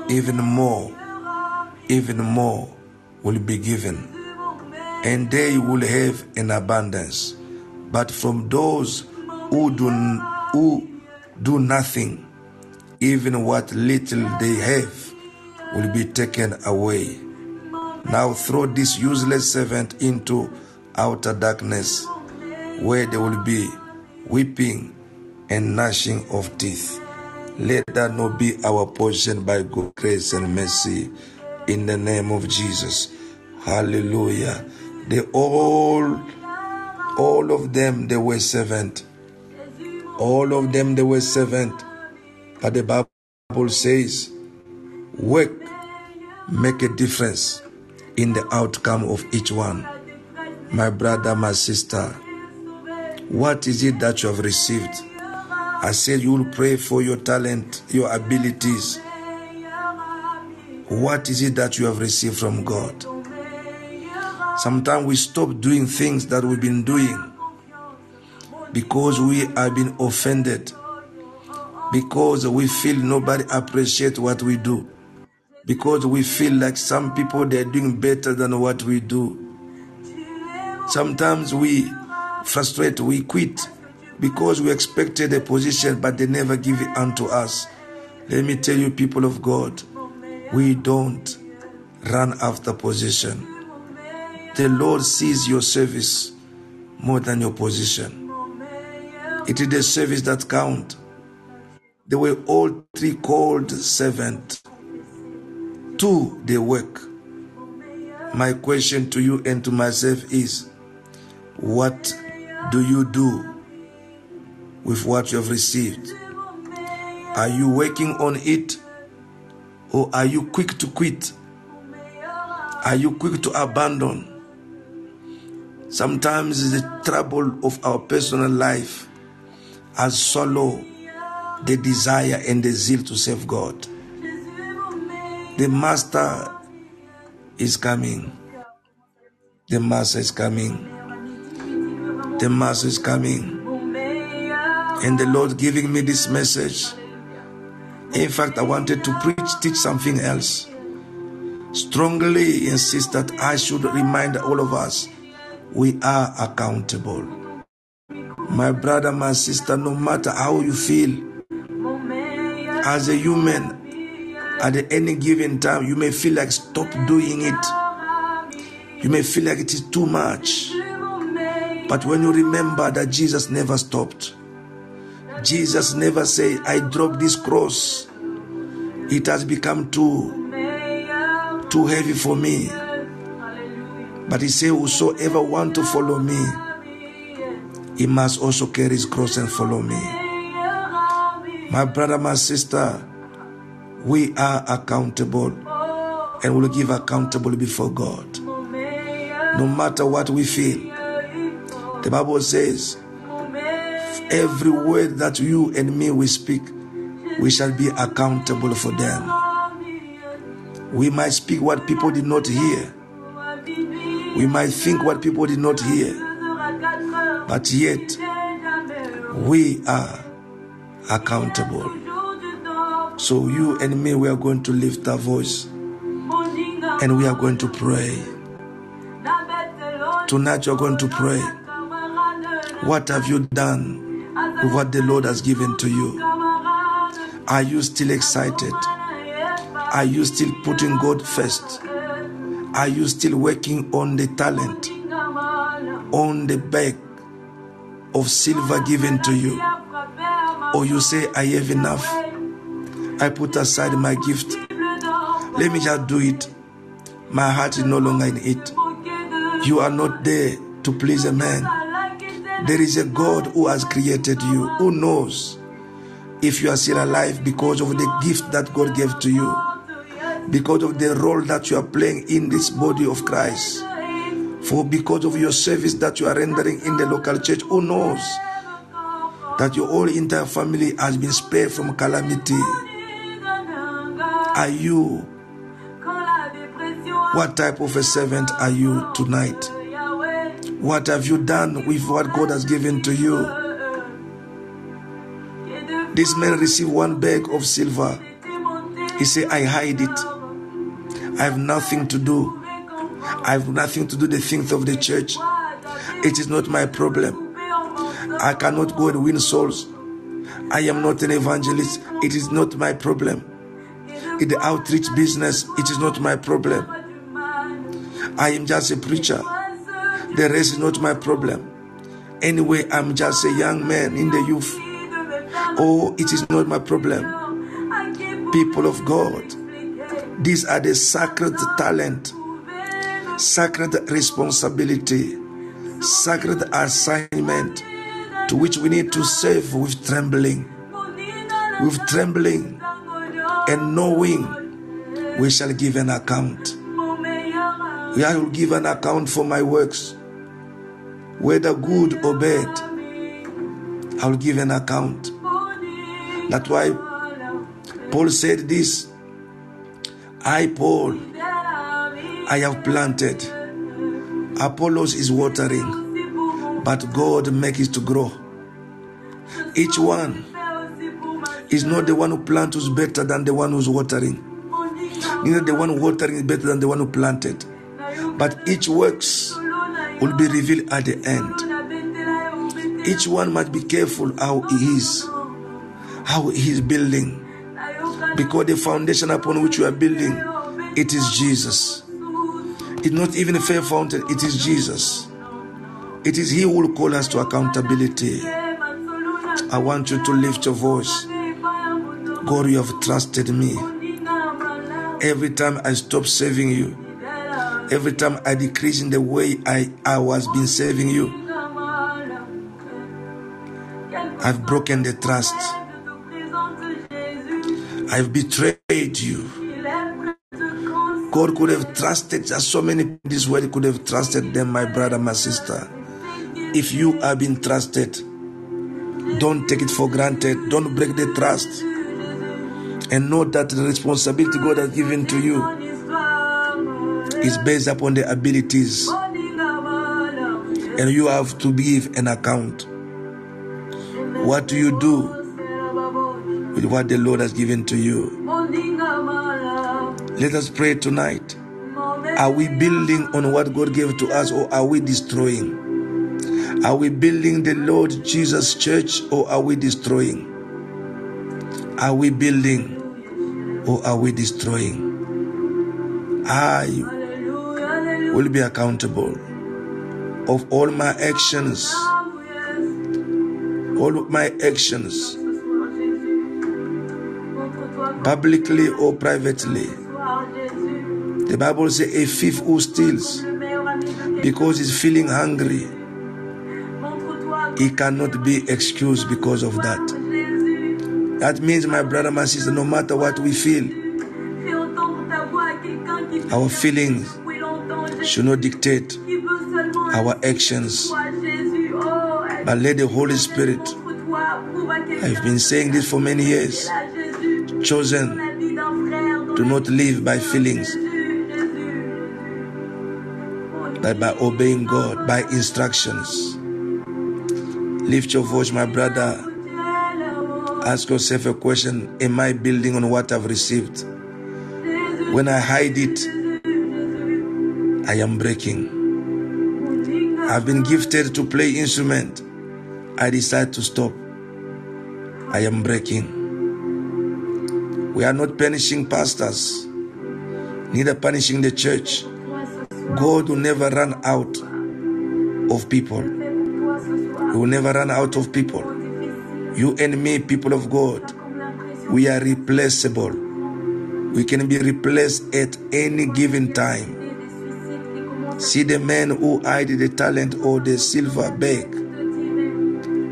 even 0.10 0.36
more, 0.36 0.92
even 1.88 2.18
more 2.18 2.68
will 3.24 3.40
be 3.40 3.60
given, 3.60 3.96
and 5.06 5.32
they 5.32 5.58
will 5.58 5.88
have 5.88 6.26
an 6.36 6.52
abundance. 6.52 7.38
But 7.90 8.12
from 8.12 8.50
those 8.50 9.06
who 9.52 9.74
do, 9.74 9.90
who 10.52 11.02
do 11.42 11.60
nothing, 11.60 12.28
even 13.00 13.46
what 13.46 13.72
little 13.72 14.28
they 14.40 14.56
have 14.56 15.14
will 15.76 15.94
be 15.94 16.04
taken 16.04 16.58
away. 16.66 17.31
Now 18.06 18.34
throw 18.34 18.66
this 18.66 19.00
useless 19.00 19.54
servant 19.54 20.02
into 20.02 20.52
outer 20.96 21.34
darkness, 21.34 22.06
where 22.80 23.06
there 23.06 23.20
will 23.22 23.44
be 23.44 23.70
weeping 24.28 24.96
and 25.50 25.76
gnashing 25.76 26.26
of 26.32 26.58
teeth. 26.58 27.00
Let 27.58 27.86
that 27.88 28.16
not 28.16 28.40
be 28.40 28.58
our 28.66 28.86
portion 28.88 29.44
by 29.44 29.64
God's 29.64 29.94
grace 29.96 30.34
and 30.34 30.56
mercy 30.56 31.12
in 31.68 31.86
the 31.86 31.98
name 31.98 32.32
of 32.32 32.48
Jesus. 32.50 33.14
Hallelujah. 33.62 34.66
They 35.08 35.22
all, 35.34 36.20
all 37.18 37.52
of 37.52 37.74
them, 37.74 38.08
they 38.08 38.18
were 38.18 38.40
servant. 38.40 39.04
All 40.18 40.54
of 40.54 40.74
them, 40.74 40.96
they 40.96 41.04
were 41.04 41.22
servant. 41.22 41.84
But 42.62 42.74
the 42.74 42.84
Bible 42.84 43.70
says, 43.70 44.32
work, 45.18 45.52
make 46.50 46.82
a 46.82 46.90
difference 46.90 47.62
in 48.18 48.34
the 48.34 48.48
outcome 48.52 49.04
of 49.06 49.24
each 49.34 49.52
one. 49.52 49.88
My 50.72 50.90
brother, 50.90 51.36
my 51.36 51.52
sister, 51.52 52.10
what 53.30 53.68
is 53.68 53.84
it 53.84 54.00
that 54.00 54.24
you 54.24 54.30
have 54.30 54.40
received? 54.40 54.94
I 55.84 55.92
said 55.94 56.22
you 56.22 56.34
will 56.34 56.52
pray 56.52 56.78
for 56.78 57.02
your 57.02 57.18
talent, 57.18 57.82
your 57.90 58.14
abilities. 58.14 59.00
What 60.90 61.30
is 61.30 61.42
it 61.42 61.56
that 61.56 61.80
you 61.80 61.86
have 61.86 62.00
received 62.00 62.38
from 62.38 62.64
God? 62.64 63.06
Sometimes 64.58 65.06
we 65.06 65.16
stop 65.16 65.60
doing 65.60 65.88
things 65.88 66.28
that 66.28 66.44
we've 66.44 66.62
been 66.62 66.84
doing 66.84 67.32
because 68.74 69.20
we 69.20 69.40
have 69.40 69.74
been 69.74 69.96
offended, 70.00 70.72
because 71.92 72.48
we 72.48 72.68
feel 72.68 72.98
nobody 72.98 73.44
appreciates 73.52 74.20
what 74.20 74.44
we 74.44 74.58
do. 74.58 74.88
Because 75.66 76.06
we 76.06 76.24
feel 76.24 76.54
like 76.54 76.78
some 76.78 77.14
people 77.14 77.46
they're 77.46 77.66
doing 77.66 78.00
better 78.00 78.34
than 78.34 78.60
what 78.60 78.84
we 78.84 79.00
do. 79.00 79.58
Sometimes 80.88 81.54
we 81.54 81.92
frustrate, 82.46 83.00
we 83.00 83.22
quit 83.24 83.60
because 84.20 84.62
we 84.62 84.72
expected 84.72 85.34
a 85.34 85.40
position 85.42 86.00
but 86.02 86.18
they 86.18 86.28
never 86.28 86.58
give 86.58 86.82
it 86.82 86.98
unto 86.98 87.26
us. 87.26 87.68
Let 88.30 88.46
me 88.46 88.56
tell 88.58 88.78
you, 88.78 88.92
people 88.92 89.26
of 89.26 89.42
God, 89.42 89.82
we 90.54 90.76
don't 90.76 91.38
run 92.10 92.34
after 92.42 92.74
position. 92.74 93.48
The 94.56 94.70
Lord 94.70 95.04
sees 95.04 95.48
your 95.48 95.62
service 95.62 96.34
more 97.00 97.20
than 97.20 97.42
your 97.42 97.54
position. 97.54 98.32
It 99.48 99.60
is 99.60 99.70
the 99.70 99.84
service 99.84 100.22
that 100.24 100.48
count. 100.50 100.98
They 102.08 102.16
were 102.16 102.38
all 102.48 102.86
three 102.96 103.16
called 103.16 103.72
servant. 103.72 104.62
Two, 106.02 106.42
they 106.46 106.58
work. 106.58 107.00
My 108.34 108.54
question 108.54 109.12
to 109.12 109.22
you 109.22 109.44
and 109.46 109.64
to 109.64 109.70
myself 109.70 110.34
is, 110.34 110.68
what 111.58 112.12
do 112.72 112.84
you 112.84 113.06
do 113.06 113.62
with 114.84 115.06
what 115.06 115.32
you 115.32 115.38
have 115.38 115.52
received? 115.52 116.12
Are 117.36 117.50
you 117.50 117.70
working 117.70 118.14
on 118.14 118.38
it 118.38 118.78
or 119.92 120.10
are 120.12 120.26
you 120.26 120.48
quick 120.48 120.76
to 120.80 120.88
quit? 120.88 121.34
Are 122.84 122.96
you 122.96 123.12
quick 123.18 123.44
to 123.44 123.52
abandon? 123.52 124.42
Sometimes 125.90 126.72
the 126.72 126.82
trouble 127.06 127.64
of 127.64 127.80
our 127.86 128.00
personal 128.00 128.50
life 128.50 129.08
has 129.96 130.20
swallowed 130.20 130.84
the 131.66 131.78
desire 131.78 132.42
and 132.48 132.64
the 132.64 132.72
zeal 132.72 133.04
to 133.04 133.16
serve 133.16 133.46
God. 133.46 133.86
The 135.58 135.68
Master 135.68 136.50
is 137.58 137.78
coming. 137.78 138.32
The 139.68 139.80
Master 139.80 140.20
is 140.20 140.32
coming. 140.32 140.88
The 142.40 142.50
Master 142.50 142.88
is 142.88 142.98
coming. 142.98 143.60
And 145.04 145.20
the 145.20 145.26
Lord 145.28 145.58
giving 145.58 145.92
me 145.92 146.02
this 146.02 146.28
message. 146.30 146.94
In 148.14 148.30
fact, 148.30 148.58
I 148.58 148.64
wanted 148.64 149.04
to 149.04 149.20
preach, 149.20 149.50
teach 149.62 149.76
something 149.76 150.20
else. 150.20 150.70
Strongly 151.74 152.68
insist 152.68 153.12
that 153.14 153.32
I 153.40 153.56
should 153.58 153.84
remind 153.84 154.38
all 154.38 154.60
of 154.60 154.74
us 154.74 155.08
we 155.74 156.00
are 156.02 156.34
accountable. 156.40 157.24
My 158.50 158.72
brother, 158.72 159.12
my 159.12 159.34
sister, 159.34 159.78
no 159.78 159.96
matter 159.96 160.32
how 160.32 160.60
you 160.62 160.74
feel, 160.74 161.32
as 162.86 163.10
a 163.10 163.16
human, 163.16 163.81
at 164.62 164.92
any 164.92 165.16
given 165.16 165.60
time, 165.60 165.86
you 165.86 165.96
may 165.96 166.12
feel 166.12 166.34
like 166.34 166.52
stop 166.52 166.90
doing 167.08 167.42
it. 167.42 167.66
You 169.04 169.10
may 169.10 169.24
feel 169.24 169.46
like 169.46 169.60
it 169.60 169.74
is 169.74 169.82
too 169.90 170.06
much. 170.06 170.72
But 171.88 172.06
when 172.06 172.22
you 172.22 172.32
remember 172.32 172.92
that 172.92 173.10
Jesus 173.10 173.50
never 173.50 173.78
stopped, 173.78 174.36
Jesus 175.44 175.94
never 175.94 176.26
said, 176.26 176.60
I 176.66 176.80
drop 176.80 177.20
this 177.20 177.36
cross. 177.36 178.08
It 179.10 179.26
has 179.26 179.44
become 179.44 179.90
too 179.92 180.38
too 181.72 181.88
heavy 181.88 182.14
for 182.14 182.36
me. 182.36 182.70
But 184.30 184.42
he 184.42 184.50
said, 184.50 184.70
Whosoever 184.70 185.42
want 185.42 185.74
to 185.76 185.84
follow 185.84 186.20
me, 186.20 186.46
he 187.98 188.08
must 188.08 188.42
also 188.42 188.68
carry 188.68 188.90
his 188.90 189.06
cross 189.06 189.38
and 189.38 189.50
follow 189.50 189.82
me. 189.82 190.00
My 191.72 191.86
brother, 191.86 192.18
my 192.18 192.36
sister, 192.36 193.02
we 194.06 194.34
are 194.36 194.64
accountable 194.68 195.52
and 196.44 196.56
will 196.56 196.68
give 196.70 196.90
accountable 196.90 197.56
before 197.56 197.92
God. 197.92 198.40
No 198.40 199.68
matter 199.68 200.06
what 200.06 200.30
we 200.30 200.44
feel. 200.44 200.80
The 202.02 202.10
Bible 202.10 202.42
says, 202.42 202.98
every 204.32 204.72
word 204.72 205.18
that 205.20 205.40
you 205.40 205.72
and 205.76 205.96
me 205.98 206.10
we 206.10 206.26
speak, 206.28 206.64
we 207.40 207.52
shall 207.52 207.72
be 207.72 207.90
accountable 207.90 208.74
for 208.74 208.92
them. 208.94 209.32
We 210.94 211.10
might 211.10 211.30
speak 211.30 211.62
what 211.62 211.86
people 211.88 212.12
did 212.12 212.26
not 212.26 212.48
hear. 212.48 212.94
We 214.36 214.48
might 214.48 214.72
think 214.72 215.04
what 215.04 215.22
people 215.22 215.46
did 215.46 215.60
not 215.60 215.80
hear. 215.80 216.14
But 217.48 217.72
yet, 217.72 218.18
we 219.36 219.84
are 219.88 220.26
accountable. 221.10 222.01
So, 223.22 223.48
you 223.48 223.78
and 223.78 224.04
me, 224.04 224.16
we 224.16 224.28
are 224.30 224.36
going 224.36 224.64
to 224.64 224.72
lift 224.72 225.08
our 225.08 225.16
voice 225.16 225.66
and 225.66 227.18
we 227.20 227.28
are 227.28 227.36
going 227.36 227.60
to 227.60 227.70
pray. 227.70 228.20
Tonight, 230.28 230.66
you're 230.66 230.76
going 230.76 230.98
to 230.98 231.08
pray. 231.08 231.40
What 232.82 233.10
have 233.10 233.28
you 233.28 233.42
done 233.54 234.26
with 234.64 234.74
what 234.74 234.92
the 234.92 235.04
Lord 235.04 235.26
has 235.26 235.40
given 235.40 235.78
to 235.78 235.88
you? 235.88 236.20
Are 237.48 237.62
you 237.62 237.84
still 237.84 238.10
excited? 238.10 238.74
Are 238.74 240.04
you 240.04 240.26
still 240.26 240.52
putting 240.64 240.98
God 240.98 241.22
first? 241.26 241.80
Are 242.74 242.88
you 242.88 243.08
still 243.08 243.38
working 243.38 243.94
on 243.94 244.16
the 244.16 244.26
talent, 244.36 244.90
on 246.12 246.48
the 246.48 246.58
bag 246.58 246.96
of 248.16 248.32
silver 248.32 248.80
given 248.82 249.22
to 249.22 249.36
you? 249.36 249.62
Or 250.74 250.88
you 250.88 251.00
say, 251.00 251.28
I 251.36 251.46
have 251.46 251.70
enough. 251.70 252.31
I 253.22 253.30
put 253.30 253.56
aside 253.56 253.94
my 253.94 254.16
gift. 254.16 254.58
Let 254.72 255.72
me 255.72 255.80
just 255.80 256.08
do 256.08 256.20
it. 256.20 256.52
My 257.30 257.52
heart 257.52 257.78
is 257.78 257.86
no 257.86 258.00
longer 258.00 258.26
in 258.26 258.38
it. 258.38 258.74
You 259.68 259.80
are 259.80 259.92
not 259.92 260.24
there 260.24 260.58
to 260.82 260.92
please 260.92 261.26
a 261.26 261.32
man. 261.32 261.64
There 262.66 262.82
is 262.82 262.98
a 262.98 263.06
God 263.06 263.46
who 263.48 263.68
has 263.68 263.84
created 263.84 264.42
you, 264.42 264.68
who 264.80 264.90
knows 264.90 265.60
if 266.42 266.64
you 266.64 266.72
are 266.72 266.78
still 266.78 267.04
alive 267.04 267.44
because 267.44 267.80
of 267.80 267.90
the 267.90 268.20
gift 268.24 268.52
that 268.52 268.74
God 268.74 268.96
gave 268.96 269.20
to 269.20 269.30
you, 269.30 269.56
because 270.50 270.82
of 270.82 270.98
the 270.98 271.14
role 271.14 271.42
that 271.44 271.70
you 271.70 271.78
are 271.78 271.84
playing 271.84 272.28
in 272.28 272.50
this 272.50 272.72
body 272.72 273.06
of 273.06 273.24
Christ, 273.24 273.84
for 274.64 274.84
because 274.84 275.26
of 275.26 275.40
your 275.40 275.52
service 275.52 275.94
that 275.96 276.20
you 276.20 276.28
are 276.28 276.36
rendering 276.36 276.82
in 276.82 276.98
the 276.98 277.06
local 277.06 277.40
church. 277.40 277.62
Who 277.62 277.82
knows 277.82 278.20
that 279.60 279.74
your 279.76 279.88
whole 279.88 280.10
entire 280.10 280.48
family 280.48 280.96
has 280.98 281.18
been 281.18 281.32
spared 281.32 281.72
from 281.72 281.96
calamity? 281.96 282.58
Are 284.56 284.70
you? 284.70 285.28
What 287.34 287.56
type 287.56 287.80
of 287.80 287.96
a 287.96 288.04
servant 288.04 288.52
are 288.60 288.70
you 288.70 289.10
tonight? 289.16 289.66
What 290.82 291.08
have 291.08 291.26
you 291.26 291.38
done 291.38 291.86
with 291.86 292.08
what 292.08 292.34
God 292.34 292.50
has 292.50 292.66
given 292.66 293.02
to 293.04 293.14
you? 293.14 293.38
This 296.16 296.36
man 296.36 296.60
received 296.60 296.92
one 296.92 297.20
bag 297.20 297.48
of 297.50 297.66
silver. 297.66 298.20
He 299.18 299.26
said, 299.26 299.46
I 299.50 299.64
hide 299.64 300.02
it. 300.02 300.20
I 301.40 301.44
have 301.46 301.58
nothing 301.58 302.08
to 302.10 302.20
do. 302.20 302.62
I 302.66 303.52
have 303.52 303.70
nothing 303.70 304.08
to 304.10 304.18
do 304.18 304.28
the 304.28 304.40
things 304.40 304.72
of 304.72 304.86
the 304.86 304.98
church. 304.98 305.38
It 306.26 306.38
is 306.40 306.48
not 306.48 306.68
my 306.68 306.86
problem. 306.86 307.56
I 308.42 308.54
cannot 308.60 308.98
go 308.98 309.08
and 309.10 309.24
win 309.24 309.40
souls. 309.40 309.88
I 310.72 310.82
am 310.82 311.02
not 311.02 311.22
an 311.24 311.32
evangelist. 311.32 312.02
It 312.24 312.36
is 312.36 312.52
not 312.52 312.76
my 312.76 312.94
problem. 312.94 313.51
In 314.42 314.48
the 314.48 314.60
outreach 314.60 315.06
business, 315.16 315.66
it 315.78 315.88
is 315.92 316.00
not 316.00 316.20
my 316.20 316.36
problem. 316.36 316.88
I 318.40 318.50
am 318.50 318.66
just 318.66 318.90
a 318.90 318.98
preacher. 318.98 319.38
The 319.38 320.50
rest 320.52 320.74
is 320.74 320.78
not 320.80 321.00
my 321.00 321.14
problem. 321.14 321.72
Anyway, 322.42 322.90
I'm 322.90 323.14
just 323.14 323.46
a 323.46 323.54
young 323.54 323.88
man 323.88 324.18
in 324.18 324.32
the 324.32 324.40
youth. 324.48 324.74
Oh, 325.78 326.16
it 326.18 326.34
is 326.34 326.50
not 326.50 326.68
my 326.68 326.80
problem. 326.80 328.52
People 328.52 328.88
of 328.88 329.06
God, 329.06 329.44
these 330.44 330.66
are 330.66 330.80
the 330.80 330.96
sacred 330.96 331.56
talent, 331.78 332.34
sacred 333.38 334.10
responsibility, 334.10 335.38
sacred 336.02 336.64
assignment 336.74 337.84
to 338.48 338.56
which 338.56 338.78
we 338.78 338.90
need 338.90 339.12
to 339.12 339.24
serve 339.24 339.76
with 339.76 340.04
trembling, 340.04 340.68
with 341.84 342.00
trembling 342.08 342.81
and 343.72 343.96
knowing 343.96 345.38
we 345.40 345.50
shall 345.50 345.72
give 345.72 345.96
an 345.96 346.10
account. 346.10 346.76
We 348.18 348.24
will 348.24 348.50
give 348.50 348.74
an 348.74 348.86
account 348.86 349.30
for 349.30 349.46
my 349.46 349.62
works, 349.62 350.14
whether 351.40 351.74
good 351.74 352.24
or 352.26 352.38
bad. 352.38 352.68
I 354.22 354.28
will 354.28 354.38
give 354.38 354.58
an 354.58 354.72
account. 354.72 355.32
That's 356.50 356.70
why 356.70 356.90
Paul 358.12 358.30
said 358.30 358.68
this 358.68 359.08
I, 360.44 360.68
Paul, 360.68 361.18
I 361.38 362.60
have 362.64 362.84
planted. 362.84 363.42
Apollos 364.60 365.14
is 365.14 365.32
watering, 365.32 366.82
but 366.84 367.06
God 367.14 367.54
makes 367.54 367.80
it 367.80 367.94
to 367.94 368.02
grow. 368.02 368.32
Each 369.76 369.98
one 369.98 370.51
is 371.72 371.84
not 371.84 372.06
the 372.06 372.14
one 372.14 372.32
who 372.32 372.44
plants 372.44 372.76
who's 372.76 372.90
better 372.90 373.24
than 373.24 373.44
the 373.46 373.54
one 373.54 373.72
who's 373.72 373.90
watering. 373.90 374.44
Neither 375.44 375.62
the 375.62 375.74
one 375.76 376.00
watering 376.00 376.36
is 376.36 376.44
better 376.44 376.68
than 376.68 376.80
the 376.80 376.88
one 376.88 377.00
who 377.00 377.08
planted. 377.08 377.66
But 378.38 378.68
each 378.68 378.88
works 378.88 379.56
will 380.22 380.36
be 380.38 380.48
revealed 380.48 380.92
at 380.92 381.06
the 381.06 381.16
end. 381.26 383.08
Each 383.08 383.28
one 383.28 383.52
must 383.54 383.72
be 383.72 383.82
careful 383.84 384.32
how 384.38 384.62
he 384.62 384.76
is, 384.98 385.24
how 386.26 386.50
he 386.50 386.70
is 386.72 386.82
building. 386.82 387.38
Because 388.36 388.66
the 388.68 388.78
foundation 388.78 389.32
upon 389.32 389.62
which 389.64 389.78
you 389.78 389.86
are 389.86 389.92
building, 389.92 390.34
it 390.96 391.14
is 391.14 391.32
Jesus. 391.32 392.04
It's 393.04 393.12
not 393.12 393.36
even 393.36 393.56
a 393.56 393.60
Faith 393.60 393.90
Fountain, 393.90 394.24
it 394.30 394.44
is 394.44 394.64
Jesus. 394.64 395.28
It 396.24 396.38
is 396.38 396.52
He 396.52 396.62
who 396.62 396.70
will 396.70 396.94
call 396.94 397.16
us 397.16 397.28
to 397.30 397.40
accountability. 397.40 398.42
I 398.46 399.80
want 399.80 400.12
you 400.12 400.24
to 400.24 400.32
lift 400.34 400.66
your 400.66 400.76
voice. 400.76 401.26
God, 402.46 402.70
you 402.70 402.78
have 402.78 403.00
trusted 403.02 403.50
me. 403.50 403.76
Every 405.22 405.52
time 405.52 405.80
I 405.84 405.94
stop 405.94 406.26
serving 406.26 406.72
you, 406.72 406.98
every 407.92 408.14
time 408.14 408.40
I 408.46 408.56
decrease 408.56 409.02
in 409.02 409.10
the 409.12 409.22
way 409.22 409.58
I, 409.66 409.92
I 410.06 410.18
was 410.18 410.48
been 410.48 410.68
serving 410.68 411.10
you, 411.10 411.30
I've 414.44 414.66
broken 414.66 415.04
the 415.04 415.14
trust. 415.14 415.56
I've 418.12 418.34
betrayed 418.34 419.20
you. 419.20 419.50
God 421.32 421.56
could 421.56 421.70
have 421.70 421.94
trusted 421.94 422.48
so 422.48 422.82
many 422.82 423.04
in 423.04 423.20
this 423.24 423.48
world 423.48 423.72
could 423.72 423.86
have 423.86 424.04
trusted 424.04 424.54
them, 424.54 424.72
my 424.72 424.86
brother, 424.86 425.18
my 425.20 425.34
sister. 425.34 425.90
If 426.74 426.92
you 426.92 427.20
have 427.22 427.40
been 427.40 427.62
trusted, 427.62 428.14
don't 429.40 429.68
take 429.68 429.82
it 429.82 429.90
for 429.90 430.10
granted. 430.10 430.70
Don't 430.70 430.96
break 430.96 431.16
the 431.16 431.32
trust. 431.36 431.84
And 433.12 433.30
know 433.30 433.44
that 433.44 433.70
the 433.70 433.84
responsibility 433.84 434.58
God 434.60 434.78
has 434.78 434.92
given 434.92 435.26
to 435.28 435.40
you 435.42 435.68
is 437.42 437.58
based 437.60 437.88
upon 437.88 438.14
the 438.14 438.30
abilities. 438.32 439.10
And 441.00 441.10
you 441.10 441.28
have 441.28 441.58
to 441.60 441.74
give 441.74 442.16
an 442.16 442.28
account. 442.28 442.88
What 444.46 444.68
do 444.68 444.78
you 444.78 444.98
do 445.00 445.22
with 446.74 446.86
what 446.86 447.10
the 447.10 447.18
Lord 447.18 447.42
has 447.42 447.52
given 447.52 447.84
to 447.86 447.98
you? 447.98 448.46
Let 450.40 450.54
us 450.54 450.70
pray 450.70 450.96
tonight. 450.96 451.58
Are 452.38 452.52
we 452.52 452.68
building 452.70 453.28
on 453.34 453.52
what 453.52 453.74
God 453.74 453.94
gave 453.94 454.18
to 454.20 454.32
us 454.32 454.52
or 454.52 454.74
are 454.74 454.86
we 454.86 455.02
destroying? 455.02 456.86
Are 456.86 456.96
we 456.96 457.10
building 457.10 457.64
the 457.64 457.76
Lord 457.76 458.24
Jesus 458.24 458.74
church 458.74 459.22
or 459.32 459.50
are 459.50 459.60
we 459.62 459.76
destroying? 459.76 460.48
Are 462.00 462.16
we 462.16 462.30
building 462.30 463.01
or 463.88 464.06
are 464.06 464.18
we 464.18 464.32
destroying? 464.32 466.44
I 466.48 466.88
will 468.34 468.50
be 468.50 468.60
accountable 468.60 469.34
of 470.52 470.66
all 470.72 470.90
my 470.92 471.10
actions. 471.10 471.94
All 474.02 474.18
of 474.18 474.32
my 474.32 474.48
actions, 474.64 475.36
publicly 478.24 478.88
or 478.90 479.14
privately. 479.14 479.86
The 481.46 481.56
Bible 481.60 481.88
says 481.92 482.12
a 482.16 482.26
thief 482.26 482.58
who 482.60 482.80
steals 482.80 483.42
because 484.42 484.80
he's 484.80 485.00
feeling 485.00 485.28
hungry, 485.28 485.86
he 487.78 487.92
cannot 487.92 488.44
be 488.44 488.68
excused 488.68 489.30
because 489.30 489.62
of 489.62 489.76
that. 489.76 490.31
That 491.42 491.60
means, 491.60 491.88
my 491.88 492.04
brother, 492.04 492.30
my 492.30 492.46
sister, 492.46 492.70
no 492.70 492.84
matter 492.84 493.18
what 493.18 493.40
we 493.40 493.52
feel, 493.52 493.90
our 496.54 496.70
feelings 496.70 497.28
should 498.30 498.46
not 498.46 498.62
dictate 498.62 499.18
our 500.14 500.36
actions, 500.46 501.10
but 501.10 502.78
let 502.78 502.98
the 502.98 503.08
Holy 503.12 503.34
Spirit, 503.38 503.80
I've 505.24 505.44
been 505.44 505.58
saying 505.58 505.92
this 505.94 506.08
for 506.08 506.20
many 506.20 506.44
years, 506.46 506.88
chosen 507.84 508.38
to 509.56 509.66
not 509.66 509.88
live 509.90 510.24
by 510.24 510.38
feelings, 510.38 510.96
but 514.00 514.20
by 514.20 514.36
obeying 514.40 514.86
God, 514.86 515.26
by 515.26 515.42
instructions. 515.52 516.56
Lift 518.08 518.32
your 518.32 518.44
voice, 518.44 518.72
my 518.72 518.86
brother. 518.86 519.51
Ask 520.86 521.10
yourself 521.12 521.46
a 521.46 521.54
question 521.54 522.18
Am 522.22 522.40
I 522.40 522.54
building 522.54 522.96
on 522.96 523.08
what 523.12 523.32
I've 523.32 523.46
received? 523.46 524.04
When 525.32 525.48
I 525.48 525.60
hide 525.60 525.96
it, 525.96 526.20
I 528.10 528.16
am 528.16 528.40
breaking. 528.40 528.90
I've 530.50 530.66
been 530.66 530.82
gifted 530.82 531.36
to 531.36 531.46
play 531.46 531.70
instrument. 531.78 532.42
I 533.20 533.30
decide 533.30 533.74
to 533.74 533.82
stop. 533.84 534.12
I 535.52 535.60
am 535.60 535.84
breaking. 535.84 536.40
We 538.16 538.24
are 538.24 538.34
not 538.34 538.58
punishing 538.58 539.06
pastors, 539.06 539.86
neither 539.86 541.14
punishing 541.14 541.62
the 541.62 541.70
church. 541.72 542.24
God 543.16 543.50
will 543.50 543.56
never 543.56 543.90
run 543.90 544.20
out 544.26 544.58
of 545.72 545.88
people. 545.90 546.24
He 546.24 547.58
will 547.58 547.68
never 547.68 547.92
run 547.94 548.10
out 548.10 548.36
of 548.36 548.52
people. 548.52 548.91
You 549.82 549.96
and 549.98 550.14
me, 550.24 550.38
people 550.38 550.74
of 550.74 550.92
God, 550.92 551.34
we 552.12 552.28
are 552.28 552.40
replaceable. 552.40 553.32
We 554.32 554.44
can 554.44 554.68
be 554.68 554.78
replaced 554.78 555.56
at 555.56 555.76
any 555.92 556.28
given 556.28 556.72
time. 556.72 558.60
See 558.60 558.84
the 558.84 559.00
men 559.00 559.32
who 559.32 559.58
hid 559.62 559.88
the 559.98 560.10
talent 560.10 560.54
or 560.64 560.82
the 560.82 561.00
silver 561.00 561.50
bag. 561.58 561.92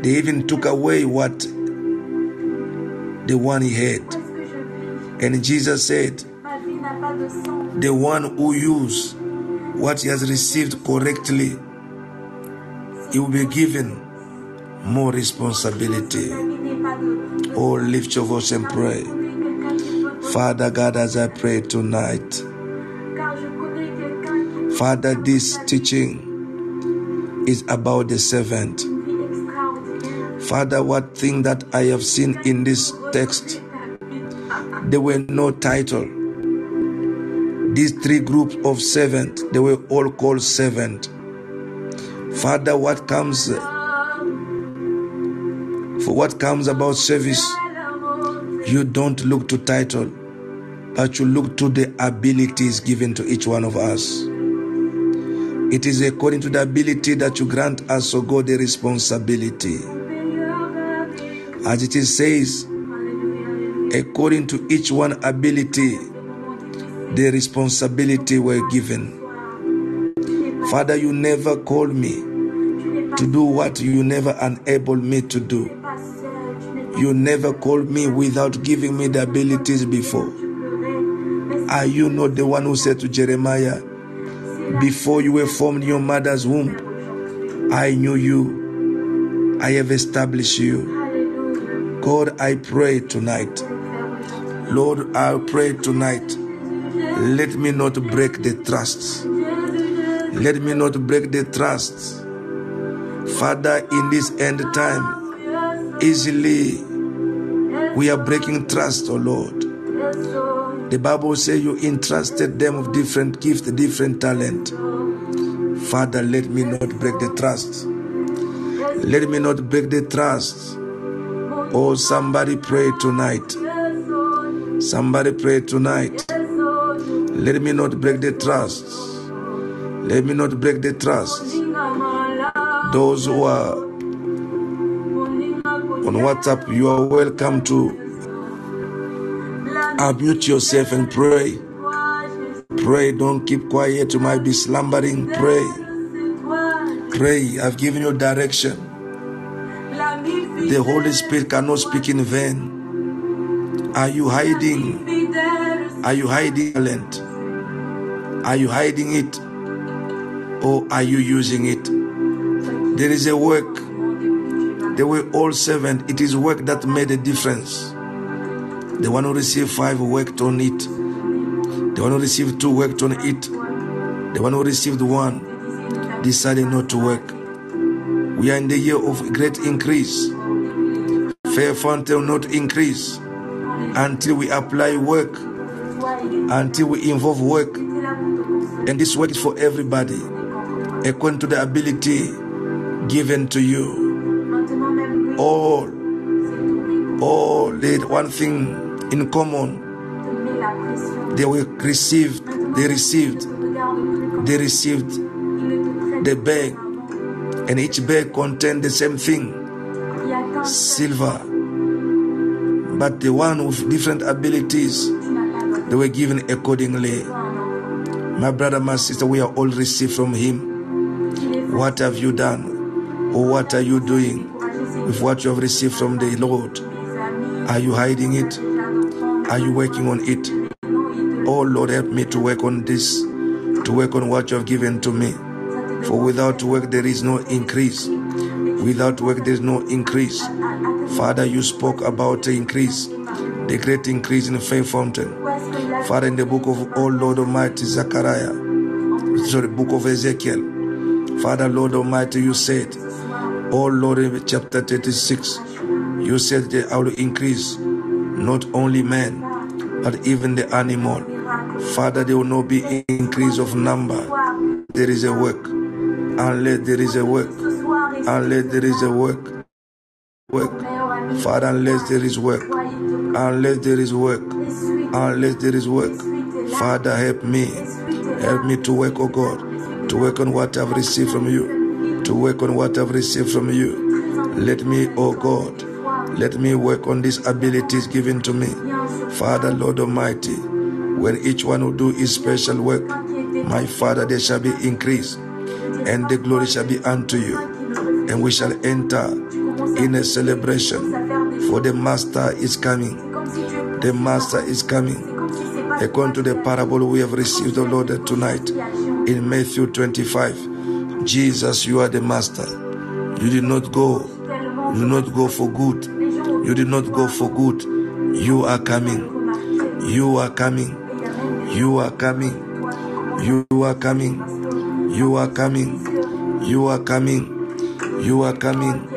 They 0.02 0.10
even 0.18 0.48
took 0.48 0.64
away 0.64 1.04
what 1.04 1.38
the 1.38 3.38
one 3.38 3.62
he 3.62 3.72
had. 3.72 4.12
And 5.22 5.44
Jesus 5.44 5.86
said, 5.86 6.18
The 7.80 7.94
one 7.96 8.36
who 8.36 8.54
use 8.54 9.14
what 9.76 10.00
he 10.00 10.08
has 10.08 10.28
received 10.28 10.84
correctly, 10.84 11.50
he 13.12 13.20
will 13.20 13.28
be 13.28 13.46
given 13.46 14.09
more 14.82 15.12
responsibility. 15.12 16.30
Oh, 17.54 17.78
lift 17.80 18.14
your 18.14 18.24
voice 18.24 18.52
and 18.52 18.68
pray. 18.68 19.04
Father 20.32 20.70
God, 20.70 20.96
as 20.96 21.16
I 21.16 21.28
pray 21.28 21.60
tonight, 21.60 22.34
Father, 24.78 25.14
this 25.14 25.58
teaching 25.66 27.44
is 27.46 27.64
about 27.68 28.08
the 28.08 28.18
servant. 28.18 28.82
Father, 30.42 30.82
what 30.82 31.16
thing 31.16 31.42
that 31.42 31.64
I 31.74 31.84
have 31.84 32.04
seen 32.04 32.40
in 32.44 32.64
this 32.64 32.92
text, 33.12 33.60
there 34.84 35.00
were 35.00 35.18
no 35.18 35.50
title. 35.50 36.08
These 37.74 37.92
three 38.02 38.20
groups 38.20 38.56
of 38.64 38.80
servant, 38.80 39.40
they 39.52 39.58
were 39.58 39.80
all 39.88 40.10
called 40.10 40.42
servant. 40.42 41.08
Father, 42.34 42.76
what 42.76 43.06
comes 43.06 43.50
for 46.10 46.16
what 46.16 46.40
comes 46.40 46.66
about 46.66 46.96
service, 46.96 47.40
you 48.68 48.82
don't 48.82 49.24
look 49.26 49.48
to 49.48 49.56
title, 49.58 50.06
but 50.96 51.20
you 51.20 51.24
look 51.24 51.56
to 51.56 51.68
the 51.68 51.94
abilities 52.00 52.80
given 52.80 53.14
to 53.14 53.24
each 53.28 53.46
one 53.46 53.62
of 53.62 53.76
us. 53.76 54.22
It 55.72 55.86
is 55.86 56.00
according 56.00 56.40
to 56.40 56.50
the 56.50 56.62
ability 56.62 57.14
that 57.14 57.38
you 57.38 57.46
grant 57.46 57.88
us, 57.88 58.12
O 58.12 58.22
God, 58.22 58.48
the 58.48 58.56
responsibility. 58.56 59.76
As 61.64 61.84
it 61.84 61.94
is 61.94 62.16
says, 62.16 62.64
according 63.94 64.48
to 64.48 64.66
each 64.68 64.90
one 64.90 65.12
ability, 65.22 65.96
the 67.14 67.30
responsibility 67.32 68.40
were 68.40 68.68
given. 68.70 69.16
Father, 70.72 70.96
you 70.96 71.12
never 71.12 71.56
called 71.56 71.94
me 71.94 72.14
to 73.16 73.30
do 73.30 73.44
what 73.44 73.80
you 73.80 74.02
never 74.02 74.36
enabled 74.42 75.04
me 75.04 75.22
to 75.22 75.38
do. 75.38 75.79
You 76.98 77.14
never 77.14 77.52
called 77.52 77.88
me 77.90 78.06
without 78.08 78.62
giving 78.62 78.96
me 78.96 79.08
the 79.08 79.22
abilities 79.22 79.84
before. 79.84 80.32
Are 81.70 81.86
you 81.86 82.10
not 82.10 82.34
the 82.34 82.46
one 82.46 82.64
who 82.64 82.74
said 82.76 82.98
to 83.00 83.08
Jeremiah, 83.08 83.80
Before 84.80 85.20
you 85.20 85.32
were 85.32 85.46
formed 85.46 85.82
in 85.82 85.88
your 85.88 86.00
mother's 86.00 86.46
womb, 86.46 87.70
I 87.72 87.94
knew 87.94 88.16
you, 88.16 89.58
I 89.62 89.70
have 89.72 89.90
established 89.90 90.58
you. 90.58 92.00
God, 92.02 92.40
I 92.40 92.56
pray 92.56 93.00
tonight. 93.00 93.62
Lord, 94.72 95.16
I 95.16 95.38
pray 95.46 95.74
tonight. 95.74 96.36
Let 96.36 97.54
me 97.54 97.70
not 97.70 97.94
break 97.94 98.42
the 98.42 98.54
trust. 98.64 99.24
Let 99.26 100.62
me 100.62 100.74
not 100.74 101.06
break 101.06 101.30
the 101.30 101.44
trust. 101.44 102.24
Father, 103.38 103.86
in 103.90 104.10
this 104.10 104.30
end 104.40 104.60
time, 104.74 105.19
easily 106.02 106.82
we 107.94 108.10
are 108.10 108.16
breaking 108.16 108.66
trust, 108.68 109.08
oh 109.10 109.16
Lord. 109.16 109.60
The 110.90 110.98
Bible 110.98 111.36
says 111.36 111.62
you 111.62 111.76
entrusted 111.78 112.58
them 112.58 112.78
with 112.78 112.92
different 112.92 113.40
gifts, 113.40 113.62
different 113.62 114.20
talent. 114.20 114.70
Father, 115.88 116.22
let 116.22 116.46
me 116.46 116.64
not 116.64 116.88
break 116.98 117.18
the 117.18 117.32
trust. 117.36 117.86
Let 119.04 119.28
me 119.28 119.38
not 119.38 119.68
break 119.68 119.90
the 119.90 120.06
trust. 120.06 120.76
Oh, 121.72 121.94
somebody 121.94 122.56
pray 122.56 122.90
tonight. 123.00 123.52
Somebody 124.82 125.32
pray 125.32 125.60
tonight. 125.60 126.24
Let 126.28 127.62
me 127.62 127.72
not 127.72 128.00
break 128.00 128.20
the 128.20 128.32
trust. 128.32 128.86
Let 130.04 130.24
me 130.24 130.34
not 130.34 130.58
break 130.60 130.82
the 130.82 130.92
trust. 130.92 131.42
Those 132.92 133.26
who 133.26 133.44
are 133.44 133.89
on 136.10 136.16
WhatsApp, 136.16 136.74
you 136.74 136.88
are 136.88 137.06
welcome 137.06 137.62
to 137.62 137.90
unmute 140.00 140.48
yourself 140.48 140.90
and 140.90 141.08
pray. 141.08 141.56
Pray, 142.82 143.12
don't 143.12 143.46
keep 143.46 143.70
quiet. 143.70 144.12
You 144.12 144.18
might 144.18 144.42
be 144.42 144.52
slumbering. 144.52 145.30
Pray. 145.30 145.64
Pray. 147.16 147.60
I've 147.60 147.76
given 147.76 148.02
you 148.02 148.12
direction. 148.12 148.76
The 150.68 150.82
Holy 150.84 151.12
Spirit 151.12 151.48
cannot 151.48 151.78
speak 151.78 152.08
in 152.08 152.24
vain. 152.24 153.92
Are 153.94 154.08
you 154.08 154.28
hiding? 154.28 155.06
Are 156.04 156.14
you 156.14 156.26
hiding 156.26 156.72
talent? 156.72 157.20
Are 158.44 158.56
you 158.56 158.68
hiding 158.68 159.12
it? 159.14 159.38
Or 160.64 160.88
are 160.90 161.04
you 161.04 161.18
using 161.18 161.66
it? 161.66 161.84
There 162.98 163.10
is 163.10 163.28
a 163.28 163.36
work. 163.36 163.89
They 164.96 165.02
were 165.04 165.30
all 165.32 165.52
seven. 165.52 166.04
It 166.08 166.20
is 166.20 166.36
work 166.36 166.66
that 166.66 166.84
made 166.84 167.10
a 167.10 167.16
difference. 167.16 167.90
The 167.90 169.08
one 169.10 169.24
who 169.24 169.32
received 169.32 169.70
five 169.70 170.00
worked 170.00 170.40
on 170.40 170.60
it. 170.60 170.78
The 171.94 172.02
one 172.02 172.12
who 172.12 172.18
received 172.18 172.60
two 172.60 172.70
worked 172.74 173.02
on 173.02 173.12
it. 173.12 173.42
The 174.34 174.42
one 174.42 174.52
who 174.52 174.62
received 174.62 175.00
one 175.00 176.22
decided 176.22 176.66
not 176.66 176.88
to 176.90 176.98
work. 176.98 177.32
We 178.38 178.50
are 178.50 178.56
in 178.56 178.68
the 178.68 178.78
year 178.78 178.96
of 178.96 179.32
great 179.32 179.58
increase. 179.58 180.28
Faith 181.54 181.82
Fountain 181.82 182.16
will 182.16 182.38
not 182.38 182.44
increase 182.46 183.16
until 183.96 184.36
we 184.36 184.50
apply 184.50 184.96
work, 184.96 185.36
until 186.50 186.88
we 186.88 187.10
involve 187.10 187.40
work. 187.40 187.76
And 187.76 188.98
this 189.00 189.16
work 189.16 189.30
is 189.30 189.36
for 189.36 189.58
everybody, 189.58 190.20
according 191.08 191.40
to 191.40 191.46
the 191.46 191.60
ability 191.60 192.30
given 193.08 193.48
to 193.48 193.60
you. 193.60 194.09
All, 195.40 195.88
all, 197.24 197.72
had 197.80 198.04
one 198.04 198.28
thing 198.28 199.08
in 199.10 199.30
common. 199.30 199.80
They 201.34 201.46
were 201.46 201.64
received, 201.80 202.44
they 202.76 202.86
received, 202.86 203.48
they 204.46 204.58
received 204.58 205.08
the 206.28 206.36
bag, 206.36 206.76
and 207.70 207.80
each 207.80 208.06
bag 208.06 208.34
contained 208.34 208.82
the 208.82 208.90
same 208.90 209.16
thing 209.16 209.56
silver. 210.66 211.38
But 212.98 213.20
the 213.20 213.30
one 213.32 213.64
with 213.66 213.88
different 213.88 214.20
abilities, 214.20 215.08
they 215.88 215.96
were 215.96 216.08
given 216.08 216.50
accordingly. 216.50 217.24
My 217.24 218.50
brother, 218.50 218.78
my 218.78 218.96
sister, 218.96 219.24
we 219.24 219.40
are 219.40 219.48
all 219.54 219.68
received 219.68 220.12
from 220.12 220.34
Him. 220.34 221.72
What 221.72 222.00
have 222.00 222.18
you 222.18 222.32
done? 222.32 223.32
Or 223.34 223.46
what 223.48 223.72
are 223.72 223.80
you 223.80 224.00
doing 224.00 224.59
with 225.06 225.20
what 225.20 225.44
you 225.44 225.50
have 225.50 225.58
received 225.58 225.94
from 225.94 226.18
the 226.18 226.36
Lord? 226.36 226.78
Are 227.70 227.78
you 227.78 227.94
hiding 227.94 228.34
it? 228.34 228.58
Are 229.50 229.58
you 229.58 229.72
working 229.72 230.08
on 230.08 230.20
it? 230.22 230.48
Oh 231.48 231.62
Lord, 231.62 231.90
help 231.90 232.06
me 232.06 232.24
to 232.26 232.38
work 232.40 232.62
on 232.64 232.84
this, 232.84 233.20
to 233.22 233.92
work 233.92 234.14
on 234.14 234.28
what 234.28 234.50
you 234.50 234.56
have 234.56 234.66
given 234.66 235.00
to 235.02 235.12
me. 235.12 235.32
For 236.06 236.18
without 236.20 236.62
work, 236.62 236.90
there 236.90 237.06
is 237.06 237.22
no 237.22 237.38
increase. 237.38 238.08
Without 238.08 239.20
work, 239.20 239.44
there 239.44 239.52
is 239.54 239.60
no 239.60 239.80
increase. 239.88 240.40
Father, 241.16 241.44
you 241.44 241.62
spoke 241.62 242.00
about 242.00 242.42
the 242.44 242.52
increase, 242.52 243.06
the 243.06 243.78
great 243.82 244.08
increase 244.08 244.48
in 244.48 244.54
the 244.54 244.60
Faith 244.60 244.90
Fountain. 244.90 245.30
Father, 246.06 246.28
in 246.28 246.36
the 246.36 246.46
book 246.46 246.66
of 246.66 246.92
Oh 246.96 247.06
Lord 247.06 247.38
Almighty, 247.38 247.84
Zechariah, 247.84 248.54
sorry, 249.46 249.66
the 249.66 249.74
book 249.76 249.90
of 249.92 250.06
Ezekiel. 250.06 251.40
Father, 251.42 251.68
Lord 251.68 251.94
Almighty, 251.94 252.40
you 252.42 252.54
said, 252.54 252.94
Oh 253.72 253.86
Lord, 253.88 254.48
chapter 254.48 254.80
36, 254.80 255.58
you 256.26 256.38
said 256.38 256.70
that 256.72 256.90
I 256.92 256.96
will 256.98 257.14
increase 257.16 257.76
not 257.78 258.64
only 258.74 259.02
man, 259.02 259.42
but 260.02 260.26
even 260.26 260.56
the 260.56 260.74
animal. 260.74 261.20
Father, 261.94 262.24
there 262.24 262.38
will 262.38 262.44
not 262.44 262.68
be 262.68 263.04
increase 263.08 263.58
of 263.58 263.76
number. 263.76 264.24
There 264.94 265.10
is 265.10 265.24
a 265.24 265.32
work. 265.34 265.66
Unless 266.24 266.86
there 266.86 267.00
is 267.00 267.16
a 267.16 267.24
work. 267.26 267.50
Unless 267.50 268.72
there 268.72 268.84
is 268.86 269.02
a 269.02 269.10
work. 269.12 269.66
Work. 270.50 270.80
Father, 271.42 271.68
unless 271.68 272.08
there 272.08 272.24
is 272.24 272.38
work. 272.38 272.64
Unless 272.72 273.78
there 273.78 274.00
is 274.00 274.14
work. 274.14 274.42
Unless 274.52 275.56
there 275.56 275.76
is 275.76 275.88
work. 275.88 276.18
Father, 276.78 277.16
help 277.16 277.44
me. 277.44 277.66
Help 278.42 278.64
me 278.66 278.76
to 278.78 278.92
work, 278.94 279.14
oh 279.20 279.28
God. 279.28 280.08
To 280.10 280.18
work 280.18 280.40
on 280.40 280.52
what 280.52 280.76
I've 280.76 280.92
received 280.92 281.32
from 281.32 281.48
you. 281.48 281.79
To 282.30 282.36
work 282.36 282.62
on 282.62 282.76
what 282.76 282.96
I've 282.96 283.10
received 283.10 283.50
from 283.50 283.70
you. 283.70 284.54
Let 284.54 284.84
me, 284.84 285.08
oh 285.16 285.32
God. 285.32 285.82
Let 286.38 286.60
me 286.60 286.76
work 286.76 287.08
on 287.08 287.22
these 287.22 287.44
abilities 287.44 288.06
given 288.06 288.40
to 288.42 288.52
me. 288.52 288.68
Father, 289.32 289.72
Lord 289.72 289.98
Almighty, 289.98 290.54
when 290.54 291.38
each 291.44 291.64
one 291.64 291.84
will 291.84 291.90
do 291.92 292.12
his 292.12 292.32
special 292.32 292.80
work, 292.82 293.02
my 293.66 293.84
Father, 293.84 294.24
there 294.26 294.38
shall 294.38 294.60
be 294.60 294.70
increase, 294.86 295.34
and 295.34 296.28
the 296.28 296.38
glory 296.40 296.66
shall 296.66 296.86
be 296.86 297.00
unto 297.00 297.36
you. 297.36 297.58
And 298.28 298.40
we 298.44 298.52
shall 298.52 298.74
enter 298.86 299.26
in 300.00 300.14
a 300.14 300.22
celebration, 300.22 301.00
for 301.68 301.80
the 301.80 301.92
Master 301.92 302.52
is 302.52 302.76
coming. 302.76 303.16
The 304.02 304.12
Master 304.16 304.60
is 304.60 304.84
coming. 304.84 305.18
According 306.00 306.34
to 306.34 306.42
the 306.42 306.54
parable 306.62 307.04
we 307.08 307.18
have 307.18 307.32
received, 307.32 307.74
the 307.74 307.82
Lord, 307.82 308.06
tonight 308.24 308.70
in 308.70 309.48
Matthew 309.48 309.88
25, 309.88 310.69
Jesus, 311.24 311.86
you 311.86 312.00
are 312.00 312.08
the 312.08 312.20
Master. 312.22 312.66
You 313.42 313.50
did 313.50 313.64
not 313.64 313.92
go. 313.92 314.26
You 314.94 315.00
did 315.00 315.08
not 315.08 315.34
go 315.34 315.48
for 315.48 315.68
good. 315.70 316.04
You 316.06 316.74
did 316.74 316.88
not 316.88 317.12
go 317.12 317.28
for 317.28 317.50
good. 317.50 317.82
You 318.36 318.64
are 318.64 318.78
coming. 318.78 319.48
You 320.08 320.36
are 320.38 320.50
coming. 320.50 320.96
You 321.72 321.98
are 321.98 322.10
coming. 322.10 322.80
You 323.42 323.66
are 323.82 323.94
coming. 323.94 325.10
You 325.12 325.36
are 325.36 325.48
coming. 325.48 326.62
You 326.62 326.86
are 326.86 326.98
coming. 326.98 327.68
You 328.22 328.42
are 328.42 328.56
coming. 328.56 329.08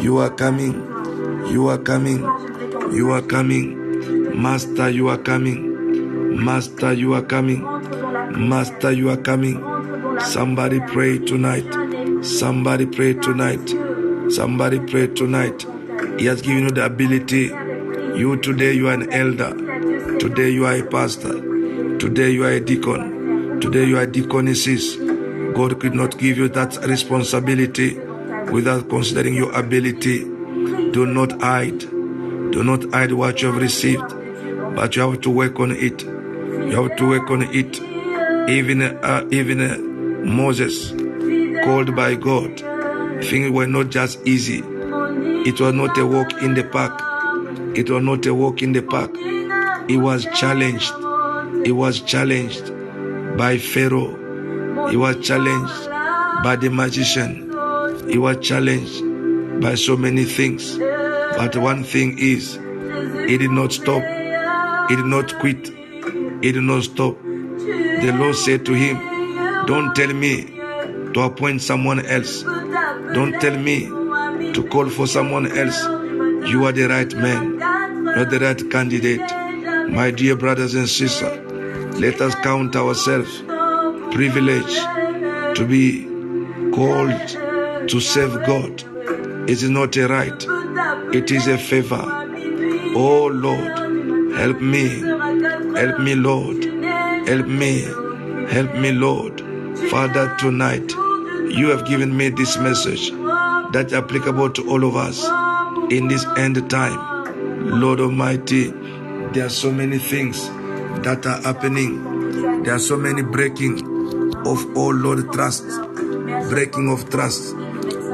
You 0.00 0.18
are 0.18 0.30
coming. 0.30 0.74
You 1.50 1.68
are 1.68 1.78
coming. 1.78 2.20
You 2.92 3.10
are 3.10 3.22
coming. 3.22 4.42
Master, 4.42 4.90
you 4.90 5.08
are 5.08 5.18
coming. 5.18 6.44
Master, 6.44 6.92
you 6.92 7.14
are 7.14 7.22
coming. 7.22 7.62
Master, 8.48 8.92
you 8.92 9.10
are 9.10 9.16
coming. 9.18 9.69
Somebody 10.24 10.80
pray 10.80 11.18
tonight. 11.18 12.24
Somebody 12.24 12.86
pray 12.86 13.14
tonight. 13.14 13.74
Somebody 14.30 14.78
pray 14.80 15.08
tonight. 15.08 15.66
He 16.18 16.26
has 16.26 16.42
given 16.42 16.64
you 16.64 16.70
the 16.70 16.84
ability. 16.84 17.46
You 18.18 18.36
today, 18.36 18.72
you 18.74 18.88
are 18.88 18.94
an 18.94 19.12
elder. 19.12 19.54
Today, 20.18 20.50
you 20.50 20.66
are 20.66 20.74
a 20.76 20.84
pastor. 20.84 21.32
Today, 21.98 22.30
you 22.30 22.44
are 22.44 22.52
a 22.52 22.60
deacon. 22.60 23.60
Today, 23.60 23.84
you 23.86 23.96
are 23.98 24.02
a 24.02 24.06
deaconesses. 24.06 24.96
God 25.54 25.80
could 25.80 25.94
not 25.94 26.18
give 26.18 26.36
you 26.38 26.48
that 26.50 26.76
responsibility 26.86 27.98
without 28.52 28.88
considering 28.88 29.34
your 29.34 29.52
ability. 29.58 30.20
Do 30.92 31.06
not 31.06 31.40
hide. 31.40 31.78
Do 31.80 32.62
not 32.62 32.84
hide 32.92 33.12
what 33.12 33.40
you 33.42 33.52
have 33.52 33.60
received, 33.60 34.08
but 34.76 34.94
you 34.96 35.02
have 35.02 35.20
to 35.22 35.30
work 35.30 35.58
on 35.60 35.72
it. 35.72 36.02
You 36.04 36.82
have 36.82 36.96
to 36.96 37.08
work 37.08 37.30
on 37.30 37.42
it. 37.42 37.80
Even 38.50 38.82
uh, 38.82 39.26
even 39.30 39.60
uh, 39.60 39.76
Moses, 40.24 40.90
called 41.64 41.94
by 41.94 42.14
God, 42.14 42.60
things 43.24 43.50
were 43.50 43.66
not 43.66 43.90
just 43.90 44.26
easy. 44.26 44.58
It 44.58 45.60
was 45.60 45.74
not 45.74 45.96
a 45.98 46.06
walk 46.06 46.32
in 46.42 46.54
the 46.54 46.64
park. 46.64 47.00
It 47.76 47.88
was 47.88 48.02
not 48.02 48.26
a 48.26 48.34
walk 48.34 48.62
in 48.62 48.72
the 48.72 48.82
park. 48.82 49.16
He 49.88 49.96
was 49.96 50.26
challenged. 50.34 50.92
He 51.64 51.72
was 51.72 52.00
challenged 52.00 52.72
by 53.36 53.58
Pharaoh. 53.58 54.88
He 54.88 54.96
was 54.96 55.16
challenged 55.26 55.90
by 56.44 56.56
the 56.56 56.70
magician. 56.70 57.46
He 58.08 58.18
was 58.18 58.38
challenged 58.46 59.02
by 59.60 59.74
so 59.74 59.96
many 59.96 60.24
things. 60.24 60.78
But 60.78 61.56
one 61.56 61.84
thing 61.84 62.18
is, 62.18 62.58
he 63.28 63.38
did 63.38 63.50
not 63.50 63.72
stop. 63.72 64.02
He 64.88 64.96
did 64.96 65.06
not 65.06 65.38
quit. 65.38 65.68
He 66.42 66.52
did 66.52 66.62
not 66.62 66.84
stop. 66.84 67.20
The 67.22 68.12
Lord 68.18 68.34
said 68.34 68.64
to 68.66 68.74
him, 68.74 68.96
Don't 69.66 69.94
tell 69.94 70.12
me 70.12 70.44
to 71.14 71.20
appoint 71.20 71.62
someone 71.62 72.04
else. 72.06 72.42
Don't 72.42 73.40
tell 73.40 73.58
me 73.58 73.86
to 74.52 74.68
call 74.70 74.88
for 74.88 75.06
someone 75.06 75.46
else. 75.46 75.82
You 76.50 76.64
are 76.64 76.72
the 76.72 76.86
right 76.88 77.14
man. 77.14 77.62
Are 77.62 78.24
the 78.24 78.38
right 78.40 78.70
candidate. 78.70 79.20
My 79.90 80.10
dear 80.10 80.36
brothers 80.36 80.74
and 80.74 80.88
sisters, 80.88 81.38
let 82.00 82.20
us 82.20 82.34
count 82.36 82.76
ourselves 82.76 83.42
privileged 84.12 84.80
to 85.56 85.66
be 85.68 86.04
called 86.72 87.28
to 87.88 88.00
serve 88.00 88.44
God. 88.46 88.84
It 89.48 89.62
is 89.62 89.70
not 89.70 89.96
a 89.96 90.06
right, 90.06 90.44
it 91.14 91.30
is 91.30 91.46
a 91.48 91.58
favor. 91.58 92.04
Oh 92.94 93.26
Lord, 93.26 94.34
help 94.36 94.60
me, 94.60 95.00
help 95.78 95.98
me, 96.00 96.14
Lord, 96.14 96.64
help 97.26 97.46
me, 97.46 97.82
help 98.48 98.74
me, 98.76 98.92
Lord. 98.92 99.39
Father, 99.88 100.36
tonight 100.38 100.92
you 100.92 101.70
have 101.70 101.86
given 101.86 102.16
me 102.16 102.28
this 102.28 102.58
message 102.58 103.10
that's 103.72 103.92
applicable 103.92 104.50
to 104.50 104.68
all 104.68 104.84
of 104.84 104.94
us 104.94 105.24
in 105.90 106.06
this 106.06 106.24
end 106.36 106.68
time. 106.70 107.80
Lord 107.80 107.98
Almighty, 107.98 108.70
there 109.32 109.46
are 109.46 109.50
so 109.50 109.72
many 109.72 109.98
things 109.98 110.48
that 111.02 111.24
are 111.26 111.40
happening. 111.42 112.62
There 112.62 112.74
are 112.74 112.78
so 112.78 112.96
many 112.96 113.22
breaking 113.22 113.80
of 114.46 114.76
all 114.76 114.94
Lord 114.94 115.32
trust, 115.32 115.64
breaking 116.50 116.90
of 116.90 117.08
trust, 117.10 117.56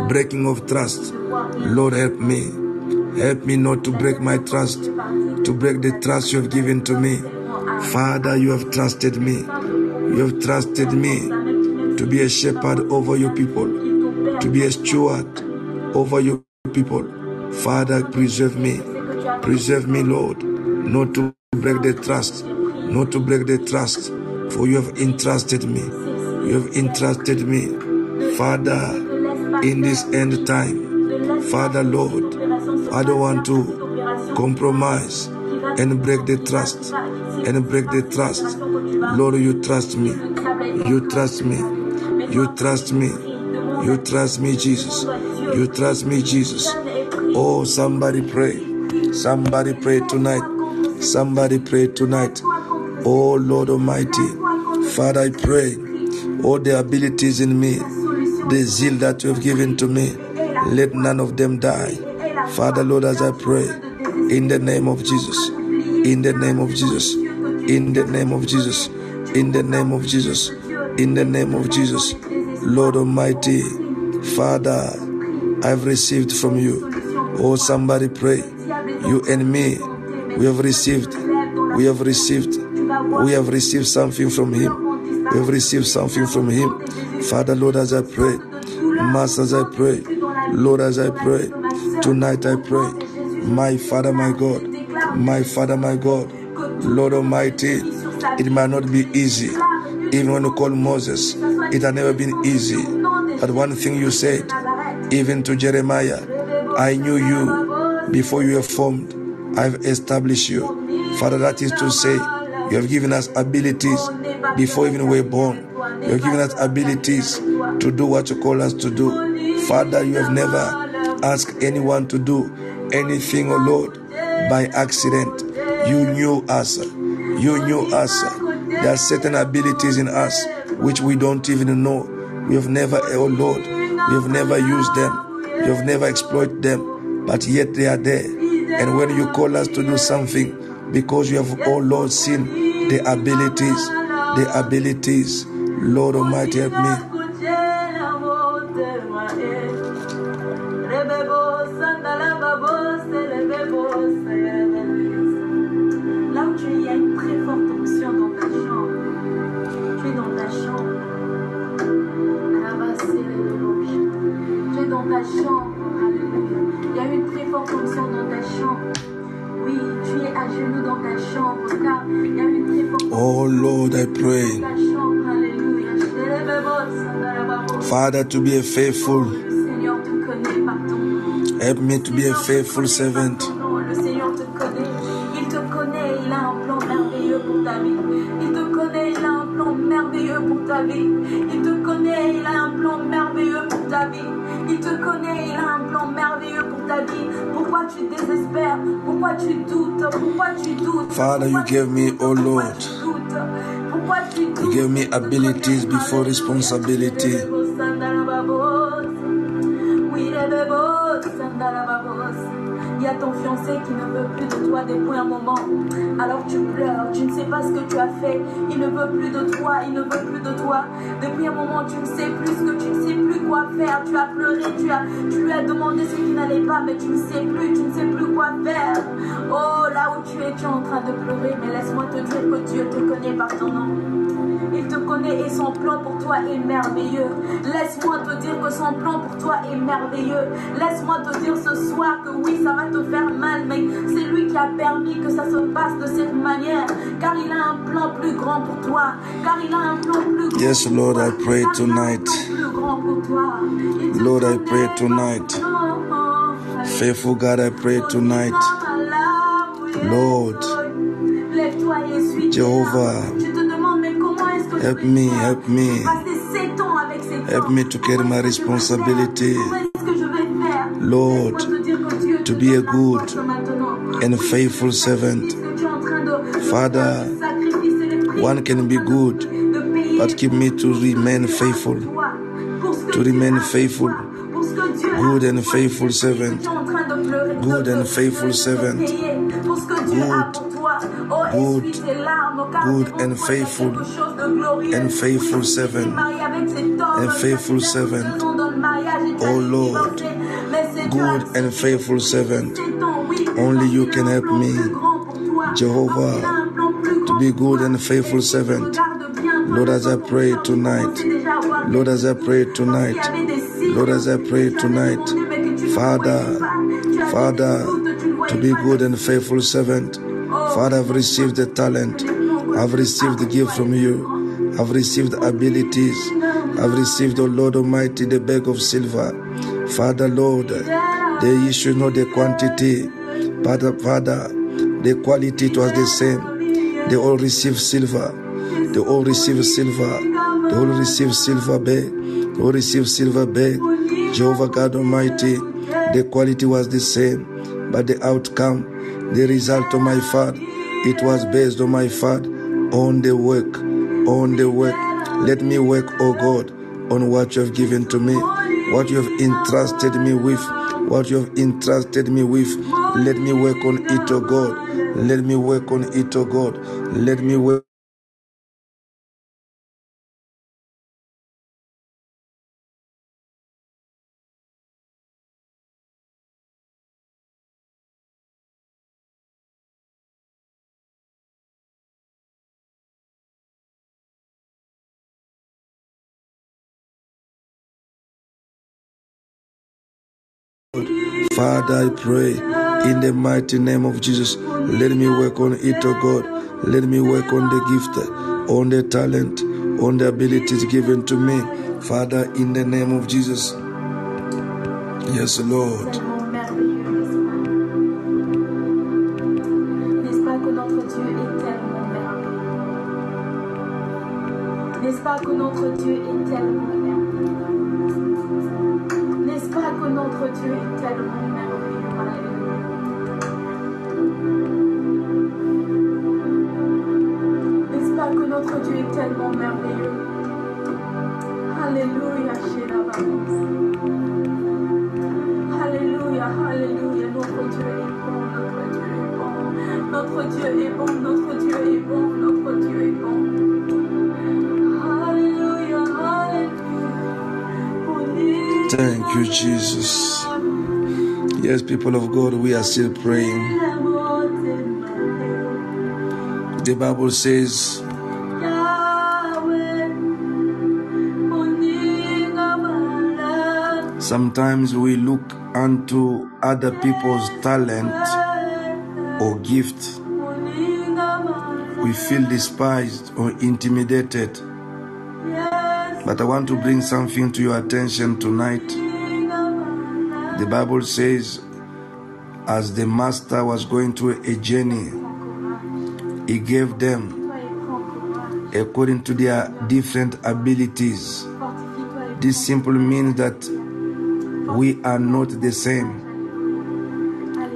breaking 0.09 0.47
of 0.47 0.67
trust. 0.67 1.13
Lord, 1.15 1.95
help 1.95 2.15
me. 2.15 2.53
Help 3.21 3.45
me 3.45 3.57
not 3.57 3.83
to 3.85 3.93
break 3.93 4.21
my 4.21 4.39
trust, 4.39 4.85
to 4.85 5.55
break 5.59 5.83
the 5.83 5.99
trust 6.03 6.33
you 6.33 6.41
have 6.41 6.51
given 6.51 6.85
to 6.85 6.99
me. 6.99 7.17
Father, 7.91 8.37
you 8.37 8.53
have 8.53 8.71
trusted 8.71 9.17
me. 9.17 9.41
You 9.41 10.27
have 10.29 10.41
trusted 10.41 10.93
me 10.93 11.36
to 11.99 12.07
be 12.07 12.23
a 12.23 12.29
shepherd 12.29 12.81
over 12.93 13.17
your 13.17 13.35
people, 13.35 13.67
to 14.41 14.51
be 14.51 14.65
a 14.67 14.73
steward 14.73 15.43
over 15.97 16.21
your 16.21 16.43
people. 16.75 17.05
Father, 17.53 18.05
preserve 18.05 18.57
me. 18.57 18.81
Preserve 19.43 19.89
me, 19.89 20.03
Lord, 20.03 20.43
not 20.45 21.15
to 21.15 21.35
break 21.53 21.83
the 21.83 21.95
trust, 21.95 22.45
not 22.47 23.13
to 23.13 23.21
break 23.21 23.47
the 23.47 23.59
trust, 23.59 24.11
for 24.55 24.67
you 24.69 24.77
have 24.83 24.99
entrusted 24.99 25.65
me. 25.65 25.83
You 25.83 26.61
have 26.63 26.77
entrusted 26.77 27.47
me. 27.49 27.69
Father, 28.37 28.97
in 29.63 29.83
this 29.83 30.05
end 30.15 30.47
time, 30.47 31.43
Father, 31.51 31.85
Lord, 31.85 32.37
I 32.93 33.03
don't 33.05 33.21
want 33.21 33.47
to 33.47 34.35
compromise 34.37 35.27
and 35.27 36.03
break 36.03 36.27
the 36.27 36.39
trust 36.47 36.93
and 36.95 37.69
break 37.69 37.87
the 37.91 38.03
trust. 38.13 38.59
Lord, 38.59 39.37
you 39.37 39.63
trust 39.63 39.97
me. 39.99 40.11
You 40.89 41.09
trust 41.11 41.45
me. 41.45 41.76
You 42.37 42.55
trust 42.55 42.93
me. 42.93 43.07
You 43.87 43.97
trust 44.05 44.41
me, 44.41 44.59
Jesus. 44.59 45.05
You 45.05 45.67
trust 45.69 46.05
me, 46.05 46.23
Jesus. 46.23 46.71
Oh, 47.35 47.65
somebody 47.65 48.21
pray. 48.21 48.61
Somebody 49.15 49.73
pray 49.73 50.01
tonight. 50.01 50.43
Somebody 51.03 51.59
pray 51.59 51.87
tonight. 51.87 52.43
Oh, 53.07 53.39
Lord 53.41 53.71
Almighty. 53.71 54.29
Father, 54.91 55.23
I 55.23 55.31
pray. 55.31 55.77
All 56.45 56.59
the 56.59 56.79
abilities 56.79 57.41
in 57.41 57.59
me, 57.59 57.77
the 58.51 58.65
zeal 58.67 58.97
that 58.99 59.25
you 59.25 59.33
have 59.33 59.43
given 59.43 59.79
to 59.79 59.87
me, 59.87 60.11
let 60.75 60.93
none 60.93 61.21
of 61.21 61.39
them 61.39 61.59
die. 61.59 61.95
Father, 62.51 62.85
Lord, 62.85 63.05
as 63.05 63.23
I 63.23 63.33
pray, 63.33 63.65
in 64.29 64.49
the 64.49 64.59
name 64.59 64.89
of 64.89 65.03
Jesus, 65.03 65.49
in 65.49 66.21
the 66.21 66.35
name 66.35 66.59
of 66.59 66.69
Jesus, 66.75 67.15
in 67.15 67.95
the 67.95 68.05
name 68.05 68.31
of 68.31 68.47
Jesus, 68.47 68.89
in 69.35 69.53
the 69.53 69.63
name 69.63 69.91
of 69.93 70.07
Jesus, 70.07 70.51
in 70.99 71.15
the 71.15 71.25
name 71.25 71.55
of 71.55 71.71
Jesus, 71.71 72.15
Lord 72.67 72.97
Almighty, 72.97 73.63
Father, 74.35 74.91
I've 75.63 75.85
received 75.85 76.33
from 76.33 76.59
you. 76.59 76.91
Oh, 77.39 77.57
somebody 77.57 78.09
pray. 78.09 78.39
You 79.07 79.23
and 79.29 79.51
me, 79.51 79.79
we 80.37 80.47
have 80.47 80.59
received, 80.59 81.15
we 81.77 81.85
have 81.85 82.01
received, 82.01 82.57
we 82.57 83.33
have 83.33 83.49
received 83.49 83.87
something 83.87 84.29
from 84.31 84.53
Him. 84.53 84.85
We 85.31 85.39
have 85.39 85.49
received 85.49 85.87
something 85.87 86.27
from 86.27 86.51
Him. 86.51 86.87
Father, 87.23 87.55
Lord, 87.55 87.77
as 87.77 87.93
I 87.93 88.03
pray, 88.03 88.37
Master, 88.37 89.43
as 89.43 89.55
I 89.55 89.65
pray, 89.65 90.01
Lord, 90.53 90.81
as 90.81 90.99
I 90.99 91.11
pray, 91.11 91.49
tonight 92.03 92.45
I 92.47 92.57
pray, 92.57 92.91
my 93.45 93.77
Father, 93.77 94.13
my 94.13 94.33
God, 94.33 94.67
my 95.17 95.43
Father, 95.45 95.77
my 95.77 95.97
God, 95.97 96.33
Lord 96.85 97.13
Almighty, 97.13 97.81
it 98.39 98.51
might 98.51 98.71
not 98.71 98.91
be 98.91 99.07
easy. 99.15 99.51
Even 100.13 100.33
when 100.33 100.45
you 100.45 100.53
call 100.53 100.71
Moses, 100.71 101.35
it 101.73 101.83
had 101.83 101.95
never 101.95 102.13
been 102.13 102.33
easy. 102.45 102.83
But 103.41 103.51
one 103.51 103.75
thing 103.75 103.97
you 103.97 104.11
said, 104.11 104.51
even 105.13 105.43
to 105.45 105.57
Jeremiah, 105.57 106.21
I 106.77 106.97
knew 106.97 107.17
you 107.17 108.09
before 108.11 108.43
you 108.43 108.57
were 108.57 108.63
formed. 108.63 109.15
I've 109.59 109.77
established 109.87 110.49
you. 110.49 111.17
Father, 111.19 111.39
that 111.39 111.63
is 111.63 111.73
to 111.73 111.91
say, 111.91 112.15
you 112.15 112.77
have 112.77 112.89
given 112.89 113.13
us 113.13 113.29
abilities 113.37 114.09
before 114.57 114.87
even 114.89 115.07
we 115.09 115.21
were 115.21 115.29
born. 115.29 115.57
You 116.03 116.11
have 116.13 116.23
given 116.23 116.41
us 116.41 116.55
abilities 116.61 117.39
to 117.39 117.93
do 117.93 118.07
what 118.07 118.29
you 118.31 118.41
call 118.41 118.63
us 118.63 118.73
to 118.75 118.91
do. 118.91 119.61
Father, 119.67 120.05
you 120.05 120.15
have 120.17 120.33
never 120.33 121.19
asked 121.23 121.63
anyone 121.63 122.07
to 122.09 122.19
do 122.19 122.53
anything, 122.93 123.51
oh 123.51 123.57
Lord, 123.57 124.11
by 124.51 124.69
accident. 124.75 125.43
You 125.89 126.13
knew 126.13 126.45
us. 126.49 126.79
You 126.79 127.65
knew 127.65 127.87
us. 127.95 128.23
There 128.69 128.93
are 128.93 128.97
certain 128.97 129.35
abilities 129.35 129.99
in 129.99 130.09
us 130.09 130.45
which 130.79 131.01
we 131.01 131.17
don't 131.17 131.49
even 131.49 131.83
know. 131.83 132.01
We 132.49 132.55
have 132.55 132.69
never, 132.69 133.01
oh 133.03 133.27
Lord, 133.27 133.59
we 133.59 134.15
have 134.15 134.29
never 134.29 134.59
used 134.59 134.95
them. 134.95 135.43
We 135.43 135.67
have 135.75 135.85
never 135.85 136.09
exploited 136.09 136.63
them, 136.63 137.27
but 137.27 137.47
yet 137.47 137.75
they 137.75 137.87
are 137.87 137.97
there. 137.97 138.25
And 138.25 138.97
when 138.97 139.17
you 139.17 139.27
call 139.33 139.57
us 139.57 139.69
to 139.69 139.83
do 139.83 139.97
something, 139.97 140.93
because 140.93 141.31
you 141.31 141.39
have, 141.43 141.61
oh 141.67 141.79
Lord, 141.79 142.13
seen 142.13 142.45
the 142.89 143.01
abilities, 143.11 143.89
the 143.89 144.51
abilities, 144.55 145.45
Lord 145.47 146.15
Almighty, 146.15 146.61
help 146.61 146.73
me. 146.73 147.16
Father, 178.07 178.23
to 178.23 178.41
be 178.41 178.57
a 178.57 178.63
faithful, 178.63 179.25
help 181.59 181.79
me 181.79 181.99
to 181.99 182.13
be 182.13 182.29
a 182.29 182.35
faithful 182.35 182.87
servant. 182.87 183.43
Le 183.89 183.95
Seigneur 183.97 184.33
te 184.33 184.45
connaît. 184.57 184.87
Il 185.37 185.49
te 185.49 185.57
connaît. 185.75 186.15
Il 186.25 186.33
a 186.33 186.51
un 186.51 186.55
plan 186.65 186.79
merveilleux 186.87 187.41
pour 187.41 187.65
ta 187.65 187.83
vie. 187.83 187.97
Il 188.41 188.53
te 188.53 188.63
connaît. 188.73 189.11
Il 189.11 189.25
a 189.25 189.31
un 189.33 189.47
plan 189.49 189.75
merveilleux 189.75 190.41
pour 190.47 190.69
ta 190.69 190.85
vie. 190.85 191.11
Il 191.53 191.63
te 191.63 191.85
connaît. 191.85 192.35
Il 192.37 192.47
a 192.47 192.63
un 192.63 192.71
plan 192.79 192.99
merveilleux 193.03 193.67
pour 193.69 193.89
ta 193.89 194.07
vie. 194.07 194.31
Il 194.69 194.79
te 194.79 195.05
connaît. 195.05 195.49
Il 195.49 195.57
a 195.57 195.75
un 195.75 195.81
plan 195.89 196.07
merveilleux 196.07 196.65
pour 196.71 196.87
ta 196.87 197.01
vie. 197.01 197.27
Pourquoi 197.55 197.87
tu 197.87 198.07
désespères? 198.07 198.79
Pourquoi 199.05 199.35
tu 199.35 199.55
doutes? 199.69 200.07
Pourquoi 200.13 200.47
tu 200.63 200.75
doutes? 200.77 201.11
Father, 201.11 201.49
you 201.49 201.65
gave 201.65 201.91
me, 201.91 202.13
oh 202.21 202.35
Lord, 202.35 202.87
you 204.37 204.73
gave 204.73 204.91
me 204.91 205.09
abilities 205.11 205.85
before 205.85 206.23
responsibility. 206.23 207.66
Qui 213.73 213.93
ne 213.93 214.05
veut 214.05 214.29
plus 214.37 214.47
de 214.47 214.69
toi 214.69 214.83
depuis 214.85 215.19
un 215.19 215.25
moment. 215.25 215.59
Alors 216.19 216.45
tu 216.47 216.59
pleures, 216.61 217.11
tu 217.13 217.23
ne 217.23 217.33
sais 217.33 217.45
pas 217.45 217.63
ce 217.63 217.69
que 217.69 217.91
tu 217.91 217.99
as 217.99 218.09
fait. 218.09 218.41
Il 218.71 218.79
ne 218.79 218.87
veut 218.87 219.11
plus 219.11 219.31
de 219.31 219.51
toi, 219.51 219.79
il 219.87 219.93
ne 219.93 220.03
veut 220.03 220.09
plus 220.09 220.41
de 220.41 220.53
toi. 220.63 220.85
Depuis 221.23 221.47
un 221.47 221.53
moment, 221.53 221.85
tu 221.87 221.97
ne 221.97 222.05
sais 222.05 222.29
plus 222.31 222.55
ce 222.55 222.63
que 222.63 222.83
tu 222.83 222.89
ne 222.91 223.07
sais 223.07 223.15
plus 223.15 223.41
quoi 223.47 223.67
faire. 223.77 224.03
Tu 224.05 224.17
as 224.17 224.27
pleuré, 224.27 224.63
tu, 224.79 224.91
as, 224.91 225.03
tu 225.31 225.45
lui 225.45 225.53
as 225.53 225.63
demandé 225.63 226.05
ce 226.05 226.17
qui 226.17 226.31
n'allait 226.33 226.61
pas, 226.61 226.81
mais 226.81 226.97
tu 226.97 227.09
ne 227.09 227.17
sais 227.17 227.43
plus, 227.43 227.73
tu 227.75 227.83
ne 227.83 227.93
sais 227.93 228.07
plus 228.07 228.35
quoi 228.35 228.51
faire. 228.65 229.03
Oh, 229.51 229.93
là 229.93 230.13
où 230.17 230.23
tu 230.23 230.43
es, 230.43 230.55
tu 230.55 230.65
es 230.65 230.67
en 230.67 230.83
train 230.83 231.01
de 231.01 231.13
pleurer, 231.13 231.57
mais 231.61 231.73
laisse-moi 231.73 232.05
te 232.07 232.19
dire 232.19 232.51
que 232.51 232.71
Dieu 232.71 232.87
te 232.89 232.97
connaît 232.97 233.37
par 233.37 233.49
ton 233.59 233.73
nom. 233.73 234.16
Et 235.27 235.51
son 235.51 235.73
plan 235.73 235.99
pour 236.03 236.19
toi 236.19 236.37
est 236.39 236.59
merveilleux. 236.59 237.27
Laisse-moi 237.65 238.19
te 238.21 238.41
dire 238.41 238.61
que 238.61 238.71
son 238.71 238.93
plan 238.95 239.21
pour 239.21 239.37
toi 239.39 239.57
est 239.71 239.77
merveilleux. 239.77 240.49
Laisse-moi 240.79 241.19
te 241.21 241.39
dire 241.41 241.55
ce 241.57 241.75
soir 241.89 242.19
que 242.25 242.31
oui, 242.31 242.61
ça 242.63 242.73
va 242.73 242.85
te 242.87 243.03
faire 243.11 243.31
mal, 243.33 243.65
mais 243.67 243.83
c'est 244.09 244.25
lui 244.25 244.47
qui 244.47 244.57
a 244.57 244.69
permis 244.77 245.21
que 245.21 245.29
ça 245.31 245.45
se 245.51 245.57
passe 245.73 245.99
de 245.99 246.07
cette 246.07 246.35
manière. 246.35 246.87
Car 247.21 247.35
il 247.37 247.51
a 247.51 247.73
un 247.73 247.77
plan 247.91 248.11
plus 248.21 248.35
grand 248.35 248.61
pour 248.61 248.81
toi. 248.87 249.15
Car 249.45 249.59
il 249.67 249.73
a 249.75 249.79
un 249.79 249.97
plan 249.97 250.21
plus 250.23 250.49
grand 250.49 250.61
Yes, 250.61 250.85
pour 250.87 250.97
Lord. 250.97 251.19
I 251.19 251.31
pray 251.45 251.65
tonight. 251.75 252.29
Lord, 254.19 254.45
I 254.45 254.59
pray 254.65 254.89
tonight. 254.97 255.53
Faithful 256.99 257.35
God, 257.35 257.61
I 257.61 257.71
pray 257.71 258.01
tonight. 258.09 258.53
Lord, 260.05 260.63
Jehovah, 262.53 263.23
help 264.87 265.03
me, 265.03 265.27
help 265.29 265.69
me. 265.69 266.03
Help 267.51 267.71
me 267.71 267.83
to 267.85 267.99
carry 267.99 268.25
my 268.25 268.39
responsibility. 268.41 269.55
Lord, 271.01 271.59
to 272.47 272.57
be 272.57 272.75
a 272.75 272.83
good 272.83 273.31
and 274.23 274.41
faithful 274.41 274.93
servant. 274.93 275.53
Father, 276.71 277.25
one 278.41 278.65
can 278.65 278.87
be 278.87 278.97
good, 278.97 279.39
but 280.19 280.39
keep 280.39 280.53
me 280.53 280.71
to 280.71 280.95
remain 281.01 281.49
faithful. 281.49 281.99
to 283.13 283.23
remain 283.25 283.59
faithful. 283.61 284.09
Good 284.09 285.43
and 285.45 285.67
faithful 285.67 286.11
servant. 286.11 286.63
Good 286.63 287.89
and 287.89 288.09
faithful 288.09 288.53
servant. 288.53 289.01
Good. 289.09 290.66
Oh, 291.55 291.81
Good. 291.81 291.85
essuie 291.87 292.03
tes 292.03 292.15
larmes, 292.15 292.67
car 292.73 292.87
Good 292.87 293.07
and 293.09 293.17
toi, 293.17 293.25
il 293.25 293.29
y 293.29 293.33
a 293.33 293.37
faithful. 293.37 293.93
quelque 293.93 294.05
chose 294.05 294.37
de 294.37 294.55
glorieux. 294.55 294.95
And 294.97 295.09
faithful 295.11 295.59
Oui, 295.61 295.65
si 295.67 295.75
tu 295.77 295.83
t'es 295.83 295.93
servant. 295.93 296.11
marié 296.15 296.41
avec 296.41 296.69
cet 296.69 297.01
homme, 297.01 297.25
And 297.25 297.31
faithful 297.31 297.81
servant. 297.81 298.17
deux 298.39 298.45
ans 298.45 298.55
dans 298.57 298.71
le 298.71 298.77
mariage 298.77 299.23
et 299.31 299.37
tu 299.37 299.45
as 299.45 299.53
Oh 299.55 299.61
Lord. 299.61 299.87
divorcer. 300.17 300.25
Mais 300.73 300.89
c'est 300.95 301.09
Dieu 301.09 301.21
Good 301.23 301.43
and 301.57 301.71
faithful 301.71 302.21
servant. 302.21 302.75
sept 302.75 303.03
ans, 303.03 303.25
oui, 303.29 303.45
Only 303.59 303.87
you 303.89 304.07
can 304.07 304.27
help 304.27 304.45
me. 304.45 304.73
plus 304.75 304.91
grand 304.91 305.19
pour 305.25 305.35
toi, 305.35 305.65
Jehovah, 305.75 306.15
parce 306.15 306.35
qu'il 306.37 306.45
a 306.45 306.49
un 306.49 306.67
plan 306.75 306.93
plus 307.03 307.25
to 307.25 307.35
be 307.39 307.53
good 307.57 307.81
and 307.83 307.99
faithful 307.99 308.39
Et 308.39 308.43
si 308.43 308.51
tu 308.57 308.65
servant. 308.65 308.85
regardes 308.85 309.41
bien, 309.41 309.65
toi, 309.67 309.77
Lord, 309.77 309.91
as 309.91 310.07
I 310.07 310.17
pray 310.17 310.55
tonight, 310.65 311.03
commençais 311.03 311.29
déjà 311.29 311.51
à 311.53 311.57
avoir 311.65 311.89
Lord, 311.91 312.09
as 312.09 312.25
I 312.25 312.35
pray 312.35 312.67
tonight, 312.73 313.17
parce 313.17 313.29
qu'il 313.29 313.37
y 313.37 313.43
avait 313.43 313.47
des 313.47 313.61
signes 313.61 313.95
Lord, 313.95 314.11
as 314.11 314.27
I 314.27 314.37
pray 314.39 314.71
que 314.73 314.79
tu 314.81 314.87
avais 314.87 315.17
tonight, 315.17 315.19
demandé, 315.27 315.47
mais 315.49 315.57
que 315.75 315.79
tu 315.81 315.85
ne 315.85 315.89
Father, 315.91 316.23
voyais 316.23 316.59
pas. 316.59 317.13
Tu 317.13 317.23
avais 317.23 317.31
Father, 317.31 317.79
des 317.79 317.85
doutes, 317.85 318.17
tu 318.23 318.29
ne 318.29 318.47
to 318.49 318.57
be 318.57 318.83
good 318.83 319.03
and 319.03 319.17
faithful 319.17 319.63
servant. 319.63 320.19
Father, 320.77 320.99
I've 320.99 321.09
received 321.09 321.57
the 321.57 321.65
talent. 321.65 322.23
I've 322.77 322.93
received 322.93 323.39
the 323.39 323.47
gift 323.47 323.75
from 323.79 323.95
you. 323.95 324.77
I've 324.79 324.91
received 324.91 325.33
abilities. 325.33 326.19
I've 326.79 326.93
received, 326.93 327.41
O 327.41 327.47
Lord 327.47 327.77
Almighty, 327.77 328.27
the 328.27 328.39
bag 328.39 328.69
of 328.69 328.83
silver. 328.83 329.33
Father, 329.97 330.29
Lord, 330.29 330.69
the 330.69 331.67
issue 331.67 331.95
not 331.95 332.13
the 332.13 332.27
quantity, 332.35 333.09
but 333.63 333.81
Father, 334.03 334.49
the 335.01 335.19
quality 335.25 335.69
it 335.69 335.79
was 335.79 335.93
the 335.95 336.07
same. 336.07 337.09
They 337.09 337.17
all 337.17 337.39
received 337.39 337.81
silver. 337.81 338.29
They 338.93 339.01
all 339.01 339.25
received 339.25 339.65
silver. 339.65 340.21
They 340.69 340.77
all 340.77 340.93
received 340.93 341.37
silver 341.37 341.79
bag. 341.79 342.13
They 342.55 342.61
all 342.61 342.73
received 342.73 343.09
silver 343.09 343.47
bag. 343.47 343.81
Jehovah 344.35 344.69
God 344.69 344.95
Almighty, 344.95 345.55
the 345.57 346.29
quality 346.31 346.67
was 346.67 346.91
the 346.91 347.01
same, 347.01 347.91
but 347.91 348.07
the 348.07 348.23
outcome, 348.23 348.93
the 349.33 349.47
result 349.47 349.93
of 349.95 350.03
my 350.03 350.21
father, 350.21 350.66
it 351.07 351.23
was 351.23 351.45
based 351.47 351.81
on 351.81 351.91
my 351.91 352.09
father, 352.09 352.51
on 352.93 353.23
the 353.23 353.37
work, 353.37 353.79
on 354.29 354.57
the 354.57 354.71
work. 354.71 354.97
Let 355.49 355.63
me 355.63 355.79
work, 355.79 356.07
oh 356.21 356.35
God, 356.35 356.71
on 357.13 357.31
what 357.31 357.57
you 357.57 357.63
have 357.63 357.75
given 357.75 358.07
to 358.11 358.21
me, 358.21 358.35
what 358.93 359.11
you 359.11 359.23
have 359.23 359.41
entrusted 359.41 360.15
me 360.17 360.35
with, 360.35 360.61
what 361.11 361.31
you 361.31 361.45
have 361.45 361.59
entrusted 361.59 362.29
me 362.29 362.45
with. 362.45 362.69
Let 363.17 363.39
me 363.39 363.53
work 363.55 363.79
on 363.87 364.05
it, 364.07 364.31
oh 364.31 364.41
God. 364.41 365.17
Let 365.17 365.45
me 365.45 365.57
work 365.57 365.93
on 365.93 366.05
it, 366.15 366.37
oh 366.37 366.45
God. 366.47 366.79
Let 367.17 367.41
me 367.41 367.57
work. 367.57 367.85
Father, 391.57 391.95
I 391.95 392.11
pray 392.11 392.51
in 393.11 393.21
the 393.21 393.33
mighty 393.33 393.79
name 393.79 394.05
of 394.05 394.21
Jesus, 394.21 394.57
let 394.57 395.11
me 395.13 395.27
work 395.27 395.59
on 395.59 395.73
it, 395.73 396.05
oh 396.05 396.13
God. 396.21 396.45
Let 396.87 397.05
me 397.05 397.19
work 397.19 397.51
on 397.51 397.71
the 397.71 397.81
gift, 397.89 398.19
on 398.71 398.91
the 398.91 399.03
talent, 399.03 399.63
on 400.03 400.19
the 400.19 400.29
abilities 400.29 400.85
given 400.85 401.25
to 401.25 401.35
me. 401.35 401.59
Father, 402.03 402.53
in 402.57 402.75
the 402.75 402.85
name 402.85 403.11
of 403.13 403.27
Jesus. 403.27 403.73
Yes, 405.35 405.59
Lord. 405.61 406.21
N'est-ce 415.03 415.21
pas 415.23 415.39
que 415.39 415.53
notre 415.53 415.97
Dieu 415.97 416.17
est 416.17 416.51
tellement 416.51 416.97
merveilleux 417.03 418.86
Pas 419.77 419.93
que 419.93 420.09
notre 420.09 420.49
Dieu 420.55 420.73
est 420.73 420.97
tellement 421.03 421.47
merveilleux 421.53 422.13
Alléluia. 422.19 422.77
N'est-ce 427.91 428.13
pas 428.17 428.29
que 428.29 428.45
notre 428.47 428.77
Dieu 428.81 428.97
est 428.97 429.11
tellement 429.15 429.51
merveilleux? 429.51 430.15
Alléluia, 431.85 432.55
chez 432.55 432.87
la 432.89 433.01
Alléluia, 435.85 436.47
Alléluia, 436.71 437.27
notre 437.35 437.63
Dieu 437.69 437.87
est 437.87 438.13
bon, 438.25 438.39
notre 438.51 438.83
Dieu 438.93 439.09
est 439.13 439.31
bon, 439.37 439.61
notre 440.11 440.43
Dieu 440.49 440.67
est 440.81 441.46
Jesus. 449.51 450.45
Yes, 451.63 451.83
people 451.83 452.15
of 452.15 452.31
God, 452.33 452.55
we 452.55 452.75
are 452.75 452.83
still 452.83 453.13
praying. 453.13 453.79
The 456.85 456.95
Bible 456.95 457.31
says, 457.31 458.03
sometimes 464.25 464.95
we 464.95 465.17
look 465.17 465.53
unto 465.75 466.49
other 466.63 466.93
people's 467.01 467.49
talent 467.63 468.13
or 469.43 469.59
gift. 469.61 470.21
We 472.03 472.13
feel 472.13 472.49
despised 472.49 473.33
or 473.37 473.51
intimidated. 473.61 474.61
But 476.25 476.41
I 476.41 476.45
want 476.45 476.69
to 476.69 476.81
bring 476.81 477.01
something 477.01 477.53
to 477.53 477.63
your 477.63 477.79
attention 477.79 478.39
tonight. 478.39 479.06
The 480.59 480.67
Bible 480.69 481.03
says, 481.03 481.61
as 482.67 482.95
the 482.95 483.07
master 483.07 483.65
was 483.65 483.85
going 483.85 484.15
through 484.15 484.43
a 484.43 484.57
journey, 484.57 485.13
he 486.51 486.59
gave 486.59 486.99
them 486.99 487.43
according 488.75 489.23
to 489.25 489.35
their 489.35 489.69
different 489.87 490.37
abilities. 490.45 491.47
This 492.41 492.67
simply 492.67 492.99
means 492.99 493.37
that 493.37 493.65
we 494.77 495.03
are 495.05 495.19
not 495.19 495.61
the 495.61 495.73
same. 495.73 496.23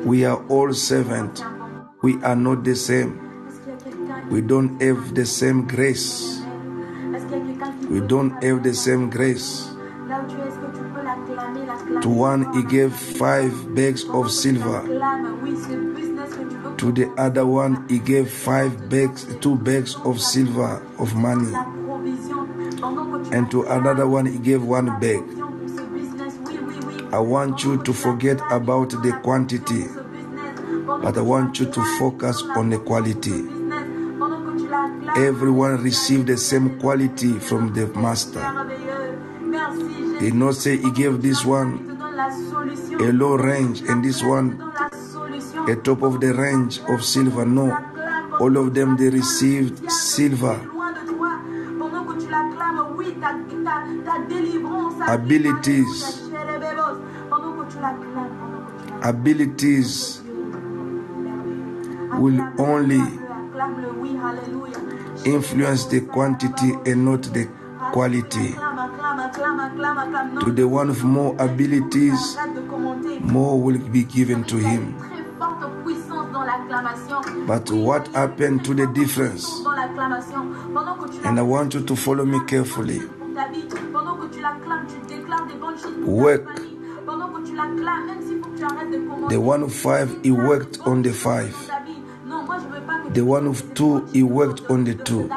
We 0.04 0.24
are 0.24 0.42
all 0.48 0.72
servants. 0.72 1.42
We 2.02 2.22
are 2.22 2.36
not 2.36 2.64
the 2.64 2.74
same. 2.74 3.20
We 4.30 4.40
don't 4.40 4.80
have 4.80 5.14
the 5.14 5.26
same 5.26 5.66
grace. 5.66 6.40
We 7.88 8.00
don't 8.00 8.42
have 8.42 8.62
the 8.62 8.74
same 8.74 9.10
grace. 9.10 9.69
To 12.02 12.08
one, 12.08 12.52
he 12.54 12.62
gave 12.62 12.94
five 12.94 13.74
bags 13.74 14.04
of 14.08 14.30
silver. 14.30 14.80
To 16.78 16.92
the 16.92 17.12
other 17.18 17.44
one, 17.44 17.86
he 17.88 17.98
gave 17.98 18.30
five 18.30 18.88
bags, 18.88 19.26
two 19.40 19.56
bags 19.56 19.94
of 20.04 20.18
silver 20.20 20.82
of 20.98 21.14
money. 21.14 21.52
And 23.36 23.50
to 23.50 23.64
another 23.64 24.08
one, 24.08 24.24
he 24.24 24.38
gave 24.38 24.62
one 24.64 24.98
bag. 24.98 25.20
I 27.12 27.18
want 27.18 27.64
you 27.64 27.82
to 27.82 27.92
forget 27.92 28.40
about 28.50 28.90
the 29.02 29.12
quantity, 29.22 29.84
but 30.86 31.18
I 31.18 31.20
want 31.20 31.60
you 31.60 31.66
to 31.66 31.98
focus 31.98 32.42
on 32.56 32.70
the 32.70 32.78
quality. 32.78 33.44
Everyone 35.20 35.82
received 35.82 36.28
the 36.28 36.38
same 36.38 36.78
quality 36.80 37.38
from 37.38 37.74
the 37.74 37.88
master. 37.88 38.40
He 40.20 40.30
not 40.30 40.54
say 40.54 40.76
he 40.78 40.90
gave 40.92 41.20
this 41.20 41.44
one 41.44 41.89
a 43.00 43.12
low 43.12 43.34
range 43.36 43.82
and 43.82 44.04
this 44.04 44.22
one 44.22 44.60
a 45.68 45.76
top 45.76 46.02
of 46.02 46.20
the 46.20 46.32
range 46.34 46.80
of 46.88 47.04
silver. 47.04 47.44
No, 47.44 47.70
all 48.40 48.56
of 48.56 48.74
them 48.74 48.96
they 48.96 49.08
received 49.10 49.90
silver. 49.90 50.58
Abilities, 55.08 56.22
abilities 59.02 60.20
will 62.18 62.40
only 62.58 63.02
Influence 65.24 65.84
the 65.86 66.00
quantity 66.00 66.72
and 66.86 67.04
not 67.04 67.22
the 67.24 67.46
quality. 67.92 68.52
To 70.44 70.52
the 70.52 70.66
one 70.66 70.88
with 70.88 71.02
more 71.04 71.36
abilities. 71.38 72.36
More 73.20 73.60
will 73.60 73.78
be 73.78 74.04
given 74.04 74.44
to 74.44 74.56
him. 74.56 74.94
But 77.46 77.70
what 77.70 78.08
happened 78.08 78.64
to 78.64 78.74
the 78.74 78.86
difference? 78.86 79.46
And 81.24 81.38
I 81.38 81.42
want 81.42 81.74
you 81.74 81.84
to 81.84 81.96
follow 81.96 82.24
me 82.24 82.40
carefully. 82.46 83.00
Work. 86.04 86.46
The 89.28 89.40
one 89.40 89.62
of 89.62 89.72
five, 89.74 90.22
he 90.22 90.30
worked 90.30 90.80
on 90.80 91.02
the 91.02 91.12
five. 91.12 91.54
The 93.14 93.22
one 93.24 93.46
of 93.46 93.74
two, 93.74 94.06
he 94.12 94.22
worked 94.22 94.62
on 94.70 94.84
the 94.84 94.94
two. 94.94 95.30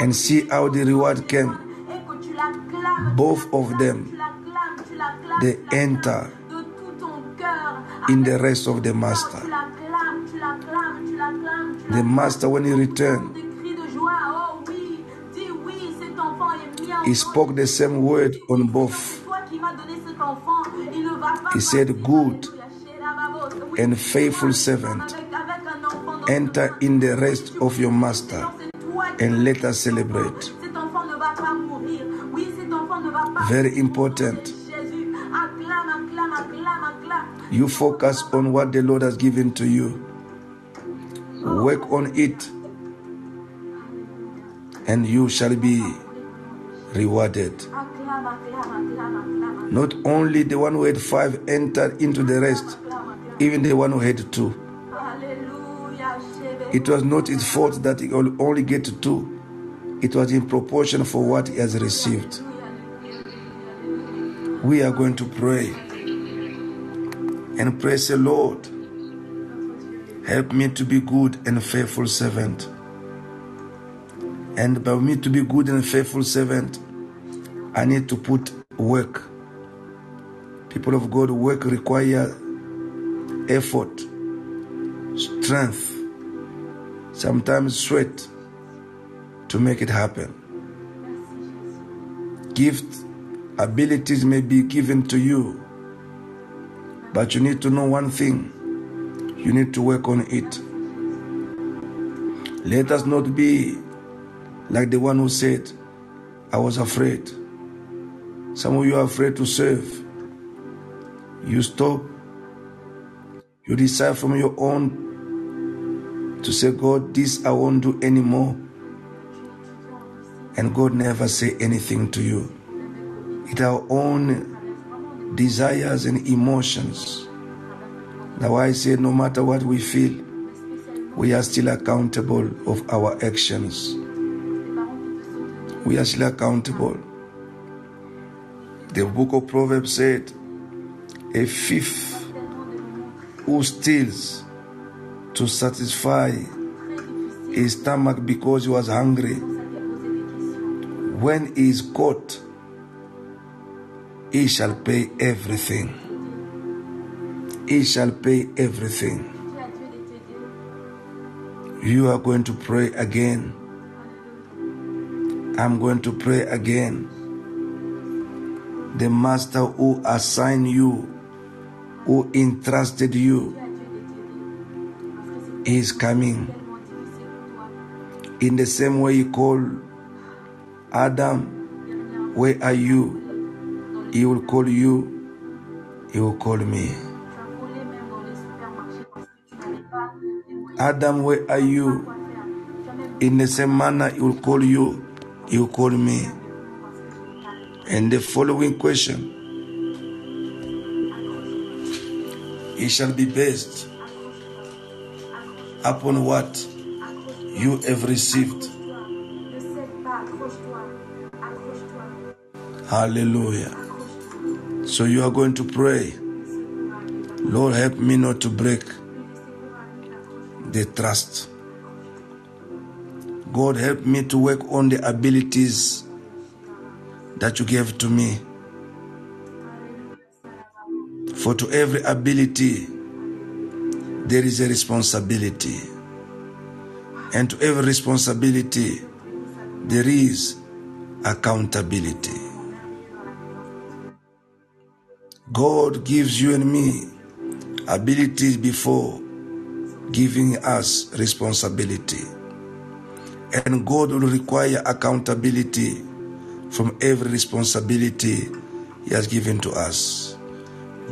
And 0.00 0.14
see 0.14 0.46
how 0.48 0.68
the 0.68 0.84
reward 0.84 1.28
came. 1.28 1.56
Both 3.16 3.52
of 3.54 3.78
them, 3.78 4.17
they 5.40 5.56
enter 5.72 6.30
in 8.08 8.24
the 8.24 8.38
rest 8.38 8.66
of 8.66 8.82
the 8.82 8.94
master. 8.94 9.40
The 11.90 12.02
master, 12.04 12.48
when 12.48 12.64
he 12.64 12.72
returned, 12.72 13.36
he 17.04 17.14
spoke 17.14 17.54
the 17.56 17.66
same 17.66 18.02
word 18.02 18.36
on 18.50 18.66
both. 18.66 19.24
He 21.54 21.60
said, 21.60 22.02
"Good 22.02 22.46
and 23.78 23.96
faithful 23.98 24.52
servant, 24.52 25.14
enter 26.28 26.76
in 26.80 27.00
the 27.00 27.16
rest 27.16 27.56
of 27.60 27.78
your 27.78 27.92
master 27.92 28.46
and 29.20 29.44
let 29.44 29.64
us 29.64 29.78
celebrate. 29.80 30.52
Very 33.48 33.78
enfant 33.78 34.52
You 37.50 37.68
focus 37.68 38.22
on 38.32 38.52
what 38.52 38.72
the 38.72 38.82
Lord 38.82 39.02
has 39.02 39.16
given 39.16 39.52
to 39.54 39.66
you. 39.66 40.04
Work 41.42 41.90
on 41.90 42.12
it, 42.14 42.46
and 44.86 45.06
you 45.06 45.28
shall 45.30 45.56
be 45.56 45.80
rewarded. 46.92 47.54
Not 49.70 49.94
only 50.04 50.42
the 50.42 50.58
one 50.58 50.74
who 50.74 50.84
had 50.84 51.00
five 51.00 51.40
entered 51.48 52.02
into 52.02 52.22
the 52.22 52.40
rest, 52.40 52.76
even 53.38 53.62
the 53.62 53.72
one 53.74 53.92
who 53.92 54.00
had 54.00 54.30
two. 54.32 54.54
It 56.72 56.86
was 56.86 57.02
not 57.02 57.28
his 57.28 57.48
fault 57.50 57.82
that 57.82 58.00
he 58.00 58.08
could 58.08 58.38
only 58.40 58.62
get 58.62 59.00
two. 59.00 59.40
It 60.02 60.14
was 60.14 60.32
in 60.32 60.46
proportion 60.46 61.04
for 61.04 61.24
what 61.24 61.48
he 61.48 61.56
has 61.56 61.78
received. 61.80 62.42
We 64.62 64.82
are 64.82 64.92
going 64.92 65.16
to 65.16 65.24
pray 65.24 65.87
and 67.58 67.80
praise 67.80 68.08
the 68.08 68.16
Lord. 68.16 68.66
Help 70.26 70.52
me 70.52 70.68
to 70.68 70.84
be 70.84 71.00
good 71.00 71.36
and 71.46 71.62
faithful 71.62 72.06
servant. 72.06 72.68
And 74.56 74.82
by 74.84 74.94
me 74.96 75.16
to 75.16 75.30
be 75.30 75.42
good 75.42 75.68
and 75.68 75.84
faithful 75.84 76.22
servant, 76.22 76.78
I 77.74 77.84
need 77.84 78.08
to 78.10 78.16
put 78.16 78.52
work. 78.78 79.22
People 80.68 80.94
of 80.94 81.10
God, 81.10 81.30
work 81.30 81.64
require 81.64 82.36
effort, 83.48 84.00
strength, 85.16 85.96
sometimes 87.12 87.78
sweat 87.78 88.28
to 89.48 89.58
make 89.58 89.80
it 89.80 89.88
happen. 89.88 90.34
Gift, 92.54 93.04
abilities 93.58 94.24
may 94.24 94.40
be 94.40 94.62
given 94.62 95.02
to 95.04 95.18
you, 95.18 95.64
but 97.18 97.34
you 97.34 97.40
need 97.40 97.60
to 97.60 97.68
know 97.68 97.84
one 97.84 98.08
thing 98.10 99.34
you 99.36 99.52
need 99.52 99.74
to 99.74 99.82
work 99.82 100.06
on 100.06 100.20
it. 100.30 100.60
Let 102.64 102.92
us 102.92 103.06
not 103.06 103.34
be 103.34 103.76
like 104.70 104.90
the 104.90 105.00
one 105.00 105.18
who 105.18 105.28
said, 105.28 105.68
I 106.52 106.58
was 106.58 106.76
afraid. 106.76 107.28
Some 108.54 108.76
of 108.76 108.86
you 108.86 108.94
are 108.94 109.02
afraid 109.02 109.34
to 109.34 109.46
serve. 109.46 110.04
You 111.44 111.60
stop. 111.62 112.02
You 113.66 113.74
decide 113.74 114.16
from 114.16 114.38
your 114.38 114.54
own 114.56 116.38
to 116.44 116.52
say, 116.52 116.70
God, 116.70 117.14
this 117.14 117.44
I 117.44 117.50
won't 117.50 117.82
do 117.82 117.98
anymore. 118.00 118.56
And 120.56 120.72
God 120.72 120.94
never 120.94 121.26
say 121.26 121.56
anything 121.58 122.12
to 122.12 122.22
you. 122.22 123.44
It's 123.48 123.60
our 123.60 123.84
own 123.90 124.57
desires 125.34 126.06
and 126.06 126.26
emotions. 126.26 127.26
Now 128.40 128.56
I 128.56 128.72
say, 128.72 128.96
no 128.96 129.12
matter 129.12 129.42
what 129.44 129.62
we 129.62 129.78
feel, 129.78 130.24
we 131.16 131.32
are 131.34 131.42
still 131.42 131.68
accountable 131.68 132.46
of 132.70 132.88
our 132.90 133.18
actions. 133.24 133.94
We 135.84 135.98
are 135.98 136.04
still 136.04 136.28
accountable. 136.28 136.96
The 138.94 139.04
book 139.04 139.32
of 139.32 139.46
Proverbs 139.48 139.94
said, 139.94 140.32
a 141.34 141.44
thief 141.44 142.24
who 143.44 143.62
steals 143.62 144.44
to 145.34 145.46
satisfy 145.46 146.30
his 147.52 147.80
stomach 147.80 148.24
because 148.24 148.64
he 148.64 148.70
was 148.70 148.88
hungry, 148.88 149.36
when 151.20 151.54
he 151.56 151.70
is 151.70 151.82
caught, 151.82 152.40
he 154.30 154.46
shall 154.46 154.74
pay 154.74 155.10
everything. 155.20 155.94
He 157.66 157.84
shall 157.84 158.10
pay 158.10 158.48
everything. 158.56 159.34
You 161.82 162.08
are 162.08 162.18
going 162.18 162.44
to 162.44 162.52
pray 162.52 162.92
again. 162.92 163.54
I'm 165.58 165.78
going 165.80 166.02
to 166.02 166.12
pray 166.12 166.42
again. 166.42 167.08
The 168.98 169.08
master 169.08 169.64
who 169.64 170.02
assigned 170.04 170.70
you, 170.70 171.08
who 172.04 172.30
entrusted 172.34 173.14
you, 173.14 173.56
is 175.64 175.92
coming. 175.92 176.54
In 178.40 178.56
the 178.56 178.66
same 178.66 179.00
way 179.00 179.16
he 179.16 179.24
called 179.24 179.80
Adam, 180.92 182.34
where 182.34 182.58
are 182.62 182.72
you? 182.72 183.27
He 184.12 184.24
will 184.24 184.42
call 184.42 184.68
you, 184.68 186.08
he 186.12 186.20
will 186.20 186.36
call 186.36 186.56
me. 186.56 186.94
Adam, 190.78 191.22
where 191.24 191.50
are 191.50 191.58
you? 191.58 192.14
In 193.20 193.36
the 193.38 193.46
same 193.46 193.76
manner, 193.76 194.10
he 194.10 194.20
will 194.20 194.40
call 194.40 194.62
you, 194.64 195.04
he 195.48 195.58
will 195.58 195.68
call 195.68 195.90
me. 195.90 196.26
And 197.88 198.12
the 198.12 198.20
following 198.20 198.78
question 198.78 199.34
it 202.78 202.90
shall 202.90 203.12
be 203.12 203.24
based 203.24 203.88
upon 205.84 206.24
what 206.24 206.64
you 207.56 207.78
have 207.78 208.04
received. 208.04 208.68
Hallelujah. 212.88 213.87
So 214.88 215.04
you 215.04 215.22
are 215.22 215.30
going 215.30 215.52
to 215.54 215.64
pray. 215.64 216.14
Lord, 217.44 217.74
help 217.74 217.98
me 217.98 218.16
not 218.16 218.40
to 218.40 218.48
break 218.48 218.84
the 220.72 220.86
trust. 220.96 221.50
God, 223.52 223.76
help 223.76 224.06
me 224.06 224.24
to 224.24 224.38
work 224.38 224.60
on 224.70 224.88
the 224.88 225.06
abilities 225.06 226.04
that 227.36 227.60
you 227.60 227.66
gave 227.66 227.98
to 227.98 228.08
me. 228.08 228.40
For 231.34 231.54
to 231.54 231.70
every 231.70 232.00
ability, 232.02 232.86
there 234.24 234.44
is 234.44 234.60
a 234.60 234.68
responsibility. 234.68 235.80
And 237.34 237.50
to 237.50 237.60
every 237.60 237.84
responsibility, 237.84 239.02
there 239.84 240.08
is 240.08 240.56
accountability. 241.26 242.47
God 245.52 246.04
gives 246.04 246.40
you 246.40 246.54
and 246.54 246.70
me 246.70 247.04
abilities 247.86 248.58
before 248.58 249.18
giving 250.12 250.58
us 250.58 251.10
responsibility. 251.18 252.24
And 253.64 253.86
God 253.86 254.10
will 254.10 254.28
require 254.28 254.82
accountability 254.84 256.02
from 256.70 256.98
every 257.00 257.30
responsibility 257.30 258.48
He 259.06 259.14
has 259.14 259.26
given 259.26 259.58
to 259.60 259.70
us. 259.70 260.36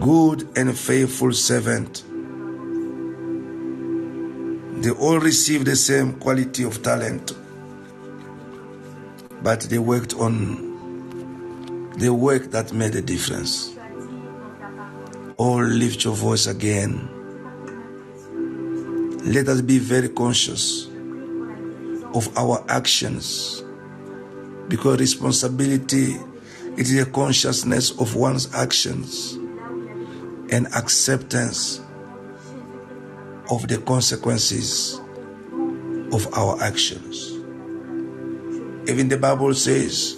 Good 0.00 0.46
and 0.58 0.76
faithful 0.76 1.32
servant. 1.32 2.04
They 4.82 4.90
all 4.90 5.18
received 5.18 5.64
the 5.64 5.76
same 5.76 6.12
quality 6.20 6.62
of 6.64 6.82
talent, 6.82 7.32
but 9.42 9.62
they 9.62 9.78
worked 9.78 10.12
on 10.12 10.66
the 11.96 12.12
work 12.12 12.50
that 12.50 12.74
made 12.74 12.94
a 12.94 13.00
difference. 13.00 13.75
All 15.38 15.62
lift 15.62 16.04
your 16.04 16.14
voice 16.14 16.46
again. 16.46 17.10
Let 19.24 19.48
us 19.48 19.60
be 19.60 19.78
very 19.78 20.08
conscious 20.08 20.86
of 22.14 22.34
our 22.38 22.64
actions 22.68 23.62
because 24.68 24.98
responsibility 24.98 26.16
it 26.76 26.80
is 26.80 26.98
a 26.98 27.06
consciousness 27.06 27.90
of 28.00 28.16
one's 28.16 28.54
actions 28.54 29.34
and 30.50 30.66
acceptance 30.74 31.80
of 33.50 33.68
the 33.68 33.78
consequences 33.84 35.00
of 36.12 36.32
our 36.32 36.62
actions. 36.62 37.32
Even 38.88 39.08
the 39.08 39.18
Bible 39.20 39.52
says, 39.52 40.16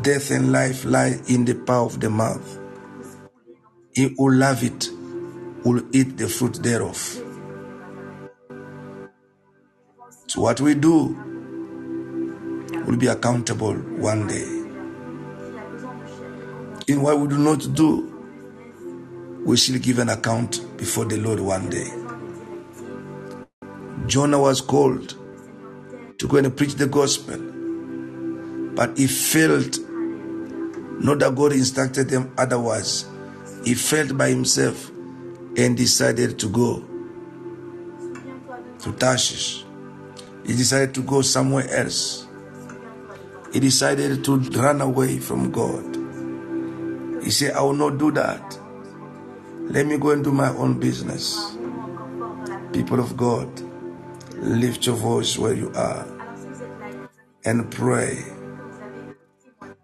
Death 0.00 0.30
and 0.30 0.52
life 0.52 0.84
lie 0.84 1.20
in 1.28 1.44
the 1.44 1.54
power 1.54 1.84
of 1.84 2.00
the 2.00 2.08
mouth. 2.08 2.58
He 3.98 4.14
who 4.16 4.30
love 4.30 4.62
it 4.62 4.90
will 5.64 5.82
eat 5.90 6.16
the 6.16 6.28
fruit 6.28 6.62
thereof. 6.62 6.96
So, 10.28 10.40
what 10.40 10.60
we 10.60 10.76
do 10.76 11.18
will 12.86 12.96
be 12.96 13.08
accountable 13.08 13.74
one 13.74 14.28
day. 14.28 14.44
In 16.86 17.02
what 17.02 17.18
we 17.18 17.26
do 17.26 17.38
not 17.38 17.74
do, 17.74 18.24
we 19.44 19.56
shall 19.56 19.80
give 19.80 19.98
an 19.98 20.10
account 20.10 20.64
before 20.76 21.06
the 21.06 21.16
Lord 21.16 21.40
one 21.40 21.68
day. 21.68 21.90
Jonah 24.06 24.38
was 24.38 24.60
called 24.60 25.16
to 26.18 26.28
go 26.28 26.36
and 26.36 26.56
preach 26.56 26.74
the 26.74 26.86
gospel, 26.86 27.38
but 28.76 28.96
he 28.96 29.08
failed. 29.08 29.76
Not 31.02 31.18
that 31.18 31.34
God 31.34 31.50
instructed 31.50 32.08
them 32.10 32.32
otherwise. 32.38 33.04
He 33.68 33.74
felt 33.74 34.16
by 34.16 34.30
himself 34.30 34.90
and 35.58 35.76
decided 35.76 36.38
to 36.38 36.48
go 36.48 36.82
to 38.78 38.92
Tarshish. 38.92 39.62
He 40.46 40.54
decided 40.54 40.94
to 40.94 41.02
go 41.02 41.20
somewhere 41.20 41.68
else. 41.68 42.26
He 43.52 43.60
decided 43.60 44.24
to 44.24 44.38
run 44.38 44.80
away 44.80 45.18
from 45.18 45.50
God. 45.50 45.84
He 47.22 47.30
said, 47.30 47.52
I 47.56 47.60
will 47.60 47.74
not 47.74 47.98
do 47.98 48.10
that. 48.12 48.58
Let 49.64 49.84
me 49.84 49.98
go 49.98 50.12
and 50.12 50.24
do 50.24 50.32
my 50.32 50.48
own 50.48 50.80
business. 50.80 51.54
People 52.72 53.00
of 53.00 53.18
God, 53.18 53.50
lift 54.36 54.86
your 54.86 54.96
voice 54.96 55.36
where 55.36 55.52
you 55.52 55.70
are 55.74 56.06
and 57.44 57.70
pray. 57.70 58.24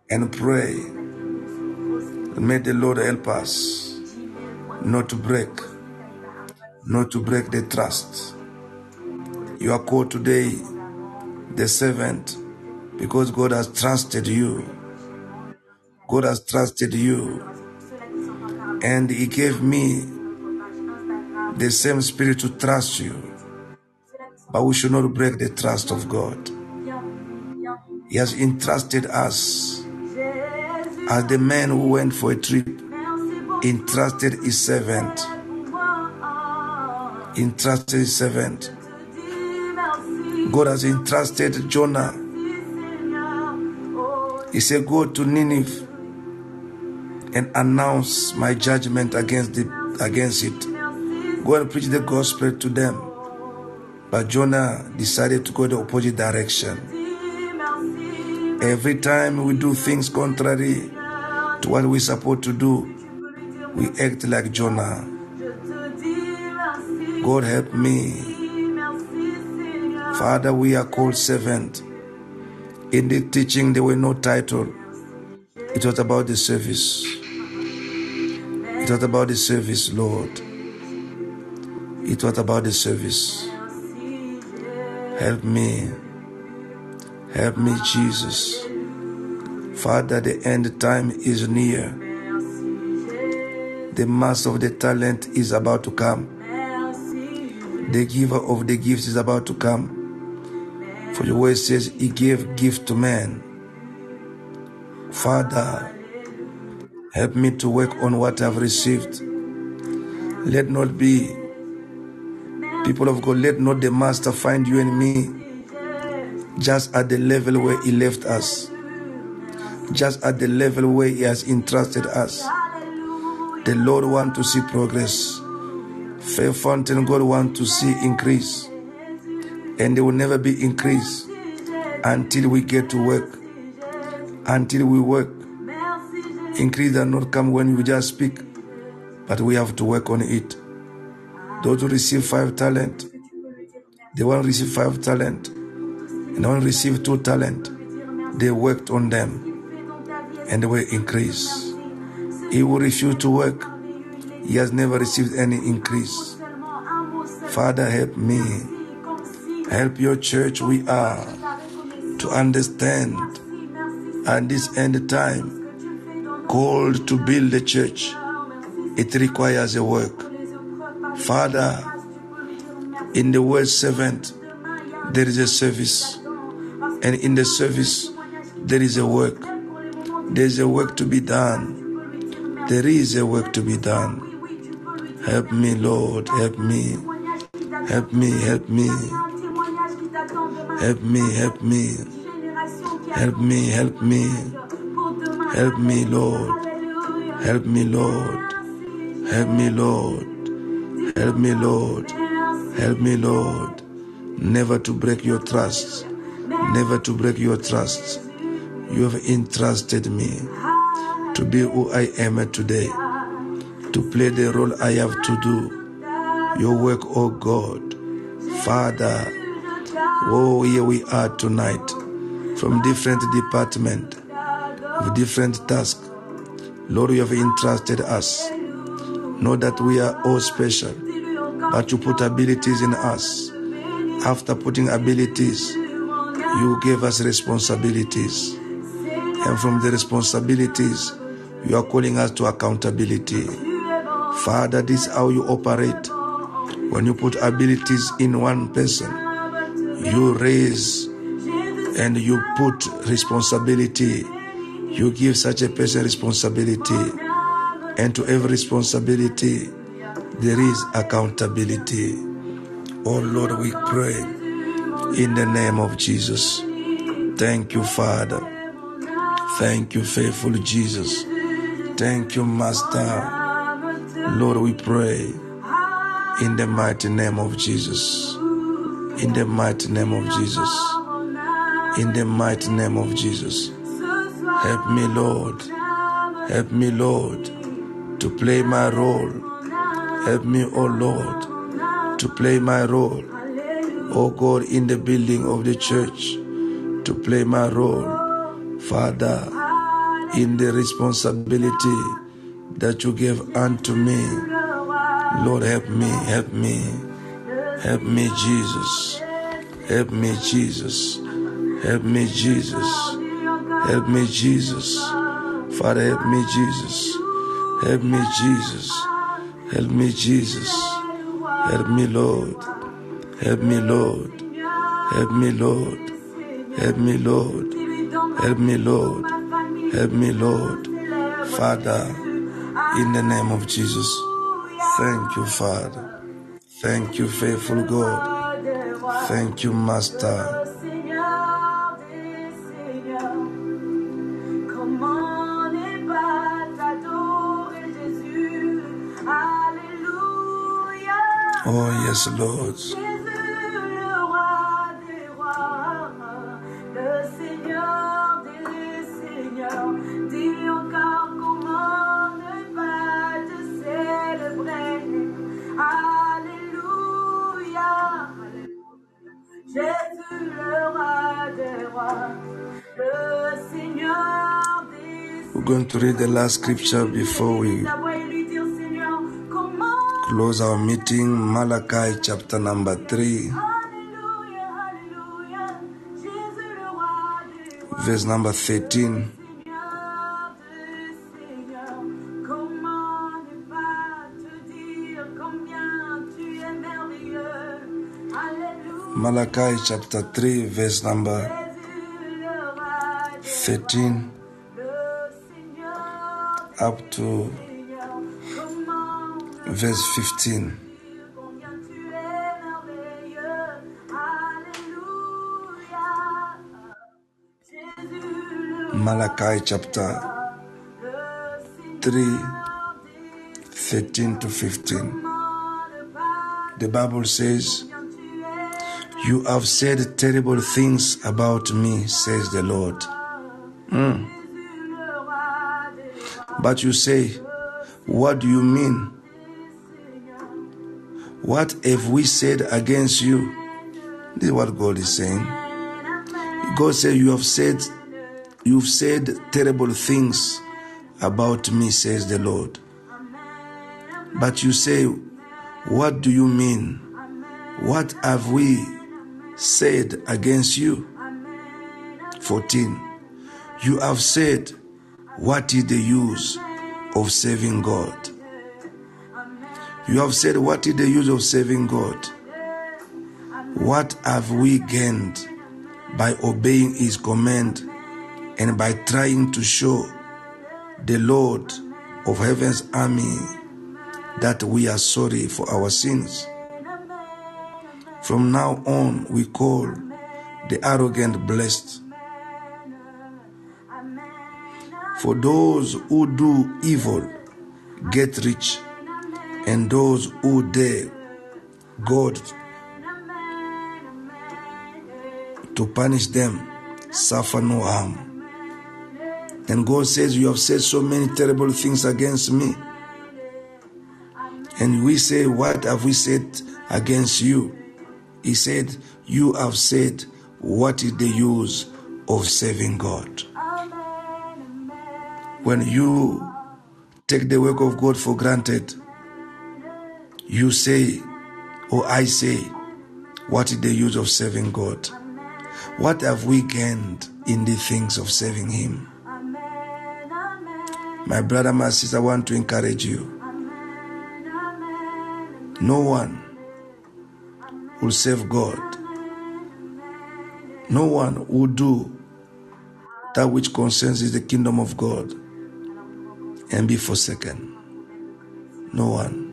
And 0.08 0.32
pray. 0.32 1.03
May 2.36 2.58
the 2.58 2.74
Lord 2.74 2.98
help 2.98 3.28
us 3.28 4.00
not 4.82 5.08
to 5.10 5.16
break, 5.16 5.50
not 6.86 7.10
to 7.12 7.22
break 7.22 7.50
the 7.50 7.62
trust. 7.62 8.34
You 9.60 9.72
are 9.72 9.80
called 9.84 10.10
today 10.10 10.52
the 11.56 11.68
servant 11.68 12.36
because 12.98 13.30
God 13.30 13.52
has 13.52 13.68
trusted 13.68 14.26
you. 14.28 14.64
God 16.08 16.24
has 16.24 16.44
trusted 16.44 16.94
you. 16.94 17.44
And 18.82 19.10
He 19.10 19.26
gave 19.28 19.62
me 19.62 20.04
the 21.56 21.70
same 21.70 22.02
spirit 22.02 22.40
to 22.40 22.50
trust 22.50 23.00
you. 23.00 23.34
But 24.50 24.64
we 24.64 24.74
should 24.74 24.92
not 24.92 25.14
break 25.14 25.38
the 25.38 25.50
trust 25.50 25.90
of 25.92 26.08
God. 26.08 26.50
He 28.10 28.18
has 28.18 28.34
entrusted 28.34 29.06
us 29.06 29.83
as 31.08 31.26
the 31.26 31.38
man 31.38 31.70
who 31.70 31.88
went 31.88 32.14
for 32.14 32.32
a 32.32 32.36
trip, 32.36 32.66
entrusted 33.62 34.34
his 34.34 34.60
servant. 34.64 35.20
Entrusted 37.36 38.00
his 38.00 38.16
servant. 38.16 38.70
God 40.52 40.66
has 40.68 40.84
entrusted 40.84 41.68
Jonah. 41.68 42.12
He 44.52 44.60
said, 44.60 44.86
Go 44.86 45.06
to 45.06 45.24
Nineveh 45.24 45.88
and 47.34 47.50
announce 47.54 48.34
my 48.34 48.54
judgment 48.54 49.14
against 49.14 49.54
the 49.54 49.96
against 50.00 50.44
it. 50.44 50.60
Go 51.44 51.56
and 51.56 51.70
preach 51.70 51.86
the 51.86 52.00
gospel 52.00 52.52
to 52.52 52.68
them. 52.68 53.10
But 54.10 54.28
Jonah 54.28 54.90
decided 54.96 55.44
to 55.46 55.52
go 55.52 55.66
the 55.66 55.78
opposite 55.78 56.16
direction. 56.16 56.78
Every 58.62 58.94
time 59.00 59.44
we 59.44 59.54
do 59.54 59.74
things 59.74 60.08
contrary 60.08 60.93
what 61.66 61.84
we're 61.84 62.00
supposed 62.00 62.42
to 62.44 62.52
do, 62.52 62.90
we 63.74 63.88
act 64.00 64.24
like 64.26 64.52
Jonah. 64.52 65.10
God 67.22 67.44
help 67.44 67.72
me. 67.72 68.20
Father, 70.18 70.52
we 70.52 70.76
are 70.76 70.84
called 70.84 71.16
servant. 71.16 71.82
In 72.92 73.08
the 73.08 73.28
teaching, 73.30 73.72
there 73.72 73.82
were 73.82 73.96
no 73.96 74.14
title. 74.14 74.72
It 75.56 75.84
was 75.84 75.98
about 75.98 76.26
the 76.28 76.36
service. 76.36 77.04
It 77.04 78.90
was 78.90 79.02
about 79.02 79.28
the 79.28 79.36
service, 79.36 79.92
Lord. 79.92 80.40
It 82.04 82.22
was 82.22 82.38
about 82.38 82.64
the 82.64 82.72
service. 82.72 83.48
Help 85.18 85.42
me. 85.42 85.90
Help 87.32 87.56
me, 87.56 87.74
Jesus. 87.84 88.63
Father, 89.84 90.18
the 90.18 90.40
end 90.48 90.80
time 90.80 91.10
is 91.10 91.46
near. 91.46 91.90
The 93.92 94.06
master 94.08 94.48
of 94.48 94.60
the 94.60 94.70
talent 94.70 95.26
is 95.36 95.52
about 95.52 95.84
to 95.84 95.90
come. 95.90 96.26
The 97.92 98.06
giver 98.06 98.38
of 98.38 98.66
the 98.66 98.78
gifts 98.78 99.08
is 99.08 99.16
about 99.16 99.44
to 99.44 99.52
come. 99.52 101.12
For 101.12 101.24
the 101.24 101.36
word 101.36 101.58
says, 101.58 101.92
He 101.98 102.08
gave 102.08 102.56
gift 102.56 102.86
to 102.88 102.94
man. 102.94 103.42
Father, 105.12 105.94
help 107.12 107.36
me 107.36 107.50
to 107.50 107.68
work 107.68 107.94
on 107.96 108.18
what 108.18 108.40
I've 108.40 108.56
received. 108.56 109.20
Let 110.46 110.70
not 110.70 110.96
be, 110.96 111.26
people 112.86 113.10
of 113.10 113.20
God, 113.20 113.36
let 113.36 113.60
not 113.60 113.82
the 113.82 113.90
Master 113.90 114.32
find 114.32 114.66
you 114.66 114.80
and 114.80 114.98
me 114.98 115.28
just 116.58 116.94
at 116.94 117.10
the 117.10 117.18
level 117.18 117.60
where 117.60 117.82
He 117.82 117.92
left 117.92 118.24
us, 118.24 118.70
just 119.92 120.22
at 120.22 120.38
the 120.38 120.48
level 120.48 120.90
where 120.90 121.08
He 121.08 121.22
has 121.22 121.48
entrusted 121.48 122.06
us. 122.06 122.42
The 123.64 123.74
Lord 123.76 124.04
want 124.04 124.34
to 124.34 124.44
see 124.44 124.60
progress. 124.62 125.40
Faith 126.20 126.56
Fountain, 126.62 127.04
God 127.04 127.22
want 127.22 127.56
to 127.56 127.66
see 127.66 127.92
increase. 128.02 128.66
And 129.78 129.96
there 129.96 130.04
will 130.04 130.12
never 130.12 130.38
be 130.38 130.62
increase 130.62 131.26
until 132.04 132.48
we 132.50 132.62
get 132.62 132.90
to 132.90 133.04
work. 133.04 133.38
Until 134.46 134.86
we 134.86 135.00
work. 135.00 135.30
Increase 136.58 136.92
does 136.92 137.06
not 137.06 137.32
come 137.32 137.50
when 137.52 137.76
you 137.76 137.82
just 137.82 138.08
speak, 138.08 138.38
but 139.26 139.40
we 139.40 139.56
have 139.56 139.74
to 139.76 139.84
work 139.84 140.08
on 140.10 140.22
it. 140.22 140.56
Those 141.64 141.80
who 141.80 141.88
receive 141.88 142.24
five 142.24 142.54
talent, 142.54 143.06
the 144.14 144.24
one 144.24 144.42
receive 144.42 144.68
five 144.68 145.00
talent, 145.02 145.48
and 145.48 146.46
one 146.46 146.60
receive 146.62 147.02
two 147.02 147.18
talent, 147.22 147.70
they 148.38 148.50
worked 148.50 148.90
on 148.90 149.08
them, 149.08 149.43
and 150.48 150.62
they 150.62 150.66
will 150.66 150.86
increase. 150.90 151.72
He 152.50 152.62
will 152.62 152.78
refuse 152.78 153.16
to 153.16 153.30
work. 153.30 153.64
He 154.46 154.56
has 154.56 154.72
never 154.72 154.98
received 154.98 155.34
any 155.34 155.56
increase. 155.56 156.36
Father, 157.48 157.88
help 157.88 158.16
me. 158.16 158.40
Help 159.70 159.98
your 159.98 160.16
church. 160.16 160.60
We 160.60 160.86
are 160.86 161.24
to 162.18 162.28
understand 162.30 163.16
at 164.26 164.48
this 164.48 164.76
end 164.76 165.08
time 165.08 166.46
called 166.48 167.08
to 167.08 167.18
build 167.24 167.50
the 167.50 167.60
church. 167.60 168.12
It 168.96 169.14
requires 169.14 169.76
a 169.76 169.82
work. 169.82 170.20
Father, 171.18 171.82
in 173.14 173.32
the 173.32 173.40
word 173.42 173.68
servant, 173.68 174.32
there 175.12 175.26
is 175.26 175.38
a 175.38 175.46
service. 175.46 176.16
And 176.16 177.14
in 177.14 177.34
the 177.34 177.44
service, 177.44 178.10
there 178.56 178.82
is 178.82 178.96
a 178.96 179.06
work. 179.06 179.53
There 180.34 180.44
is 180.44 180.58
a 180.58 180.66
work 180.68 180.96
to 180.96 181.04
be 181.04 181.20
done. 181.20 182.66
There 182.68 182.86
is 182.86 183.16
a 183.16 183.24
work 183.24 183.52
to 183.52 183.62
be 183.62 183.76
done. 183.76 184.20
Help 185.24 185.52
me, 185.52 185.74
Lord. 185.74 186.28
Help 186.28 186.58
me. 186.58 186.96
Help 187.88 188.12
me. 188.12 188.30
Help 188.42 188.68
me. 188.68 188.88
Help 190.80 191.02
me. 191.02 191.34
Help 191.34 191.62
me. 191.62 191.96
Help 193.14 193.38
me. 193.38 193.68
Help 193.70 194.02
me. 194.02 194.22
Help 195.54 195.78
me, 195.78 196.04
Lord. 196.04 196.66
Help 197.42 197.64
me, 197.66 197.84
Lord. 197.84 198.40
Help 199.30 199.48
me, 199.48 199.70
Lord. 199.70 200.26
Help 201.16 201.36
me, 201.36 201.54
Lord. 201.54 202.10
Help 202.76 202.98
me, 202.98 203.16
Lord, 203.16 203.82
never 204.36 204.80
to 204.80 204.92
break 204.92 205.24
your 205.24 205.38
trust, 205.38 206.06
never 206.48 206.98
to 206.98 207.16
break 207.16 207.38
your 207.38 207.56
trust. 207.56 208.23
You 208.94 209.08
have 209.08 209.24
entrusted 209.28 210.08
me 210.08 210.38
to 211.34 211.44
be 211.44 211.62
who 211.62 211.90
I 211.90 212.12
am 212.16 212.38
today, 212.52 212.86
to 212.86 214.10
play 214.12 214.28
the 214.28 214.52
role 214.54 214.72
I 214.80 214.92
have 214.92 215.20
to 215.20 215.40
do. 215.42 216.60
Your 216.60 216.80
work, 216.80 217.00
oh 217.04 217.30
God. 217.30 217.96
Father, 218.62 219.26
oh, 220.30 220.62
here 220.62 220.84
we 220.84 221.02
are 221.10 221.28
tonight 221.36 221.90
from 222.56 222.82
different 222.82 223.20
departments 223.32 224.16
with 225.02 225.14
different 225.16 225.66
tasks. 225.68 226.08
Lord, 226.88 227.10
you 227.10 227.18
have 227.20 227.32
entrusted 227.32 228.00
us. 228.00 228.48
Know 229.40 229.56
that 229.56 229.80
we 229.80 229.98
are 229.98 230.22
all 230.24 230.38
special, 230.38 230.94
but 231.72 231.90
you 231.90 231.98
put 231.98 232.20
abilities 232.20 232.80
in 232.80 232.94
us. 232.94 233.50
After 234.24 234.54
putting 234.54 234.88
abilities, 234.88 235.74
you 235.74 236.78
gave 236.80 237.02
us 237.02 237.20
responsibilities. 237.20 238.60
And 239.46 239.58
from 239.58 239.82
the 239.82 239.90
responsibilities, 239.90 241.12
you 241.66 241.76
are 241.76 241.82
calling 241.82 242.18
us 242.18 242.30
to 242.32 242.46
accountability. 242.46 243.46
Father, 244.44 244.82
this 244.82 245.06
is 245.06 245.12
how 245.12 245.28
you 245.28 245.44
operate. 245.44 246.08
When 246.90 247.06
you 247.06 247.14
put 247.14 247.36
abilities 247.36 248.10
in 248.18 248.40
one 248.40 248.72
person, 248.72 249.10
you 250.04 250.34
raise 250.34 251.06
and 251.98 252.16
you 252.16 252.42
put 252.56 252.86
responsibility. 253.06 254.24
You 254.90 255.12
give 255.12 255.36
such 255.36 255.62
a 255.62 255.68
person 255.68 256.02
responsibility. 256.02 257.12
And 257.96 258.14
to 258.16 258.26
every 258.26 258.50
responsibility, 258.50 259.68
there 260.40 260.60
is 260.60 260.84
accountability. 260.94 262.14
Oh 263.06 263.20
Lord, 263.20 263.58
we 263.58 263.72
pray 263.86 264.18
in 265.22 265.34
the 265.34 265.46
name 265.46 265.78
of 265.78 265.96
Jesus. 265.96 266.60
Thank 267.36 267.74
you, 267.74 267.84
Father. 267.84 268.53
Thank 269.58 269.94
you, 269.94 270.04
faithful 270.04 270.52
Jesus. 270.52 271.24
Thank 271.96 272.34
you, 272.34 272.44
Master. 272.44 273.30
Lord, 274.36 274.56
we 274.56 274.74
pray 274.74 275.32
in 276.42 276.56
the 276.56 276.66
mighty 276.66 277.08
name 277.08 277.38
of 277.38 277.56
Jesus. 277.56 278.34
In 278.34 279.32
the 279.32 279.44
mighty 279.46 279.92
name 279.92 280.12
of 280.12 280.24
Jesus. 280.34 280.68
In 281.98 282.12
the 282.12 282.24
mighty 282.24 282.68
name 282.70 282.96
of 282.96 283.14
Jesus. 283.14 283.70
Help 284.62 284.90
me, 284.90 285.06
Lord. 285.06 285.62
Help 286.48 286.72
me, 286.72 286.90
Lord, 286.90 287.44
to 288.20 288.30
play 288.36 288.62
my 288.62 288.88
role. 288.88 289.30
Help 290.24 290.44
me, 290.44 290.64
oh 290.64 290.86
Lord, 290.86 292.18
to 292.18 292.28
play 292.28 292.58
my 292.58 292.84
role. 292.86 293.22
Oh 294.16 294.30
God, 294.30 294.64
in 294.64 294.88
the 294.88 294.98
building 294.98 295.46
of 295.46 295.64
the 295.64 295.76
church, 295.76 296.32
to 297.04 297.14
play 297.14 297.44
my 297.44 297.68
role. 297.68 298.23
Father, 298.88 299.48
in 300.36 300.58
the 300.58 300.70
responsibility 300.72 302.00
that 302.76 303.02
you 303.02 303.14
gave 303.14 303.56
unto 303.56 303.94
me. 303.94 304.20
Lord, 305.44 305.62
help 305.62 305.88
me, 305.88 306.08
help 306.08 306.52
me, 306.52 306.84
help 307.80 308.02
me, 308.02 308.28
Jesus. 308.36 309.20
Help 309.88 310.10
me, 310.10 310.36
Jesus. 310.42 311.18
Help 311.82 312.02
me, 312.02 312.26
Jesus. 312.26 313.16
Help 313.86 314.08
me, 314.08 314.26
Jesus. 314.26 314.98
Father, 315.78 316.02
help 316.02 316.26
me, 316.26 316.44
Jesus. 316.52 317.16
Help 317.84 318.02
me, 318.02 318.20
Jesus. 318.42 318.90
Help 319.72 319.90
me, 319.90 320.12
Jesus. 320.12 320.70
Help 321.70 321.88
me, 321.88 322.06
Lord. 322.06 322.56
Help 323.40 323.60
me, 323.60 323.80
Lord. 323.80 324.42
Help 325.12 325.32
me, 325.32 325.50
Lord. 325.52 326.12
Help 326.76 326.96
me, 326.98 327.16
Lord. 327.18 327.73
Help 328.42 328.58
me, 328.58 328.76
Lord. 328.76 329.24
Help 329.92 330.12
me, 330.12 330.32
Lord. 330.32 330.86
Father, 331.56 332.04
in 332.98 333.12
the 333.12 333.22
name 333.22 333.52
of 333.52 333.66
Jesus. 333.66 334.08
Thank 334.98 335.36
you, 335.36 335.46
Father. 335.46 336.22
Thank 336.82 337.18
you, 337.18 337.28
faithful 337.28 337.82
God. 337.84 338.66
Thank 339.28 339.64
you, 339.64 339.72
Master. 339.72 340.66
Seigneur 340.80 341.98
des 342.10 342.50
Seigneurs, 342.68 343.48
comment 344.72 345.70
ne 345.72 346.06
pas 346.08 346.66
t'adorer 346.76 347.86
Jésus, 347.94 348.82
Alléluia. 349.26 351.20
Oh, 351.66 351.90
yes, 352.06 352.28
Lord. 352.38 352.78
Going 375.64 375.86
to 375.88 375.98
read 375.98 376.18
the 376.18 376.28
last 376.28 376.60
scripture 376.60 377.06
before 377.06 377.56
we 377.56 377.86
close 380.28 380.60
our 380.60 380.76
meeting. 380.76 381.28
Malachi 381.52 382.18
chapter 382.22 382.58
number 382.58 382.96
3, 382.96 383.50
Alléluia, 383.50 384.68
Alléluia, 384.84 385.66
Jésus 386.16 386.74
le 386.76 386.88
roi 386.92 387.48
des 387.48 387.86
rois, 387.88 387.98
verse 388.04 388.26
number 388.26 388.52
13. 388.52 388.60
Seigneur 388.60 389.24
des 390.60 391.16
seigneurs, 391.32 392.04
comment 392.46 393.30
ne 393.48 393.56
pas 393.70 394.28
te 394.36 394.52
dire 394.70 395.26
combien 395.40 396.28
tu 396.36 396.44
es 396.60 396.74
merveilleux, 396.78 397.56
Alléluia, 398.36 399.16
Malachi 399.16 399.72
chapter 399.86 400.22
3, 400.34 400.66
verse 400.68 401.02
number 401.04 401.40
Jésus 401.40 402.42
le 402.42 402.52
roi 402.74 403.40
des 403.40 403.40
13 403.40 403.76
le 403.76 403.80
Seigneur 403.80 404.12
up 406.80 407.10
to 407.10 407.52
verse 409.66 410.02
15. 410.16 410.70
dire 410.70 411.28
combien 411.34 411.70
tu 411.86 411.94
es 411.94 412.58
merveilleux, 412.60 413.66
Alléluia, 414.64 416.06
Jésus 417.70 418.92
le 418.92 418.98
Malachi 418.98 419.60
chapter 419.64 420.10
3, 422.00 422.22
13 423.70 424.38
to 424.38 424.48
15. 424.48 424.98
comment 424.98 425.86
ne 425.90 426.04
pas 426.12 426.78
The 426.78 426.88
Bible 426.88 427.24
says, 427.24 427.84
You 429.26 429.44
have 429.44 429.66
said 429.66 430.18
terrible 430.18 430.60
things 430.60 431.18
about 431.24 431.72
me, 431.72 432.06
says 432.06 432.50
the 432.50 432.62
Lord. 432.62 433.02
Mm. 433.90 434.33
But 436.60 436.82
you 436.82 436.92
say, 436.92 437.28
What 438.06 438.38
do 438.38 438.48
you 438.48 438.62
mean? 438.62 439.10
What 441.42 441.74
have 441.84 442.08
we 442.08 442.24
said 442.24 442.62
against 442.70 443.20
you? 443.20 443.54
This 444.36 444.48
is 444.48 444.52
what 444.52 444.76
God 444.78 444.98
is 444.98 445.14
saying. 445.14 445.44
God 446.76 446.94
said, 446.94 447.16
You 447.16 447.30
have 447.30 447.44
said, 447.44 447.82
you've 448.64 448.88
said 448.88 449.38
terrible 449.52 449.92
things 449.92 450.60
about 451.20 451.70
me, 451.70 451.90
says 451.90 452.28
the 452.28 452.38
Lord. 452.38 452.78
But 454.40 454.62
you 454.62 454.72
say, 454.72 455.04
What 455.04 456.20
do 456.20 456.30
you 456.30 456.48
mean? 456.48 457.00
What 457.80 458.14
have 458.22 458.50
we 458.50 458.84
said 459.56 460.22
against 460.26 460.78
you? 460.78 461.06
14. 462.40 463.00
You 463.82 463.98
have 464.00 464.20
said, 464.20 464.72
What 465.36 465.74
is 465.74 465.86
the 465.86 465.96
use 465.96 466.58
of 467.16 467.32
saving 467.32 467.82
God? 467.82 468.28
You 470.06 470.20
have 470.20 470.32
said, 470.32 470.56
What 470.56 470.86
is 470.86 470.94
the 470.94 471.08
use 471.08 471.26
of 471.28 471.42
saving 471.42 471.88
God? 471.88 472.24
What 473.74 474.12
have 474.24 474.52
we 474.52 474.78
gained 474.78 475.48
by 476.16 476.36
obeying 476.44 476.94
His 476.94 477.16
command 477.16 477.80
and 478.58 478.78
by 478.78 478.92
trying 478.92 479.50
to 479.52 479.62
show 479.64 480.08
the 481.04 481.18
Lord 481.18 481.72
of 482.26 482.38
heaven's 482.38 482.84
army 482.92 483.36
that 484.40 484.62
we 484.62 484.86
are 484.86 484.98
sorry 484.98 485.48
for 485.48 485.68
our 485.68 485.90
sins? 485.90 486.46
From 488.22 488.52
now 488.52 488.84
on, 488.86 489.26
we 489.28 489.46
call 489.46 489.86
the 490.68 490.78
arrogant 490.84 491.44
blessed. 491.44 492.03
For 495.20 495.34
those 495.34 495.94
who 496.08 496.36
do 496.36 496.78
evil 496.84 497.28
get 498.12 498.44
rich, 498.44 498.78
and 499.66 499.90
those 499.90 500.32
who 500.42 500.70
dare 500.72 501.10
God 502.04 502.40
to 505.76 505.86
punish 505.86 506.28
them 506.28 506.68
suffer 507.12 507.60
no 507.62 507.80
harm. 507.80 508.42
And 509.68 509.86
God 509.86 510.06
says, 510.06 510.36
You 510.36 510.48
have 510.48 510.58
said 510.60 510.82
so 510.82 511.02
many 511.02 511.28
terrible 511.34 511.70
things 511.72 512.04
against 512.04 512.52
me. 512.52 512.74
And 514.80 515.04
we 515.04 515.18
say, 515.18 515.46
What 515.46 515.84
have 515.84 516.04
we 516.04 516.12
said 516.12 516.60
against 516.90 517.42
you? 517.42 517.76
He 518.42 518.54
said, 518.54 518.96
You 519.26 519.54
have 519.54 519.76
said, 519.78 520.24
What 520.60 521.04
is 521.04 521.16
the 521.16 521.28
use 521.28 521.90
of 522.28 522.46
serving 522.48 522.98
God? 522.98 523.42
When 525.64 525.80
you 525.80 526.46
take 527.26 527.48
the 527.48 527.58
work 527.58 527.80
of 527.80 527.96
God 527.96 528.18
for 528.18 528.36
granted, 528.36 528.92
you 530.46 530.70
say, 530.70 531.22
or 531.90 532.04
I 532.04 532.24
say, 532.24 532.58
What 533.48 533.72
is 533.72 533.80
the 533.80 533.88
use 533.90 534.14
of 534.16 534.28
serving 534.28 534.72
God? 534.72 535.08
What 535.96 536.20
have 536.20 536.44
we 536.44 536.60
gained 536.60 537.28
in 537.46 537.64
the 537.64 537.76
things 537.76 538.18
of 538.18 538.30
serving 538.30 538.68
Him? 538.68 539.08
My 541.26 541.40
brother, 541.40 541.72
my 541.72 541.88
sister, 541.88 542.18
I 542.18 542.20
want 542.20 542.46
to 542.48 542.54
encourage 542.54 543.06
you. 543.06 543.40
No 545.80 546.00
one 546.00 546.44
will 548.02 548.10
serve 548.10 548.50
God. 548.50 548.78
No 550.90 551.06
one 551.06 551.48
will 551.48 551.68
do 551.68 552.14
that 553.34 553.48
which 553.48 553.72
concerns 553.72 554.20
is 554.20 554.32
the 554.32 554.42
kingdom 554.42 554.78
of 554.78 554.98
God 554.98 555.40
and 556.70 556.88
be 556.88 556.96
forsaken. 556.96 557.76
No 558.92 559.08
one. 559.10 559.52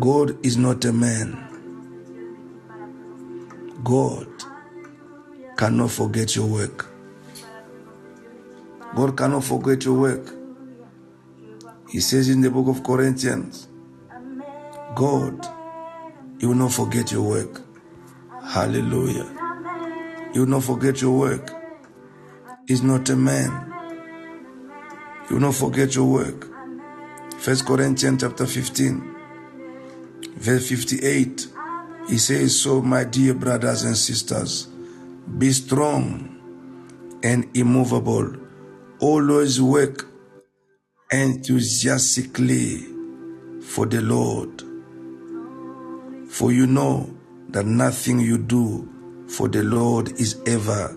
God 0.00 0.44
is 0.44 0.56
not 0.56 0.84
a 0.84 0.92
man. 0.92 1.42
God 3.82 4.26
cannot 5.56 5.90
forget 5.90 6.36
your 6.36 6.46
work. 6.46 6.86
God 8.94 9.16
cannot 9.16 9.44
forget 9.44 9.84
your 9.84 9.94
work. 9.94 10.30
He 11.88 12.00
says 12.00 12.28
in 12.28 12.40
the 12.40 12.50
book 12.50 12.68
of 12.68 12.82
Corinthians, 12.82 13.68
God, 14.94 15.46
you 16.38 16.48
will 16.48 16.56
not 16.56 16.72
forget 16.72 17.12
your 17.12 17.22
work. 17.22 17.62
Hallelujah. 18.44 19.26
You 20.34 20.42
will 20.42 20.48
not 20.48 20.64
forget 20.64 21.00
your 21.00 21.18
work. 21.18 21.50
He's 22.66 22.82
not 22.82 23.08
a 23.08 23.16
man. 23.16 23.65
Will 25.30 25.40
not 25.40 25.54
forget 25.54 25.94
your 25.94 26.04
work. 26.06 26.46
First 27.38 27.66
Corinthians 27.66 28.22
chapter 28.22 28.46
15, 28.46 29.14
verse 30.36 30.68
58. 30.68 31.48
He 32.08 32.18
says, 32.18 32.60
So, 32.60 32.80
my 32.80 33.04
dear 33.04 33.34
brothers 33.34 33.82
and 33.82 33.96
sisters, 33.96 34.68
be 35.38 35.50
strong 35.52 37.18
and 37.22 37.48
immovable. 37.56 38.36
Always 39.00 39.60
work 39.60 40.06
enthusiastically 41.10 42.86
for 43.60 43.86
the 43.86 44.00
Lord. 44.00 44.62
For 46.30 46.52
you 46.52 46.66
know 46.66 47.10
that 47.48 47.66
nothing 47.66 48.20
you 48.20 48.38
do 48.38 48.88
for 49.28 49.48
the 49.48 49.62
Lord 49.64 50.20
is 50.20 50.40
ever 50.46 50.96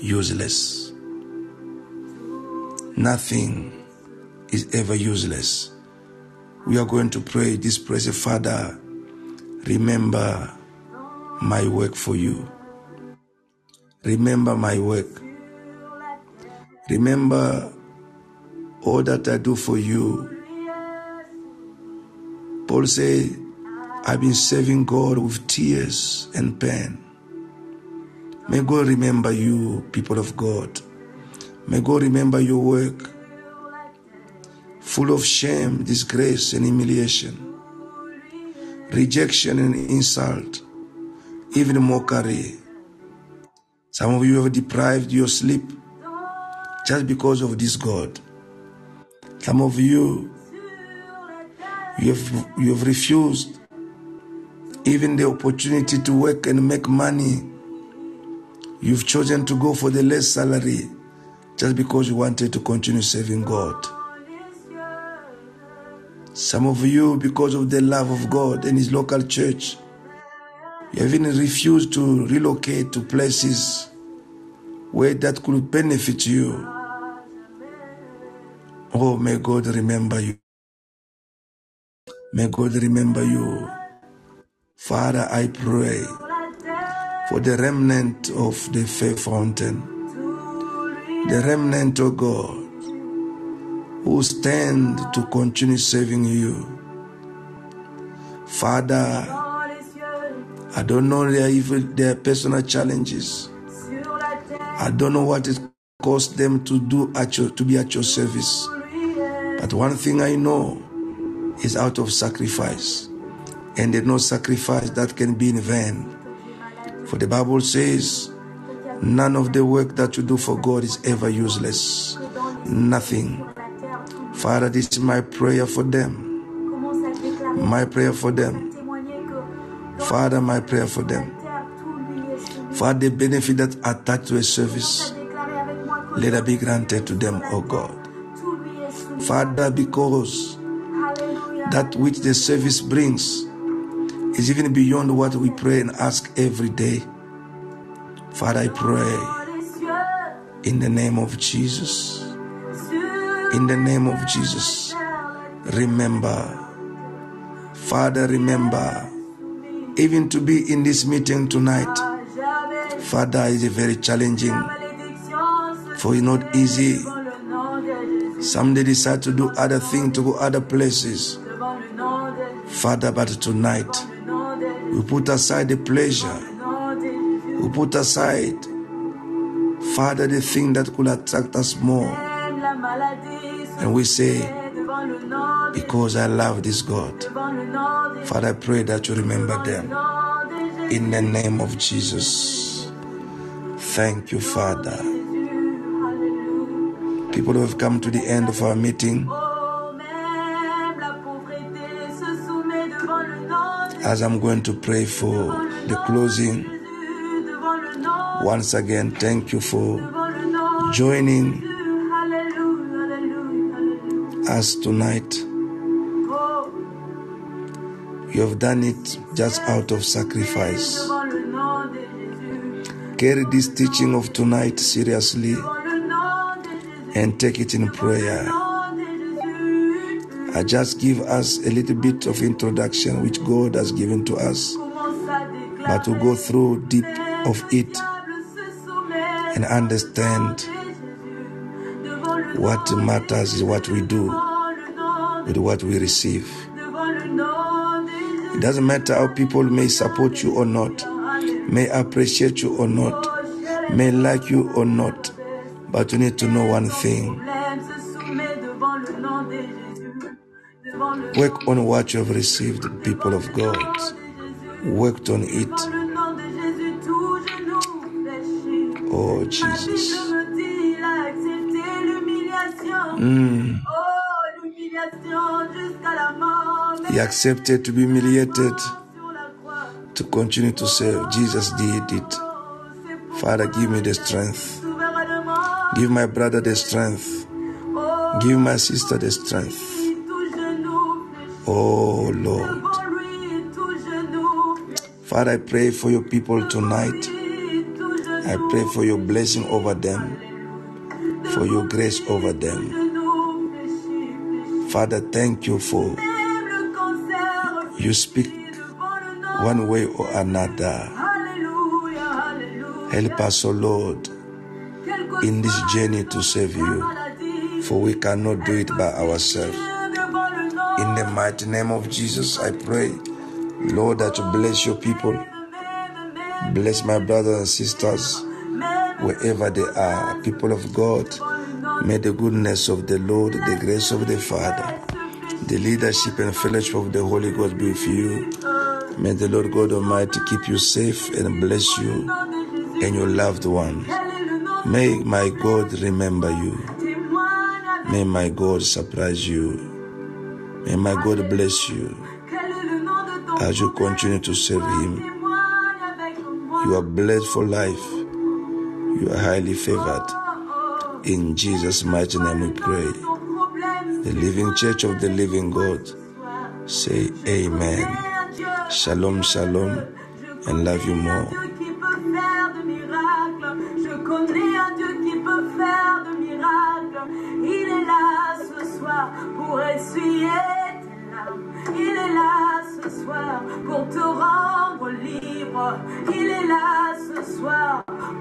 useless. 0.00 0.83
Nothing 2.96 3.84
is 4.52 4.74
ever 4.74 4.94
useless. 4.94 5.72
We 6.66 6.78
are 6.78 6.84
going 6.86 7.10
to 7.10 7.20
pray 7.20 7.56
this 7.56 7.78
prayer. 7.78 8.00
Father, 8.12 8.78
remember 9.66 10.52
my 11.42 11.66
work 11.68 11.96
for 11.96 12.16
you. 12.16 12.50
Remember 14.04 14.56
my 14.56 14.78
work. 14.78 15.08
Remember 16.90 17.72
all 18.82 19.02
that 19.02 19.26
I 19.28 19.38
do 19.38 19.56
for 19.56 19.78
you. 19.78 20.44
Paul 22.68 22.86
said, 22.86 23.36
I've 24.06 24.20
been 24.20 24.34
serving 24.34 24.84
God 24.84 25.18
with 25.18 25.46
tears 25.48 26.28
and 26.34 26.60
pain. 26.60 27.02
May 28.48 28.62
God 28.62 28.86
remember 28.88 29.32
you, 29.32 29.84
people 29.92 30.18
of 30.18 30.36
God. 30.36 30.80
May 31.66 31.80
God 31.80 32.02
remember 32.02 32.40
your 32.40 32.58
work, 32.58 33.10
full 34.80 35.14
of 35.14 35.24
shame, 35.24 35.82
disgrace, 35.82 36.52
and 36.52 36.64
humiliation, 36.66 37.54
rejection 38.90 39.58
and 39.58 39.74
insult, 39.74 40.60
even 41.56 41.82
mockery. 41.82 42.56
Some 43.90 44.14
of 44.14 44.26
you 44.26 44.42
have 44.42 44.52
deprived 44.52 45.10
your 45.10 45.26
sleep 45.26 45.62
just 46.86 47.06
because 47.06 47.40
of 47.40 47.58
this 47.58 47.76
God. 47.76 48.20
Some 49.38 49.62
of 49.62 49.78
you, 49.78 50.30
you 51.98 52.14
have, 52.14 52.48
you 52.58 52.74
have 52.74 52.86
refused 52.86 53.58
even 54.84 55.16
the 55.16 55.26
opportunity 55.26 55.98
to 55.98 56.12
work 56.12 56.46
and 56.46 56.68
make 56.68 56.88
money. 56.88 57.42
You've 58.82 59.06
chosen 59.06 59.46
to 59.46 59.58
go 59.58 59.72
for 59.72 59.88
the 59.88 60.02
less 60.02 60.28
salary 60.28 60.90
just 61.56 61.76
because 61.76 62.08
you 62.08 62.16
wanted 62.16 62.52
to 62.54 62.60
continue 62.60 63.02
serving 63.02 63.42
God. 63.44 63.86
Some 66.34 66.66
of 66.66 66.84
you, 66.86 67.18
because 67.18 67.54
of 67.54 67.70
the 67.70 67.80
love 67.80 68.10
of 68.10 68.30
God 68.30 68.64
and 68.66 68.78
His 68.78 68.92
local 68.92 69.22
church, 69.22 69.76
you 70.92 71.02
have 71.02 71.14
even 71.14 71.36
refused 71.38 71.92
to 71.94 72.26
relocate 72.26 72.92
to 72.92 73.00
places 73.02 73.90
where 74.92 75.14
that 75.14 75.42
could 75.42 75.70
benefit 75.70 76.26
you. 76.26 76.68
Oh, 78.94 79.16
may 79.18 79.38
God 79.38 79.66
remember 79.68 80.20
you. 80.20 80.38
May 82.34 82.48
God 82.48 82.74
remember 82.74 83.24
you. 83.24 83.68
Father, 84.76 85.28
I 85.30 85.48
pray 85.48 86.04
for 87.28 87.40
the 87.40 87.56
remnant 87.58 88.30
of 88.30 88.72
the 88.72 88.84
faith 88.84 89.20
fountain, 89.24 89.93
the 91.28 91.42
remnant 91.46 91.98
of 92.00 92.16
God 92.16 92.64
who 94.04 94.22
stand 94.22 94.98
to 95.14 95.26
continue 95.26 95.78
serving 95.78 96.24
you. 96.24 96.80
Father, 98.46 99.26
I 100.76 100.82
don't 100.84 101.08
know 101.08 101.30
their 101.30 101.48
even 101.50 101.94
their 101.96 102.14
personal 102.16 102.62
challenges. 102.62 103.48
I 104.62 104.90
don't 104.96 105.14
know 105.14 105.24
what 105.24 105.48
it 105.48 105.60
cost 106.02 106.36
them 106.36 106.64
to 106.64 106.80
do 106.80 107.12
at 107.16 107.38
your, 107.38 107.50
to 107.50 107.64
be 107.64 107.78
at 107.78 107.94
your 107.94 108.02
service. 108.04 108.68
But 109.60 109.72
one 109.72 109.96
thing 109.96 110.20
I 110.22 110.36
know 110.36 110.82
is 111.64 111.76
out 111.76 111.98
of 111.98 112.12
sacrifice. 112.12 113.08
And 113.78 113.94
there's 113.94 114.06
no 114.06 114.18
sacrifice 114.18 114.90
that 114.90 115.16
can 115.16 115.34
be 115.34 115.50
in 115.50 115.60
vain. 115.60 116.16
For 117.06 117.16
the 117.18 117.28
Bible 117.28 117.60
says, 117.62 118.33
none 119.04 119.36
of 119.36 119.52
the 119.52 119.64
work 119.64 119.96
that 119.96 120.16
you 120.16 120.22
do 120.22 120.36
for 120.36 120.58
God 120.58 120.82
is 120.84 120.98
ever 121.04 121.28
useless. 121.28 122.16
Nothing. 122.64 123.46
Father, 124.32 124.68
this 124.68 124.88
is 124.88 124.98
my 124.98 125.20
prayer 125.20 125.66
for 125.66 125.82
them. 125.82 126.30
My 127.68 127.84
prayer 127.84 128.12
for 128.12 128.32
them. 128.32 128.72
Father, 129.98 130.40
my 130.40 130.60
prayer 130.60 130.86
for 130.86 131.02
them. 131.02 131.36
Father, 132.72 133.10
the 133.10 133.16
benefit 133.16 133.56
that 133.58 133.76
attached 133.84 134.28
to 134.28 134.36
a 134.36 134.42
service, 134.42 135.12
let 136.16 136.34
it 136.34 136.44
be 136.44 136.56
granted 136.56 137.06
to 137.06 137.14
them, 137.14 137.42
O 137.52 137.60
God. 137.60 137.94
Father, 139.22 139.70
because 139.70 140.56
that 141.70 141.94
which 141.96 142.18
the 142.18 142.34
service 142.34 142.80
brings 142.80 143.44
is 144.38 144.50
even 144.50 144.72
beyond 144.72 145.16
what 145.16 145.34
we 145.36 145.50
pray 145.50 145.80
and 145.80 145.90
ask 145.92 146.30
every 146.36 146.68
day. 146.68 147.02
Father, 148.34 148.60
I 148.60 148.68
pray 148.68 149.18
in 150.64 150.80
the 150.80 150.88
name 150.88 151.18
of 151.18 151.38
Jesus. 151.38 152.22
In 153.52 153.68
the 153.68 153.76
name 153.76 154.08
of 154.08 154.26
Jesus, 154.26 154.92
remember. 155.66 156.60
Father, 157.74 158.26
remember. 158.26 159.08
Even 159.96 160.28
to 160.30 160.40
be 160.40 160.72
in 160.72 160.82
this 160.82 161.04
meeting 161.06 161.46
tonight, 161.46 161.96
Father, 162.98 163.44
is 163.44 163.62
a 163.62 163.70
very 163.70 163.94
challenging. 163.94 164.60
For 165.98 166.14
it's 166.14 166.22
not 166.22 166.56
easy. 166.56 166.98
Some 168.42 168.74
they 168.74 168.82
decide 168.82 169.22
to 169.22 169.32
do 169.32 169.50
other 169.50 169.78
things, 169.78 170.14
to 170.16 170.24
go 170.24 170.34
other 170.34 170.60
places. 170.60 171.38
Father, 172.66 173.12
but 173.12 173.28
tonight, 173.28 173.96
we 174.92 175.02
put 175.02 175.28
aside 175.28 175.68
the 175.68 175.76
pleasure. 175.76 176.53
We 177.64 177.70
put 177.70 177.94
aside, 177.94 178.62
Father, 179.96 180.26
the 180.26 180.42
thing 180.42 180.74
that 180.74 180.92
could 180.94 181.06
attract 181.08 181.56
us 181.56 181.74
more. 181.80 182.14
And 183.78 183.94
we 183.94 184.04
say, 184.04 184.36
because 185.72 186.14
I 186.16 186.26
love 186.26 186.62
this 186.62 186.82
God, 186.82 187.24
Father, 188.26 188.48
I 188.48 188.52
pray 188.52 188.82
that 188.82 189.08
you 189.08 189.14
remember 189.14 189.64
them. 189.64 189.90
In 190.92 191.10
the 191.10 191.22
name 191.22 191.62
of 191.62 191.78
Jesus. 191.78 192.92
Thank 193.78 194.30
you, 194.30 194.40
Father. 194.40 194.98
People 197.32 197.54
who 197.54 197.62
have 197.62 197.78
come 197.78 197.98
to 198.02 198.10
the 198.10 198.22
end 198.26 198.50
of 198.50 198.62
our 198.62 198.76
meeting, 198.76 199.26
as 204.04 204.20
I'm 204.20 204.38
going 204.38 204.62
to 204.64 204.74
pray 204.74 205.06
for 205.06 205.46
the 205.86 205.96
closing, 206.06 206.73
once 208.44 208.74
again, 208.74 209.10
thank 209.10 209.52
you 209.52 209.60
for 209.60 209.98
joining 210.92 211.64
us 214.46 214.74
tonight. 214.76 215.34
You 218.34 218.40
have 218.42 218.58
done 218.58 218.84
it 218.84 219.18
just 219.34 219.62
out 219.62 219.90
of 219.92 220.04
sacrifice. 220.04 221.08
Carry 223.16 223.44
this 223.50 223.68
teaching 223.68 224.14
of 224.14 224.34
tonight 224.34 224.78
seriously 224.78 225.54
and 227.14 227.40
take 227.40 227.58
it 227.60 227.72
in 227.72 227.88
prayer. 227.92 228.46
I 230.54 230.62
just 230.66 231.00
give 231.00 231.20
us 231.22 231.64
a 231.66 231.70
little 231.70 231.96
bit 231.96 232.26
of 232.26 232.42
introduction 232.42 233.22
which 233.22 233.42
God 233.42 233.74
has 233.74 233.90
given 233.90 234.22
to 234.26 234.36
us, 234.36 234.76
but 234.76 236.04
to 236.04 236.14
go 236.20 236.34
through 236.34 236.84
deep 236.88 237.06
of 237.46 237.64
it 237.72 237.96
and 239.54 239.64
understand 239.64 240.62
what 242.58 242.90
matters 242.96 243.54
is 243.54 243.62
what 243.62 243.88
we 243.88 244.00
do 244.02 244.24
with 245.46 245.56
what 245.56 245.82
we 245.82 245.98
receive. 245.98 246.50
It 248.54 248.60
doesn't 248.60 248.86
matter 248.86 249.14
how 249.14 249.28
people 249.34 249.62
may 249.64 249.88
support 249.88 250.42
you 250.42 250.56
or 250.56 250.64
not, 250.64 251.04
may 251.68 251.88
appreciate 251.88 252.62
you 252.62 252.76
or 252.76 252.88
not, 252.88 253.26
may 253.92 254.10
like 254.10 254.48
you 254.50 254.72
or 254.72 254.84
not, 254.84 255.32
but 255.90 256.12
you 256.12 256.18
need 256.18 256.38
to 256.38 256.46
know 256.48 256.66
one 256.66 256.88
thing. 256.88 257.40
Work 261.36 261.66
on 261.66 261.84
what 261.84 262.14
you 262.14 262.20
have 262.20 262.30
received, 262.30 262.84
people 263.04 263.34
of 263.34 263.52
God. 263.52 263.96
Worked 264.84 265.28
on 265.30 265.42
it. 265.42 266.03
Oh, 269.16 269.44
Jesus. 269.44 270.12
Mm. 273.16 273.80
He 277.10 277.20
accepted 277.20 277.84
to 277.84 277.92
be 277.92 278.00
humiliated 278.00 278.76
to 280.14 280.24
continue 280.24 280.72
to 280.72 280.86
serve. 280.88 281.30
Jesus 281.30 281.70
did 281.72 282.10
it. 282.10 282.34
Father, 283.40 283.68
give 283.68 283.90
me 283.90 284.00
the 284.00 284.14
strength. 284.14 284.82
Give 285.94 286.10
my 286.10 286.26
brother 286.26 286.60
the 286.60 286.74
strength. 286.74 287.46
Give 288.40 288.58
my 288.58 288.76
sister 288.76 289.16
the 289.16 289.30
strength. 289.30 289.78
Oh, 291.68 292.32
Lord. 292.34 292.82
Father, 295.22 295.52
I 295.52 295.56
pray 295.58 295.90
for 295.92 296.10
your 296.10 296.22
people 296.22 296.68
tonight. 296.68 297.33
I 298.54 298.56
pray 298.70 298.84
for 298.94 299.04
your 299.04 299.18
blessing 299.18 299.66
over 299.66 299.94
them, 299.94 301.42
for 301.54 301.66
your 301.66 301.88
grace 301.88 302.20
over 302.28 302.52
them. 302.52 303.02
Father, 304.90 305.18
thank 305.18 305.66
you 305.66 305.80
for 305.80 306.14
you 307.98 308.14
speak 308.14 308.76
one 309.64 309.88
way 309.88 310.04
or 310.04 310.30
another. 310.34 311.10
Help 313.10 313.40
us, 313.40 313.64
O 313.64 313.70
Lord, 313.72 314.28
in 315.42 315.60
this 315.60 315.82
journey 315.92 316.22
to 316.22 316.40
save 316.40 316.76
you, 316.76 317.82
for 317.82 318.00
we 318.00 318.14
cannot 318.14 318.64
do 318.64 318.78
it 318.78 318.88
by 318.88 319.14
ourselves. 319.14 319.76
In 319.76 321.14
the 321.16 321.28
mighty 321.34 321.66
name 321.66 321.90
of 321.90 322.08
Jesus, 322.08 322.56
I 322.60 322.70
pray, 322.70 323.10
Lord, 323.80 324.20
that 324.20 324.38
you 324.38 324.44
bless 324.52 324.86
your 324.86 324.94
people. 324.94 325.44
Bless 326.74 327.04
my 327.04 327.20
brothers 327.20 327.56
and 327.56 327.68
sisters 327.68 328.42
wherever 329.20 329.70
they 329.70 329.82
are. 329.82 330.42
People 330.42 330.72
of 330.72 330.92
God, 330.92 331.28
may 332.04 332.16
the 332.16 332.32
goodness 332.32 332.88
of 332.88 333.06
the 333.06 333.20
Lord, 333.20 333.52
the 333.52 333.76
grace 333.80 334.10
of 334.10 334.26
the 334.26 334.36
Father, 334.36 334.98
the 335.68 335.78
leadership 335.78 336.36
and 336.40 336.54
fellowship 336.54 336.96
of 336.96 337.12
the 337.12 337.22
Holy 337.24 337.52
Ghost 337.52 337.78
be 337.78 337.90
with 337.90 338.04
you. 338.08 338.50
May 339.18 339.34
the 339.34 339.48
Lord 339.48 339.70
God 339.70 339.92
Almighty 339.92 340.40
keep 340.48 340.66
you 340.66 340.76
safe 340.78 341.32
and 341.38 341.60
bless 341.60 341.96
you 341.98 342.28
and 343.04 343.14
your 343.14 343.28
loved 343.28 343.66
ones. 343.66 344.08
May 344.84 345.14
my 345.22 345.50
God 345.50 345.92
remember 346.00 346.50
you. 346.50 346.76
May 348.10 348.24
my 348.24 348.48
God 348.48 348.82
surprise 348.82 349.46
you. 349.46 349.76
May 350.86 350.96
my 350.96 351.14
God 351.22 351.48
bless 351.48 351.88
you 351.88 352.16
as 353.60 353.78
you 353.78 353.92
continue 353.92 354.40
to 354.40 354.54
serve 354.54 354.82
Him. 354.82 355.33
You 356.84 356.96
are 356.96 357.02
blessed 357.02 357.46
for 357.46 357.64
life. 357.64 358.04
You 358.12 359.28
are 359.30 359.38
highly 359.38 359.72
favored. 359.72 360.26
In 361.24 361.56
Jesus' 361.56 362.04
mighty 362.04 362.38
name 362.38 362.60
we 362.60 362.70
pray. 362.72 363.06
The 364.24 364.32
living 364.34 364.74
church 364.74 365.04
of 365.04 365.18
the 365.18 365.30
living 365.30 365.70
God 365.70 366.06
say 366.84 367.30
Amen. 367.48 368.06
Shalom, 368.90 369.40
shalom, 369.42 370.14
and 370.66 370.84
love 370.84 371.06
you 371.06 371.14
more. 371.14 371.48
Pour 379.56 379.80
essuyer 379.80 380.48
tes 381.02 381.30
larmes. 381.34 381.72
Il 381.96 382.16
est 382.16 382.34
là 382.34 382.82
ce 383.02 383.24
soir 383.24 383.62
pour 383.86 384.08
te 384.08 384.18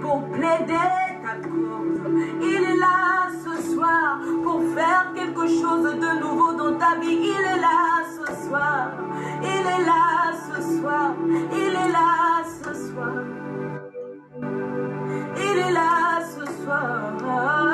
pour 0.01 0.23
plaider 0.29 0.93
ta 1.23 1.35
cause. 1.47 2.01
Il 2.41 2.63
est 2.71 2.77
là 2.77 3.29
ce 3.43 3.73
soir 3.73 4.19
pour 4.43 4.61
faire 4.75 5.11
quelque 5.15 5.47
chose 5.47 5.83
de 5.83 6.19
nouveau 6.19 6.53
dans 6.53 6.77
ta 6.77 6.99
vie. 6.99 7.19
Il 7.21 7.45
est 7.53 7.61
là 7.61 8.03
ce 8.17 8.47
soir. 8.47 8.91
Il 9.41 9.65
est 9.75 9.85
là 9.85 10.33
ce 10.47 10.79
soir. 10.79 11.15
Il 11.51 11.73
est 11.83 11.91
là 11.91 12.43
ce 12.45 12.73
soir. 12.91 13.23
Il 15.37 15.57
est 15.57 15.71
là 15.71 16.21
ce 16.21 16.45
soir. 16.63 17.72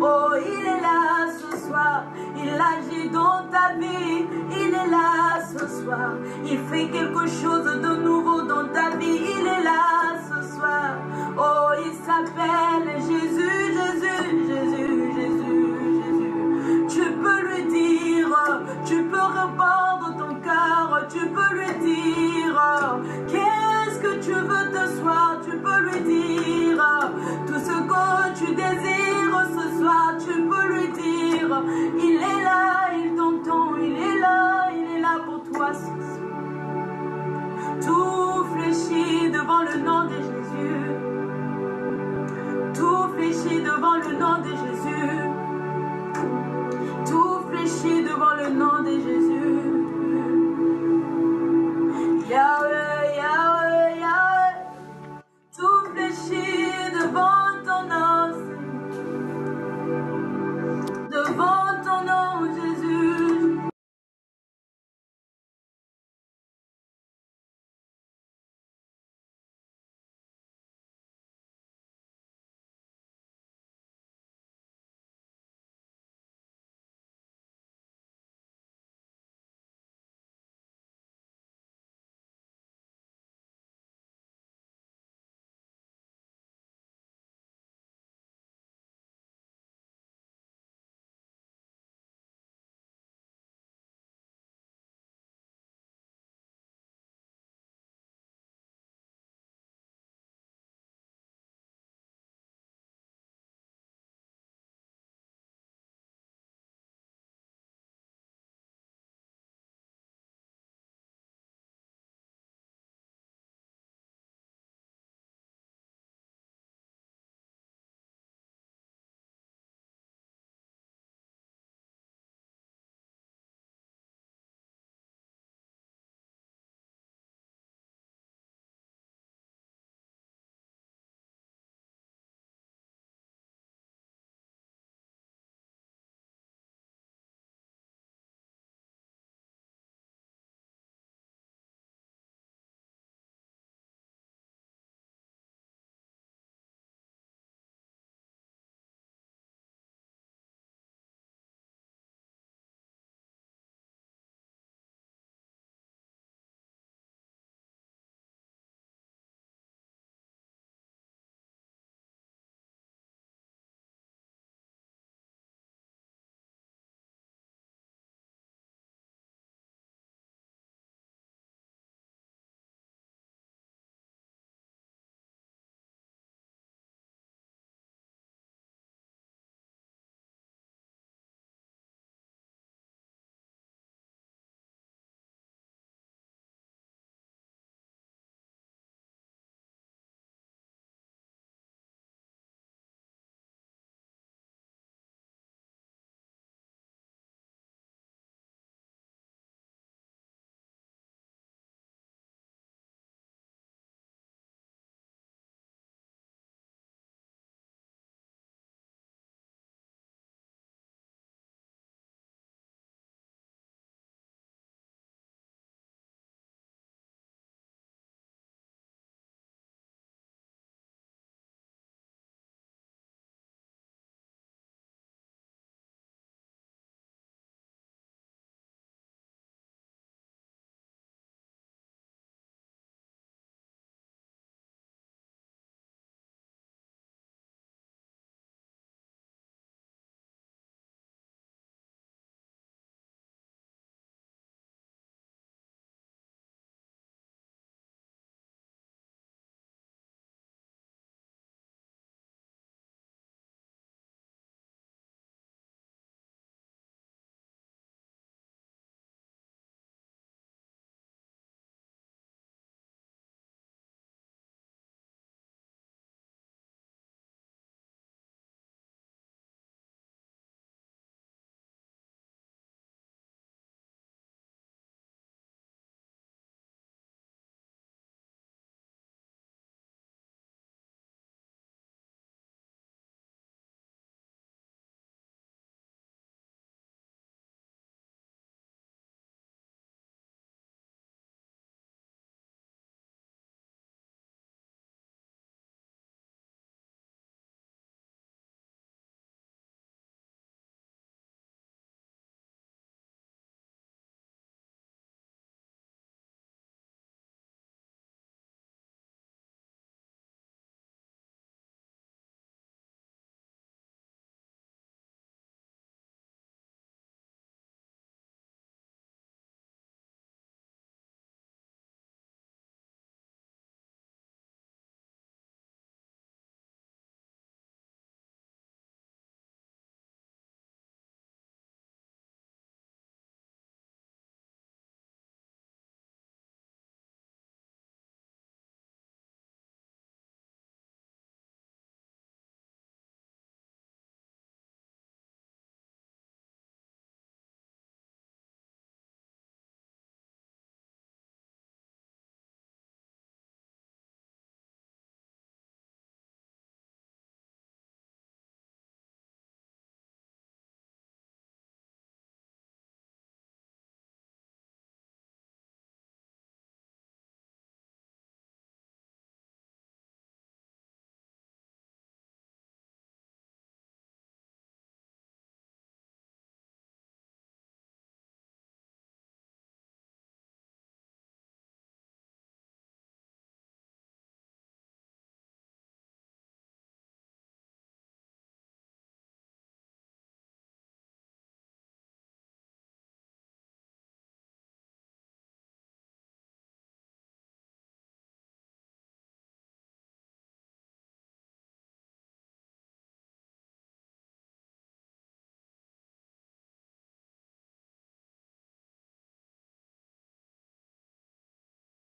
Oh, 0.00 0.30
il 0.36 0.66
est 0.66 0.80
là 0.80 1.26
ce 1.32 1.66
soir. 1.66 2.04
Il 2.36 2.50
agit 2.50 3.08
dans 3.10 3.44
ta 3.50 3.74
vie. 3.78 4.26
Il 4.50 4.74
est 4.74 4.90
là 4.90 5.40
ce 5.52 5.82
soir. 5.82 6.14
Il 6.44 6.58
fait 6.70 6.88
quelque 6.88 7.26
chose 7.26 7.64
de 7.64 7.96
nouveau 8.02 8.42
dans 8.42 8.66
ta 8.68 8.96
vie. 8.96 9.20
Il 9.38 9.46
est 9.46 9.62
là 9.62 10.16
ce 10.28 10.56
soir. 10.56 10.96
Oh, 11.38 11.70
il 11.84 11.92
s'appelle 12.04 12.88
Jésus, 13.08 13.74
Jésus, 13.78 14.30
Jésus, 14.48 15.12
Jésus, 15.16 15.60
Jésus. 15.96 16.20
Tu 16.88 17.12
peux 17.12 17.40
lui 17.46 17.64
dire, 17.70 18.62
tu 18.84 19.04
peux 19.04 19.16
répandre 19.16 20.16
ton 20.18 20.34
cœur, 20.40 21.06
tu 21.08 21.20
peux 21.20 21.54
lui 21.54 21.72
dire, 21.84 22.60
qu'est-ce 23.28 23.98
que 24.00 24.14
tu 24.24 24.32
veux 24.32 24.66
ce 24.74 25.00
soir, 25.00 25.38
tu 25.44 25.56
peux 25.56 25.80
lui 25.82 26.00
dire, 26.00 26.84
tout 27.46 27.54
ce 27.54 27.80
que 27.90 28.38
tu 28.38 28.54
désires 28.54 29.09
tu 30.18 30.32
peux 30.48 30.66
lui 30.72 30.88
dire, 30.88 31.62
il 31.98 32.16
est 32.16 32.44
là, 32.44 32.92
il 32.94 33.14
t'entend, 33.14 33.76
il 33.76 33.92
est 33.92 34.18
là, 34.20 34.70
il 34.72 34.96
est 34.96 35.00
là 35.00 35.20
pour 35.24 35.42
toi 35.50 35.72
ce. 35.72 35.90
Tout 37.86 38.44
fléchit 38.52 39.30
devant 39.30 39.62
le 39.62 39.76
nom 39.80 40.04
de 40.04 40.16
Jésus. 40.28 40.90
Tout 42.74 43.08
fléchit 43.16 43.62
devant 43.62 43.96
le 43.96 44.12
nom 44.18 44.38
de 44.42 44.50
Jésus. 44.62 45.18
Tout 47.06 47.38
fléchit 47.48 48.02
devant 48.02 48.34
le 48.36 48.50
nom 48.50 48.82
de 48.82 48.90
Jésus. 48.90 49.79